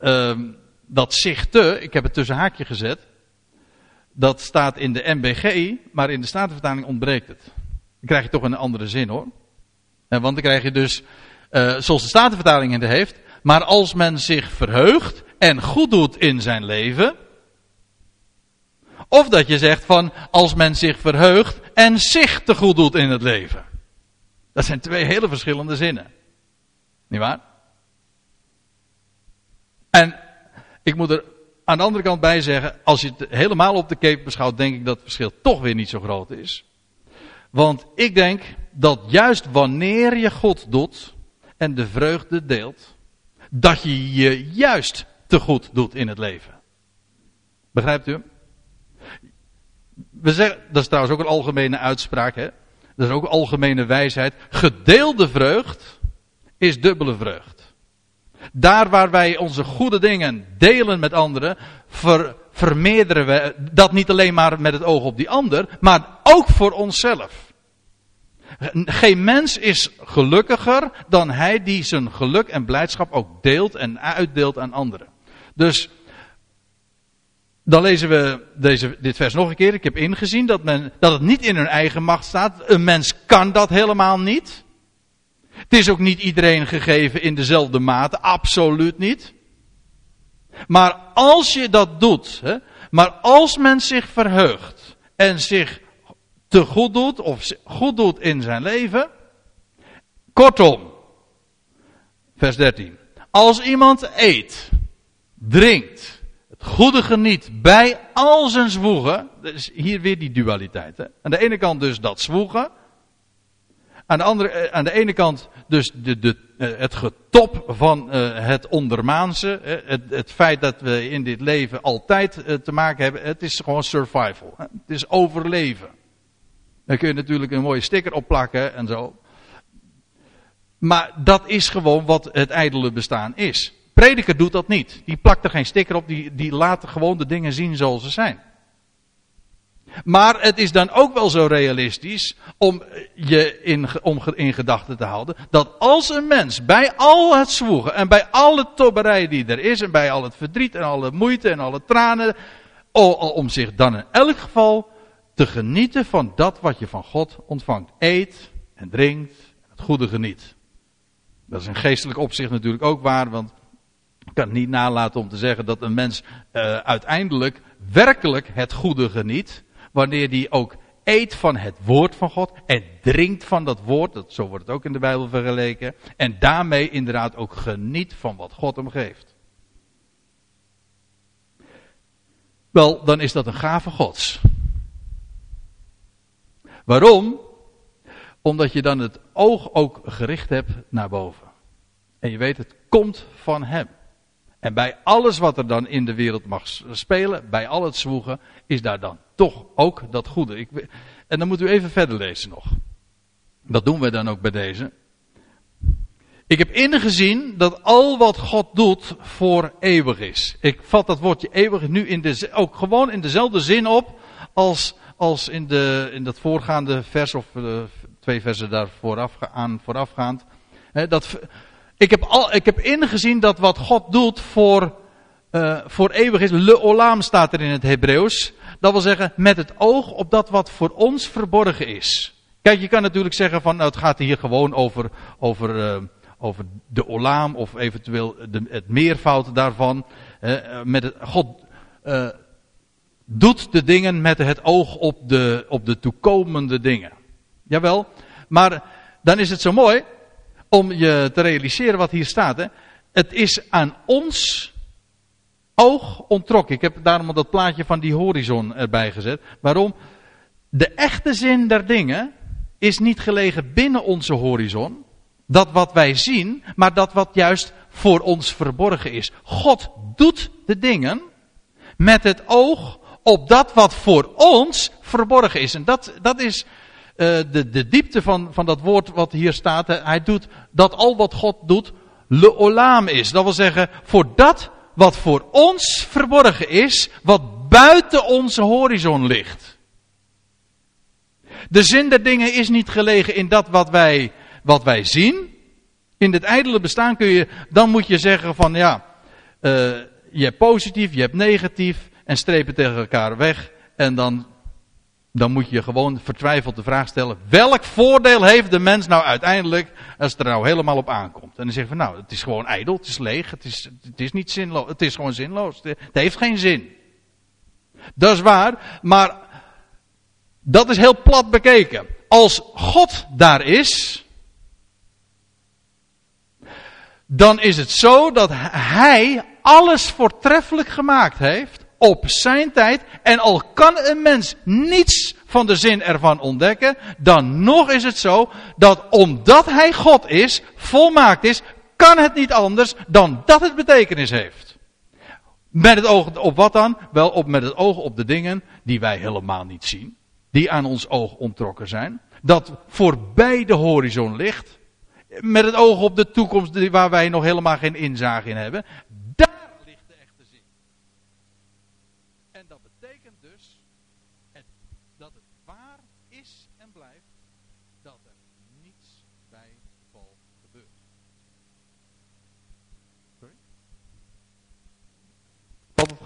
uh, 0.00 0.38
dat 0.86 1.14
zich 1.14 1.46
te, 1.46 1.78
ik 1.80 1.92
heb 1.92 2.04
het 2.04 2.14
tussen 2.14 2.36
haakje 2.36 2.64
gezet. 2.64 3.06
Dat 4.12 4.40
staat 4.40 4.78
in 4.78 4.92
de 4.92 5.02
MBG, 5.04 5.72
maar 5.92 6.10
in 6.10 6.20
de 6.20 6.26
Statenvertaling 6.26 6.86
ontbreekt 6.86 7.28
het. 7.28 7.44
Dan 7.44 8.06
krijg 8.06 8.24
je 8.24 8.30
toch 8.30 8.42
een 8.42 8.56
andere 8.56 8.88
zin 8.88 9.08
hoor. 9.08 9.26
En 10.08 10.20
want 10.20 10.34
dan 10.34 10.44
krijg 10.44 10.62
je 10.62 10.70
dus, 10.70 11.02
uh, 11.50 11.76
zoals 11.78 12.02
de 12.02 12.08
Statenvertaling 12.08 12.72
het 12.72 12.82
heeft. 12.82 13.20
Maar 13.42 13.64
als 13.64 13.94
men 13.94 14.18
zich 14.18 14.50
verheugt 14.50 15.24
en 15.38 15.62
goed 15.62 15.90
doet 15.90 16.16
in 16.16 16.40
zijn 16.40 16.64
leven 16.64 17.16
of 19.08 19.28
dat 19.28 19.46
je 19.46 19.58
zegt 19.58 19.84
van 19.84 20.12
als 20.30 20.54
men 20.54 20.76
zich 20.76 20.98
verheugt 20.98 21.60
en 21.74 21.98
zich 21.98 22.42
te 22.42 22.54
goed 22.54 22.76
doet 22.76 22.94
in 22.94 23.10
het 23.10 23.22
leven. 23.22 23.64
Dat 24.52 24.64
zijn 24.64 24.80
twee 24.80 25.04
hele 25.04 25.28
verschillende 25.28 25.76
zinnen. 25.76 26.12
Niet 27.08 27.20
waar? 27.20 27.40
En 29.90 30.16
ik 30.82 30.96
moet 30.96 31.10
er 31.10 31.24
aan 31.64 31.78
de 31.78 31.84
andere 31.84 32.04
kant 32.04 32.20
bij 32.20 32.40
zeggen, 32.40 32.76
als 32.84 33.00
je 33.00 33.12
het 33.16 33.28
helemaal 33.30 33.74
op 33.74 33.88
de 33.88 33.96
keep 33.96 34.24
beschouwt, 34.24 34.56
denk 34.56 34.74
ik 34.74 34.84
dat 34.84 34.94
het 34.94 35.02
verschil 35.02 35.32
toch 35.42 35.60
weer 35.60 35.74
niet 35.74 35.88
zo 35.88 36.00
groot 36.00 36.30
is. 36.30 36.64
Want 37.50 37.86
ik 37.94 38.14
denk 38.14 38.42
dat 38.70 39.00
juist 39.06 39.50
wanneer 39.50 40.16
je 40.16 40.30
God 40.30 40.72
doet 40.72 41.14
en 41.56 41.74
de 41.74 41.86
vreugde 41.86 42.46
deelt, 42.46 42.96
dat 43.50 43.82
je 43.82 44.12
je 44.12 44.50
juist 44.50 45.06
te 45.26 45.40
goed 45.40 45.70
doet 45.72 45.94
in 45.94 46.08
het 46.08 46.18
leven. 46.18 46.60
Begrijpt 47.70 48.06
u? 48.06 48.22
We 50.10 50.32
zeggen, 50.32 50.58
dat 50.70 50.82
is 50.82 50.88
trouwens 50.88 51.14
ook 51.14 51.20
een 51.20 51.32
algemene 51.32 51.78
uitspraak, 51.78 52.34
hè? 52.34 52.48
Dat 52.96 53.08
is 53.08 53.14
ook 53.14 53.24
algemene 53.24 53.86
wijsheid. 53.86 54.34
Gedeelde 54.50 55.28
vreugd 55.28 56.00
is 56.58 56.80
dubbele 56.80 57.16
vreugd. 57.16 57.74
Daar 58.52 58.88
waar 58.88 59.10
wij 59.10 59.36
onze 59.36 59.64
goede 59.64 59.98
dingen 59.98 60.46
delen 60.58 61.00
met 61.00 61.12
anderen, 61.12 61.56
ver, 61.88 62.36
vermeerderen 62.50 63.26
we 63.26 63.54
dat 63.72 63.92
niet 63.92 64.10
alleen 64.10 64.34
maar 64.34 64.60
met 64.60 64.72
het 64.72 64.84
oog 64.84 65.02
op 65.02 65.16
die 65.16 65.30
ander, 65.30 65.78
maar 65.80 66.06
ook 66.22 66.48
voor 66.48 66.70
onszelf. 66.70 67.52
Geen 68.84 69.24
mens 69.24 69.58
is 69.58 69.90
gelukkiger 70.04 70.90
dan 71.08 71.30
hij 71.30 71.62
die 71.62 71.82
zijn 71.82 72.12
geluk 72.12 72.48
en 72.48 72.64
blijdschap 72.64 73.12
ook 73.12 73.42
deelt 73.42 73.74
en 73.74 74.00
uitdeelt 74.00 74.58
aan 74.58 74.72
anderen. 74.72 75.06
Dus 75.54 75.88
dan 77.68 77.82
lezen 77.82 78.08
we 78.08 78.44
deze, 78.54 78.96
dit 79.00 79.16
vers 79.16 79.34
nog 79.34 79.48
een 79.48 79.54
keer. 79.54 79.74
Ik 79.74 79.84
heb 79.84 79.96
ingezien 79.96 80.46
dat, 80.46 80.62
men, 80.62 80.92
dat 80.98 81.12
het 81.12 81.20
niet 81.20 81.44
in 81.44 81.56
hun 81.56 81.66
eigen 81.66 82.02
macht 82.02 82.24
staat. 82.24 82.62
Een 82.70 82.84
mens 82.84 83.12
kan 83.26 83.52
dat 83.52 83.68
helemaal 83.68 84.20
niet. 84.20 84.64
Het 85.48 85.72
is 85.72 85.88
ook 85.88 85.98
niet 85.98 86.20
iedereen 86.20 86.66
gegeven 86.66 87.22
in 87.22 87.34
dezelfde 87.34 87.78
mate. 87.78 88.20
Absoluut 88.20 88.98
niet. 88.98 89.34
Maar 90.66 90.92
als 91.14 91.52
je 91.52 91.68
dat 91.68 92.00
doet, 92.00 92.40
hè, 92.42 92.56
maar 92.90 93.10
als 93.10 93.56
men 93.56 93.80
zich 93.80 94.08
verheugt 94.08 94.96
en 95.16 95.40
zich 95.40 95.80
te 96.48 96.64
goed 96.64 96.94
doet 96.94 97.20
of 97.20 97.48
goed 97.64 97.96
doet 97.96 98.20
in 98.20 98.42
zijn 98.42 98.62
leven. 98.62 99.10
Kortom, 100.32 100.92
vers 102.36 102.56
13. 102.56 102.98
Als 103.30 103.60
iemand 103.60 104.10
eet, 104.16 104.70
drinkt, 105.34 106.15
goede 106.58 107.02
geniet 107.02 107.50
bij 107.52 107.98
al 108.12 108.48
zijn 108.48 108.70
zwoegen. 108.70 109.28
Dus 109.42 109.70
hier 109.74 110.00
weer 110.00 110.18
die 110.18 110.30
dualiteit. 110.30 110.96
Hè? 110.96 111.04
Aan 111.22 111.30
de 111.30 111.38
ene 111.38 111.58
kant 111.58 111.80
dus 111.80 112.00
dat 112.00 112.20
zwoegen. 112.20 112.70
Aan 114.06 114.18
de, 114.18 114.24
andere, 114.24 114.48
eh, 114.48 114.72
aan 114.72 114.84
de 114.84 114.92
ene 114.92 115.12
kant 115.12 115.48
dus 115.68 115.90
de, 115.94 116.18
de, 116.18 116.36
eh, 116.58 116.68
het 116.76 116.94
getop 116.94 117.64
van 117.68 118.08
uh, 118.14 118.38
het 118.46 118.68
ondermaanse. 118.68 119.60
Het, 119.84 120.02
het, 120.08 120.32
feit 120.32 120.60
dat 120.60 120.80
we 120.80 121.10
in 121.10 121.24
dit 121.24 121.40
leven 121.40 121.82
altijd 121.82 122.44
te 122.64 122.72
maken 122.72 123.04
hebben. 123.04 123.22
Het 123.22 123.42
is 123.42 123.60
gewoon 123.64 123.82
survival. 123.82 124.54
Het 124.56 124.68
is 124.86 125.08
overleven. 125.08 125.88
Daar 126.86 126.96
kun 126.96 127.08
je 127.08 127.14
natuurlijk 127.14 127.52
een 127.52 127.62
mooie 127.62 127.80
sticker 127.80 128.12
op 128.12 128.26
plakken 128.28 128.74
en 128.74 128.86
zo. 128.86 129.16
Maar 130.78 131.12
dat 131.16 131.42
is 131.46 131.68
gewoon 131.68 132.04
wat 132.04 132.28
het 132.32 132.50
ijdele 132.50 132.92
bestaan 132.92 133.32
is. 133.36 133.75
Prediker 134.00 134.36
doet 134.36 134.52
dat 134.52 134.68
niet. 134.68 135.02
Die 135.04 135.16
plakt 135.16 135.44
er 135.44 135.50
geen 135.50 135.66
sticker 135.66 135.96
op, 135.96 136.08
die, 136.08 136.34
die 136.34 136.52
laat 136.52 136.88
gewoon 136.88 137.18
de 137.18 137.26
dingen 137.26 137.52
zien 137.52 137.76
zoals 137.76 138.02
ze 138.02 138.10
zijn. 138.10 138.40
Maar 140.04 140.40
het 140.40 140.58
is 140.58 140.72
dan 140.72 140.90
ook 140.90 141.14
wel 141.14 141.30
zo 141.30 141.46
realistisch 141.46 142.36
om 142.58 142.82
je 143.14 143.62
in, 143.62 143.88
om 144.02 144.20
in 144.34 144.52
gedachten 144.52 144.96
te 144.96 145.04
houden 145.04 145.36
dat 145.50 145.78
als 145.78 146.10
een 146.10 146.26
mens 146.26 146.64
bij 146.64 146.92
al 146.96 147.36
het 147.36 147.50
zwoegen 147.50 147.94
en 147.94 148.08
bij 148.08 148.26
alle 148.30 148.68
tobberij 148.74 149.28
die 149.28 149.44
er 149.44 149.58
is 149.58 149.80
en 149.80 149.90
bij 149.90 150.10
al 150.10 150.22
het 150.22 150.36
verdriet 150.36 150.74
en 150.74 150.82
alle 150.82 151.10
moeite 151.10 151.50
en 151.50 151.60
alle 151.60 151.82
tranen, 151.86 152.36
om 152.92 153.48
zich 153.48 153.74
dan 153.74 153.96
in 153.96 154.04
elk 154.12 154.38
geval 154.38 154.88
te 155.34 155.46
genieten 155.46 156.04
van 156.04 156.32
dat 156.34 156.60
wat 156.60 156.78
je 156.78 156.86
van 156.86 157.04
God 157.04 157.36
ontvangt. 157.46 157.92
Eet 157.98 158.50
en 158.74 158.90
drinkt 158.90 159.34
het 159.70 159.80
goede 159.80 160.08
geniet. 160.08 160.54
Dat 161.46 161.60
is 161.60 161.66
in 161.66 161.74
geestelijk 161.74 162.18
opzicht 162.18 162.50
natuurlijk 162.50 162.82
ook 162.82 163.02
waar, 163.02 163.30
want 163.30 163.52
kan 164.36 164.52
niet 164.52 164.68
nalaten 164.68 165.20
om 165.20 165.28
te 165.28 165.36
zeggen 165.36 165.64
dat 165.64 165.82
een 165.82 165.94
mens 165.94 166.22
uh, 166.22 166.76
uiteindelijk 166.76 167.60
werkelijk 167.92 168.48
het 168.52 168.72
goede 168.72 169.08
geniet. 169.08 169.64
Wanneer 169.92 170.30
die 170.30 170.50
ook 170.50 170.76
eet 171.04 171.34
van 171.34 171.56
het 171.56 171.74
woord 171.84 172.14
van 172.14 172.30
God 172.30 172.52
en 172.66 172.82
drinkt 173.02 173.44
van 173.44 173.64
dat 173.64 173.80
woord, 173.80 174.12
dat, 174.12 174.32
zo 174.32 174.48
wordt 174.48 174.66
het 174.66 174.74
ook 174.74 174.84
in 174.84 174.92
de 174.92 174.98
Bijbel 174.98 175.28
vergeleken, 175.28 175.94
en 176.16 176.36
daarmee 176.38 176.90
inderdaad 176.90 177.36
ook 177.36 177.52
geniet 177.52 178.14
van 178.14 178.36
wat 178.36 178.52
God 178.52 178.76
hem 178.76 178.88
geeft. 178.88 179.34
Wel, 182.70 183.04
dan 183.04 183.20
is 183.20 183.32
dat 183.32 183.46
een 183.46 183.54
gave 183.54 183.90
Gods. 183.90 184.40
Waarom? 186.84 187.40
Omdat 188.42 188.72
je 188.72 188.82
dan 188.82 188.98
het 188.98 189.20
oog 189.32 189.72
ook 189.72 190.00
gericht 190.04 190.48
hebt 190.48 190.70
naar 190.88 191.08
boven. 191.08 191.46
En 192.18 192.30
je 192.30 192.38
weet, 192.38 192.56
het 192.56 192.74
komt 192.88 193.26
van 193.34 193.64
Hem. 193.64 193.88
En 194.60 194.74
bij 194.74 194.96
alles 195.04 195.38
wat 195.38 195.58
er 195.58 195.66
dan 195.66 195.88
in 195.88 196.04
de 196.04 196.14
wereld 196.14 196.46
mag 196.46 196.62
spelen, 196.90 197.50
bij 197.50 197.68
al 197.68 197.84
het 197.84 197.96
zwoegen, 197.96 198.40
is 198.66 198.82
daar 198.82 199.00
dan 199.00 199.18
toch 199.34 199.64
ook 199.74 200.02
dat 200.10 200.28
goede. 200.28 200.58
Ik, 200.58 200.68
en 201.26 201.38
dan 201.38 201.48
moet 201.48 201.60
u 201.60 201.68
even 201.68 201.90
verder 201.90 202.16
lezen 202.16 202.50
nog. 202.50 202.64
Dat 203.62 203.84
doen 203.84 204.00
we 204.00 204.10
dan 204.10 204.28
ook 204.28 204.40
bij 204.40 204.50
deze. 204.50 204.92
Ik 206.46 206.58
heb 206.58 206.70
ingezien 206.70 207.54
dat 207.56 207.82
al 207.82 208.18
wat 208.18 208.38
God 208.38 208.66
doet 208.72 209.14
voor 209.18 209.72
eeuwig 209.80 210.18
is. 210.18 210.56
Ik 210.60 210.80
vat 210.82 211.06
dat 211.06 211.18
woordje 211.18 211.48
eeuwig 211.52 211.88
nu 211.88 212.08
in 212.08 212.20
de, 212.20 212.48
ook 212.52 212.74
gewoon 212.74 213.10
in 213.10 213.20
dezelfde 213.20 213.60
zin 213.60 213.86
op 213.86 214.20
als, 214.52 214.94
als 215.16 215.48
in, 215.48 215.66
de, 215.66 216.10
in 216.12 216.24
dat 216.24 216.38
voorgaande 216.38 217.02
vers 217.02 217.34
of 217.34 217.46
uh, 217.54 217.82
twee 218.20 218.40
versen 218.40 218.70
daar 218.70 218.88
aan 219.52 219.80
voorafgaand. 219.84 220.44
dat, 221.08 221.38
ik, 221.96 222.10
heb 222.10 222.22
al, 222.22 222.54
ik 222.54 222.64
heb 222.64 222.80
ingezien 222.80 223.40
dat 223.40 223.58
wat 223.58 223.78
God 223.78 224.12
doet 224.12 224.40
voor, 224.40 224.94
uh, 225.52 225.78
voor 225.86 226.10
eeuwig 226.10 226.40
is. 226.40 226.50
Le 226.50 226.80
olam 226.80 227.22
staat 227.22 227.52
er 227.52 227.60
in 227.60 227.70
het 227.70 227.82
Hebreeuws. 227.82 228.52
Dat 228.80 228.92
wil 228.92 229.00
zeggen, 229.00 229.32
met 229.36 229.56
het 229.56 229.72
oog 229.78 230.10
op 230.10 230.30
dat 230.30 230.50
wat 230.50 230.70
voor 230.70 230.88
ons 230.88 231.28
verborgen 231.28 231.86
is. 231.86 232.34
Kijk, 232.62 232.80
je 232.80 232.88
kan 232.88 233.02
natuurlijk 233.02 233.34
zeggen 233.34 233.62
van, 233.62 233.76
nou, 233.76 233.88
het 233.88 233.98
gaat 233.98 234.18
hier 234.18 234.38
gewoon 234.38 234.74
over, 234.74 235.10
over, 235.38 235.76
uh, 235.76 235.96
over 236.38 236.64
de 236.86 237.08
olaam 237.08 237.56
of 237.56 237.74
eventueel 237.74 238.36
de, 238.50 238.62
het 238.68 238.88
meervoud 238.88 239.54
daarvan. 239.54 240.06
Uh, 240.40 240.82
met 240.84 241.02
het, 241.02 241.14
God 241.20 241.46
uh, 242.04 242.28
doet 243.24 243.72
de 243.72 243.84
dingen 243.84 244.20
met 244.20 244.38
het 244.38 244.64
oog 244.64 244.96
op 244.96 245.28
de, 245.28 245.66
op 245.68 245.86
de 245.86 245.98
toekomende 245.98 246.80
dingen. 246.80 247.12
Jawel, 247.62 248.06
maar 248.48 248.82
dan 249.22 249.38
is 249.38 249.50
het 249.50 249.60
zo 249.60 249.72
mooi 249.72 250.02
om 250.68 250.92
je 250.92 251.30
te 251.34 251.40
realiseren 251.40 251.98
wat 251.98 252.10
hier 252.10 252.26
staat. 252.26 252.56
Hè. 252.56 252.66
Het 253.12 253.32
is 253.32 253.70
aan 253.70 253.96
ons 254.06 254.72
oog 255.74 256.20
ontrokken. 256.20 256.74
Ik 256.74 256.80
heb 256.80 256.96
daarom 257.02 257.34
dat 257.34 257.50
plaatje 257.50 257.84
van 257.84 258.00
die 258.00 258.14
horizon 258.14 258.74
erbij 258.74 259.12
gezet. 259.12 259.40
Waarom? 259.60 259.94
De 260.68 260.88
echte 260.88 261.34
zin 261.34 261.68
der 261.68 261.86
dingen 261.86 262.32
is 262.78 262.98
niet 262.98 263.20
gelegen 263.20 263.72
binnen 263.72 264.04
onze 264.04 264.34
horizon. 264.34 265.04
Dat 265.46 265.72
wat 265.72 265.92
wij 265.92 266.14
zien, 266.14 266.64
maar 266.74 266.94
dat 266.94 267.12
wat 267.12 267.28
juist 267.32 267.72
voor 267.88 268.20
ons 268.20 268.54
verborgen 268.54 269.12
is. 269.12 269.32
God 269.42 269.90
doet 270.16 270.50
de 270.66 270.78
dingen 270.78 271.22
met 271.96 272.22
het 272.22 272.42
oog 272.46 272.98
op 273.22 273.48
dat 273.48 273.72
wat 273.72 273.94
voor 273.94 274.32
ons 274.34 274.90
verborgen 275.00 275.60
is. 275.60 275.74
En 275.74 275.84
dat, 275.84 276.12
dat 276.22 276.40
is 276.40 276.64
de, 277.16 277.68
de 277.70 277.88
diepte 277.88 278.22
van, 278.22 278.48
van 278.50 278.66
dat 278.66 278.80
woord 278.80 279.10
wat 279.10 279.32
hier 279.32 279.52
staat. 279.52 279.86
Hij 279.86 280.22
doet 280.22 280.46
dat 280.70 280.94
al 280.94 281.16
wat 281.16 281.34
God 281.34 281.56
doet, 281.66 281.92
le 282.28 282.58
olam 282.58 283.08
is. 283.08 283.30
Dat 283.30 283.42
wil 283.42 283.52
zeggen, 283.52 283.88
voor 284.02 284.26
dat 284.36 284.70
wat 284.94 285.16
voor 285.16 285.44
ons 285.50 286.06
verborgen 286.10 286.68
is, 286.68 287.08
wat 287.22 287.68
buiten 287.68 288.26
onze 288.26 288.62
horizon 288.62 289.26
ligt. 289.26 289.78
De 291.68 291.82
zin 291.82 292.08
der 292.08 292.22
dingen 292.22 292.54
is 292.54 292.68
niet 292.68 292.88
gelegen 292.88 293.34
in 293.34 293.48
dat 293.48 293.68
wat 293.68 293.90
wij, 293.90 294.32
wat 294.62 294.82
wij 294.82 295.04
zien. 295.04 295.54
In 296.18 296.32
het 296.32 296.42
ijdele 296.42 296.80
bestaan 296.80 297.16
kun 297.16 297.26
je, 297.26 297.48
dan 297.70 297.90
moet 297.90 298.06
je 298.06 298.18
zeggen 298.18 298.54
van 298.54 298.74
ja, 298.74 299.04
uh, 299.60 299.72
je 300.30 300.44
hebt 300.44 300.58
positief, 300.58 301.14
je 301.14 301.20
hebt 301.20 301.34
negatief 301.34 302.08
en 302.24 302.36
strepen 302.36 302.74
tegen 302.74 302.96
elkaar 302.96 303.36
weg. 303.36 303.70
En 303.96 304.14
dan, 304.14 304.46
dan 305.36 305.52
moet 305.52 305.70
je 305.70 305.82
gewoon 305.82 306.20
vertwijfeld 306.22 306.76
de 306.76 306.82
vraag 306.82 307.08
stellen, 307.08 307.38
welk 307.48 307.84
voordeel 307.84 308.42
heeft 308.42 308.70
de 308.70 308.78
mens 308.78 309.06
nou 309.06 309.24
uiteindelijk 309.24 309.92
als 310.18 310.30
het 310.32 310.40
er 310.40 310.46
nou 310.46 310.66
helemaal 310.66 310.96
op 310.96 311.08
aankomt. 311.08 311.56
En 311.56 311.64
dan 311.64 311.72
zeggen 311.72 311.96
van 311.96 312.06
nou, 312.06 312.20
het 312.20 312.32
is 312.32 312.42
gewoon 312.42 312.66
ijdel, 312.66 312.94
het 312.94 313.06
is 313.06 313.18
leeg, 313.18 313.50
het 313.50 313.64
is, 313.64 313.88
het 314.02 314.20
is 314.20 314.32
niet 314.32 314.50
zinloos, 314.50 314.88
het 314.88 315.02
is 315.02 315.14
gewoon 315.14 315.32
zinloos. 315.32 315.80
Het 315.82 315.98
heeft 316.12 316.36
geen 316.36 316.58
zin. 316.58 316.96
Dat 318.14 318.34
is 318.34 318.40
waar, 318.40 318.98
maar 319.02 319.36
dat 320.60 320.90
is 320.90 320.96
heel 320.96 321.22
plat 321.22 321.50
bekeken. 321.50 322.06
Als 322.28 322.60
God 322.74 323.26
daar 323.30 323.62
is, 323.62 324.24
dan 327.26 327.60
is 327.60 327.76
het 327.76 327.90
zo 327.90 328.30
dat 328.30 328.50
Hij 328.70 329.44
alles 329.62 330.10
voortreffelijk 330.10 330.88
gemaakt 330.88 331.38
heeft 331.38 331.85
op 331.98 332.28
zijn 332.28 332.72
tijd. 332.72 333.04
En 333.22 333.38
al 333.38 333.62
kan 333.74 333.98
een 333.98 334.22
mens 334.22 334.54
niets 334.64 335.34
van 335.46 335.66
de 335.66 335.76
zin 335.76 336.02
ervan 336.02 336.40
ontdekken, 336.40 336.96
dan 337.18 337.62
nog 337.62 337.90
is 337.90 338.02
het 338.02 338.18
zo 338.18 338.50
dat 338.76 339.04
omdat 339.10 339.66
hij 339.66 339.92
God 339.92 340.28
is, 340.28 340.62
volmaakt 340.76 341.44
is, 341.44 341.62
kan 341.96 342.18
het 342.18 342.34
niet 342.34 342.52
anders 342.52 342.94
dan 343.08 343.42
dat 343.44 343.60
het 343.60 343.74
betekenis 343.74 344.30
heeft. 344.30 344.76
Met 345.68 345.96
het 345.96 346.06
oog 346.06 346.38
op 346.38 346.56
wat 346.56 346.72
dan? 346.72 346.98
Wel 347.12 347.28
op 347.28 347.46
met 347.46 347.62
het 347.62 347.76
oog 347.76 347.96
op 347.96 348.16
de 348.16 348.24
dingen 348.24 348.62
die 348.84 349.00
wij 349.00 349.16
helemaal 349.16 349.64
niet 349.64 349.84
zien. 349.84 350.16
Die 350.50 350.70
aan 350.70 350.84
ons 350.84 351.08
oog 351.08 351.34
ontrokken 351.34 351.88
zijn. 351.88 352.20
Dat 352.42 352.72
voorbij 352.86 353.64
de 353.64 353.74
horizon 353.74 354.36
ligt. 354.36 354.78
Met 355.40 355.64
het 355.64 355.74
oog 355.74 356.00
op 356.00 356.16
de 356.16 356.30
toekomst 356.30 356.88
waar 356.88 357.10
wij 357.10 357.28
nog 357.28 357.42
helemaal 357.42 357.76
geen 357.76 357.94
inzage 357.94 358.48
in 358.48 358.56
hebben. 358.56 358.84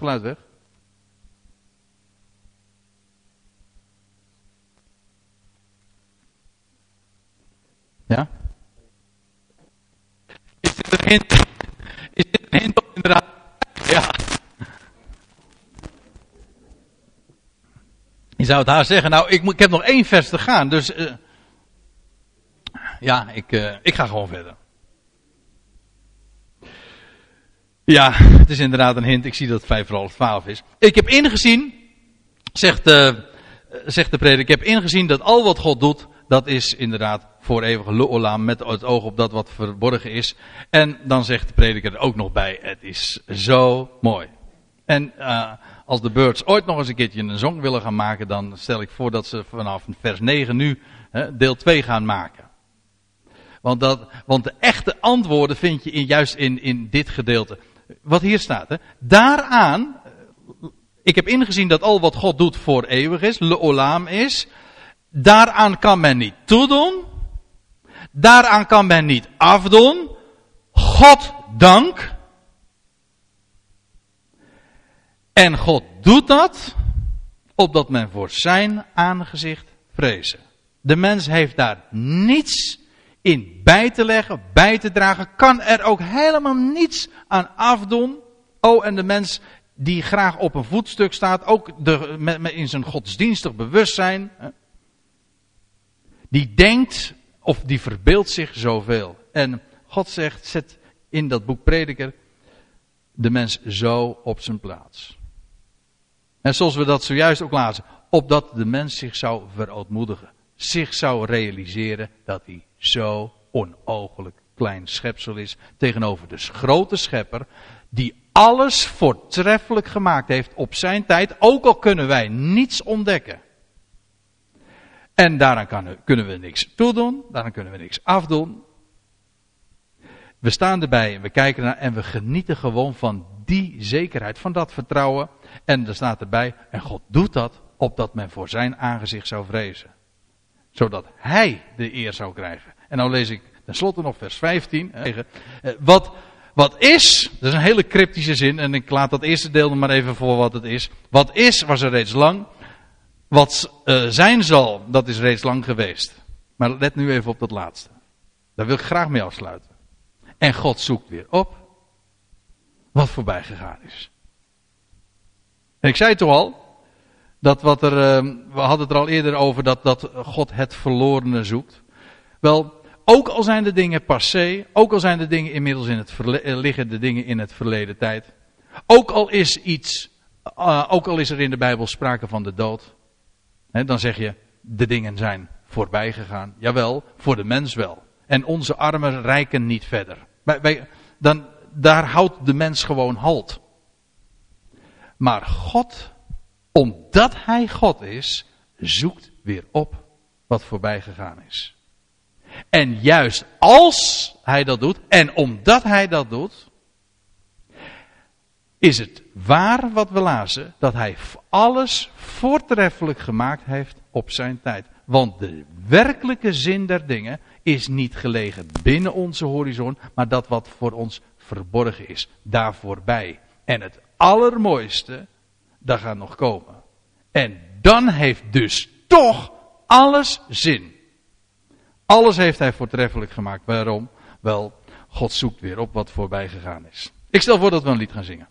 Geluid 0.01 0.22
weg? 0.22 0.36
Ja? 8.07 8.28
Is 10.61 10.74
dit 10.74 10.92
een 10.92 11.09
hint? 11.09 11.32
Is 12.12 12.24
dit 12.30 12.46
een 12.51 12.61
hint 12.61 12.78
op 12.78 12.90
inderdaad? 12.94 13.24
Ja. 13.84 14.14
Je 18.36 18.44
zou 18.44 18.59
het 18.59 18.68
haar 18.68 18.84
zeggen, 18.84 19.11
nou, 19.11 19.28
ik, 19.28 19.42
moet, 19.42 19.53
ik 19.53 19.59
heb 19.59 19.70
nog 19.70 19.82
één 19.82 20.05
vers 20.05 20.28
te 20.28 20.38
gaan, 20.38 20.68
dus. 20.68 20.96
Uh, 20.96 21.12
ja, 23.01 23.30
ik, 23.30 23.53
uh, 23.53 23.74
ik 23.82 23.94
ga 23.94 24.07
gewoon 24.07 24.28
verder. 24.28 24.57
Ja, 27.91 28.12
het 28.12 28.51
is 28.51 28.59
inderdaad 28.59 28.97
een 28.97 29.05
hint. 29.05 29.24
Ik 29.24 29.34
zie 29.34 29.47
dat 29.47 29.57
het 29.57 29.66
5 29.66 29.86
voor 29.86 29.97
half 29.97 30.14
12 30.14 30.47
is. 30.47 30.62
Ik 30.78 30.95
heb 30.95 31.09
ingezien, 31.09 31.74
zegt 32.53 32.84
de, 32.84 33.28
zegt 33.86 34.11
de 34.11 34.18
prediker, 34.18 34.43
ik 34.43 34.61
heb 34.61 34.62
ingezien 34.62 35.07
dat 35.07 35.20
al 35.20 35.45
wat 35.45 35.59
God 35.59 35.80
doet, 35.80 36.07
dat 36.28 36.47
is 36.47 36.74
inderdaad 36.74 37.26
voor 37.41 37.62
eeuwig 37.62 37.86
olam 37.86 38.45
met 38.45 38.59
het 38.59 38.84
oog 38.84 39.05
op 39.05 39.16
dat 39.16 39.32
wat 39.32 39.51
verborgen 39.55 40.12
is. 40.12 40.34
En 40.70 40.99
dan 41.05 41.24
zegt 41.24 41.49
de 41.49 41.55
prediker 41.55 41.93
er 41.93 41.99
ook 41.99 42.16
nog 42.16 42.32
bij, 42.32 42.59
het 42.62 42.78
is 42.80 43.20
zo 43.28 43.91
mooi. 44.01 44.28
En 44.84 45.12
uh, 45.18 45.53
als 45.86 46.01
de 46.01 46.11
Birds 46.11 46.47
ooit 46.47 46.66
nog 46.66 46.78
eens 46.78 46.88
een 46.88 46.95
keertje 46.95 47.22
een 47.22 47.38
zong 47.38 47.61
willen 47.61 47.82
gaan 47.82 47.97
maken, 47.97 48.28
dan 48.28 48.53
stel 48.57 48.80
ik 48.80 48.91
voor 48.91 49.11
dat 49.11 49.26
ze 49.26 49.45
vanaf 49.49 49.84
vers 50.01 50.20
9 50.20 50.57
nu 50.57 50.82
hè, 51.11 51.36
deel 51.36 51.55
2 51.55 51.82
gaan 51.82 52.05
maken. 52.05 52.49
Want, 53.61 53.80
dat, 53.80 54.09
want 54.26 54.45
de 54.45 54.53
echte 54.61 55.01
antwoorden 55.01 55.57
vind 55.57 55.84
je 55.84 56.05
juist 56.05 56.34
in, 56.34 56.62
in 56.62 56.88
dit 56.91 57.09
gedeelte 57.09 57.59
wat 58.03 58.20
hier 58.20 58.38
staat. 58.38 58.68
Hè? 58.68 58.76
Daaraan, 58.99 60.01
ik 61.03 61.14
heb 61.14 61.28
ingezien 61.28 61.68
dat 61.68 61.82
al 61.82 62.01
wat 62.01 62.14
God 62.14 62.38
doet 62.38 62.57
voor 62.57 62.84
eeuwig 62.84 63.22
is, 63.22 63.38
le 63.38 63.61
olam 63.61 64.07
is. 64.07 64.47
Daaraan 65.11 65.78
kan 65.78 66.01
men 66.01 66.16
niet 66.16 66.34
toedoen. 66.45 67.05
Daaraan 68.11 68.66
kan 68.66 68.86
men 68.86 69.07
niet 69.07 69.28
afdoen. 69.36 70.09
God 70.72 71.32
dank. 71.57 72.14
En 75.32 75.57
God 75.57 75.82
doet 76.01 76.26
dat 76.26 76.74
opdat 77.55 77.88
men 77.88 78.11
voor 78.11 78.30
zijn 78.30 78.84
aangezicht 78.95 79.66
vrezen. 79.93 80.41
De 80.80 80.97
mens 80.97 81.26
heeft 81.26 81.57
daar 81.57 81.84
niets 81.91 82.80
in 83.22 83.60
bij 83.64 83.90
te 83.90 84.04
leggen, 84.04 84.42
bij 84.52 84.78
te 84.78 84.92
dragen, 84.92 85.28
kan 85.36 85.60
er 85.60 85.82
ook 85.82 86.00
helemaal 86.00 86.54
niets 86.54 87.08
aan 87.28 87.56
afdoen. 87.56 88.18
Oh, 88.60 88.86
en 88.86 88.94
de 88.94 89.02
mens 89.02 89.40
die 89.74 90.02
graag 90.02 90.38
op 90.38 90.54
een 90.54 90.64
voetstuk 90.64 91.12
staat, 91.12 91.44
ook 91.44 91.84
de, 91.84 92.50
in 92.54 92.68
zijn 92.68 92.84
godsdienstig 92.84 93.54
bewustzijn, 93.54 94.30
die 96.28 96.54
denkt 96.54 97.14
of 97.40 97.62
die 97.62 97.80
verbeeldt 97.80 98.30
zich 98.30 98.54
zoveel. 98.54 99.16
En 99.32 99.62
God 99.86 100.08
zegt, 100.08 100.46
zet 100.46 100.78
in 101.08 101.28
dat 101.28 101.46
boek 101.46 101.64
Prediker 101.64 102.14
de 103.12 103.30
mens 103.30 103.62
zo 103.62 104.20
op 104.24 104.40
zijn 104.40 104.60
plaats. 104.60 105.18
En 106.40 106.54
zoals 106.54 106.76
we 106.76 106.84
dat 106.84 107.04
zojuist 107.04 107.42
ook 107.42 107.52
lazen, 107.52 107.84
opdat 108.10 108.54
de 108.54 108.64
mens 108.64 108.98
zich 108.98 109.16
zou 109.16 109.42
verootmoedigen. 109.54 110.32
Zich 110.54 110.94
zou 110.94 111.24
realiseren 111.24 112.10
dat 112.24 112.42
hij 112.46 112.64
zo 112.81 113.33
onogelijk 113.51 114.43
klein 114.55 114.87
schepsel 114.87 115.37
is 115.37 115.57
tegenover 115.76 116.28
de 116.28 116.37
grote 116.37 116.97
schepper 116.97 117.47
die 117.89 118.28
alles 118.33 118.87
voortreffelijk 118.87 119.87
gemaakt 119.87 120.28
heeft 120.28 120.55
op 120.55 120.74
zijn 120.74 121.07
tijd, 121.07 121.37
ook 121.39 121.64
al 121.64 121.74
kunnen 121.76 122.07
wij 122.07 122.28
niets 122.28 122.83
ontdekken. 122.83 123.41
En 125.14 125.39
daaraan 125.39 125.97
kunnen 126.05 126.26
we 126.26 126.37
niks 126.37 126.74
toedoen, 126.74 127.24
daaraan 127.31 127.53
kunnen 127.53 127.72
we 127.72 127.78
niks 127.78 128.05
afdoen. 128.05 128.62
We 130.39 130.51
staan 130.51 130.83
erbij 130.83 131.14
en 131.14 131.22
we 131.22 131.31
kijken 131.31 131.62
naar 131.62 131.76
en 131.76 131.95
we 131.95 132.03
genieten 132.03 132.57
gewoon 132.57 132.95
van 132.95 133.26
die 133.45 133.76
zekerheid, 133.78 134.39
van 134.39 134.53
dat 134.53 134.72
vertrouwen. 134.72 135.31
En 135.64 135.87
er 135.87 135.95
staat 135.95 136.20
erbij, 136.20 136.55
en 136.70 136.81
God 136.81 137.03
doet 137.07 137.33
dat 137.33 137.61
opdat 137.76 138.14
men 138.14 138.31
voor 138.31 138.49
zijn 138.49 138.76
aangezicht 138.76 139.26
zou 139.26 139.45
vrezen. 139.45 139.91
Zodat 140.70 141.06
hij 141.16 141.62
de 141.76 141.94
eer 141.94 142.12
zou 142.12 142.34
krijgen. 142.34 142.74
En 142.88 142.96
nou 142.96 143.10
lees 143.10 143.30
ik 143.30 143.42
tenslotte 143.64 144.02
nog 144.02 144.16
vers 144.16 144.34
15. 144.34 144.92
Eh, 144.92 145.16
wat, 145.78 146.12
wat 146.54 146.82
is, 146.82 147.30
dat 147.40 147.48
is 147.48 147.54
een 147.54 147.64
hele 147.64 147.86
cryptische 147.86 148.34
zin 148.34 148.58
en 148.58 148.74
ik 148.74 148.90
laat 148.90 149.10
dat 149.10 149.22
eerste 149.22 149.50
deel 149.50 149.74
maar 149.74 149.90
even 149.90 150.14
voor 150.14 150.36
wat 150.36 150.52
het 150.52 150.64
is. 150.64 150.90
Wat 151.10 151.36
is, 151.36 151.62
was 151.62 151.80
er 151.80 151.90
reeds 151.90 152.12
lang. 152.12 152.46
Wat 153.28 153.82
uh, 153.84 154.06
zijn 154.08 154.44
zal, 154.44 154.84
dat 154.86 155.08
is 155.08 155.18
reeds 155.18 155.42
lang 155.42 155.64
geweest. 155.64 156.24
Maar 156.56 156.70
let 156.70 156.94
nu 156.94 157.12
even 157.12 157.30
op 157.30 157.38
dat 157.38 157.50
laatste. 157.50 157.88
Daar 158.54 158.66
wil 158.66 158.74
ik 158.74 158.80
graag 158.80 159.08
mee 159.08 159.22
afsluiten. 159.22 159.70
En 160.38 160.54
God 160.54 160.80
zoekt 160.80 161.08
weer 161.08 161.26
op 161.30 161.56
wat 162.92 163.08
voorbij 163.08 163.42
gegaan 163.42 163.78
is. 163.82 164.10
En 165.80 165.88
ik 165.88 165.96
zei 165.96 166.14
toch 166.14 166.30
al, 166.30 166.69
dat 167.41 167.62
wat 167.62 167.82
er, 167.82 167.93
uh, 167.93 168.32
we 168.53 168.61
hadden 168.61 168.86
het 168.86 168.91
er 168.91 168.97
al 168.97 169.09
eerder 169.09 169.34
over 169.34 169.62
dat, 169.62 169.82
dat 169.82 170.11
God 170.14 170.53
het 170.53 170.74
verlorene 170.74 171.45
zoekt. 171.45 171.82
Wel, 172.41 172.80
ook 173.05 173.28
al 173.28 173.43
zijn 173.43 173.64
de 173.64 173.72
dingen 173.72 174.05
passé, 174.05 174.66
ook 174.72 174.93
al 174.93 175.01
zijn 175.01 175.18
de 175.18 175.26
dingen 175.26 175.53
inmiddels 175.53 175.86
in 175.86 175.99
het 175.99 176.11
verleden, 176.11 176.57
liggen 176.57 176.88
de 176.88 176.99
dingen 176.99 177.24
in 177.24 177.38
het 177.38 177.53
verleden 177.53 177.99
tijd. 177.99 178.32
Ook 178.86 179.11
al 179.11 179.28
is 179.28 179.57
iets, 179.57 180.11
uh, 180.59 180.86
ook 180.88 181.07
al 181.07 181.18
is 181.18 181.30
er 181.30 181.41
in 181.41 181.51
de 181.51 181.57
Bijbel 181.57 181.86
sprake 181.86 182.26
van 182.28 182.43
de 182.43 182.55
dood. 182.55 182.95
Hè, 183.70 183.84
dan 183.84 183.99
zeg 183.99 184.16
je, 184.16 184.34
de 184.61 184.86
dingen 184.86 185.16
zijn 185.16 185.49
voorbij 185.64 186.12
gegaan. 186.12 186.55
Jawel, 186.59 187.05
voor 187.16 187.36
de 187.36 187.45
mens 187.45 187.74
wel. 187.74 188.03
En 188.26 188.45
onze 188.45 188.76
armen 188.76 189.22
reiken 189.22 189.66
niet 189.66 189.84
verder. 189.84 190.26
Dan, 191.18 191.47
daar 191.72 192.05
houdt 192.05 192.47
de 192.47 192.55
mens 192.55 192.84
gewoon 192.84 193.14
halt. 193.14 193.61
Maar 195.16 195.43
God, 195.43 196.12
omdat 196.72 197.44
Hij 197.44 197.68
God 197.68 198.00
is, 198.00 198.44
zoekt 198.76 199.30
weer 199.42 199.64
op 199.70 200.04
wat 200.46 200.64
voorbij 200.64 201.00
gegaan 201.00 201.42
is. 201.48 201.74
En 202.70 203.00
juist 203.00 203.44
als 203.58 204.34
Hij 204.42 204.64
dat 204.64 204.80
doet, 204.80 205.00
en 205.08 205.36
omdat 205.36 205.82
Hij 205.82 206.08
dat 206.08 206.30
doet, 206.30 206.68
is 208.78 208.98
het 208.98 209.22
waar 209.32 209.92
wat 209.92 210.10
we 210.10 210.20
lazen, 210.20 210.74
dat 210.78 210.92
Hij 210.92 211.16
alles 211.48 212.10
voortreffelijk 212.14 213.18
gemaakt 213.18 213.64
heeft 213.64 213.96
op 214.10 214.30
zijn 214.30 214.60
tijd. 214.62 214.86
Want 215.04 215.38
de 215.38 215.64
werkelijke 215.88 216.52
zin 216.52 216.86
der 216.86 217.06
dingen 217.06 217.40
is 217.62 217.88
niet 217.88 218.16
gelegen 218.16 218.66
binnen 218.82 219.14
onze 219.14 219.44
horizon, 219.44 219.98
maar 220.14 220.28
dat 220.28 220.48
wat 220.48 220.68
voor 220.68 220.92
ons 220.92 221.20
verborgen 221.36 222.08
is, 222.08 222.28
daar 222.42 222.74
voorbij. 222.74 223.40
En 223.64 223.80
het 223.80 224.00
allermooiste, 224.16 225.26
dat 225.81 225.99
gaat 226.01 226.16
nog 226.16 226.35
komen. 226.35 226.83
En 227.31 227.61
dan 227.81 228.09
heeft 228.09 228.53
dus 228.53 228.89
toch 229.07 229.53
alles 229.87 230.41
zin. 230.49 230.95
Alles 232.07 232.37
heeft 232.37 232.59
hij 232.59 232.72
voortreffelijk 232.72 233.31
gemaakt. 233.31 233.62
Waarom? 233.66 234.11
Wel, 234.41 234.72
God 235.09 235.33
zoekt 235.33 235.61
weer 235.61 235.78
op 235.78 235.93
wat 235.93 236.11
voorbij 236.11 236.49
gegaan 236.49 236.87
is. 236.87 237.12
Ik 237.31 237.43
stel 237.43 237.59
voor 237.59 237.70
dat 237.70 237.83
we 237.83 237.89
een 237.89 237.97
lied 237.97 238.12
gaan 238.12 238.24
zingen. 238.24 238.49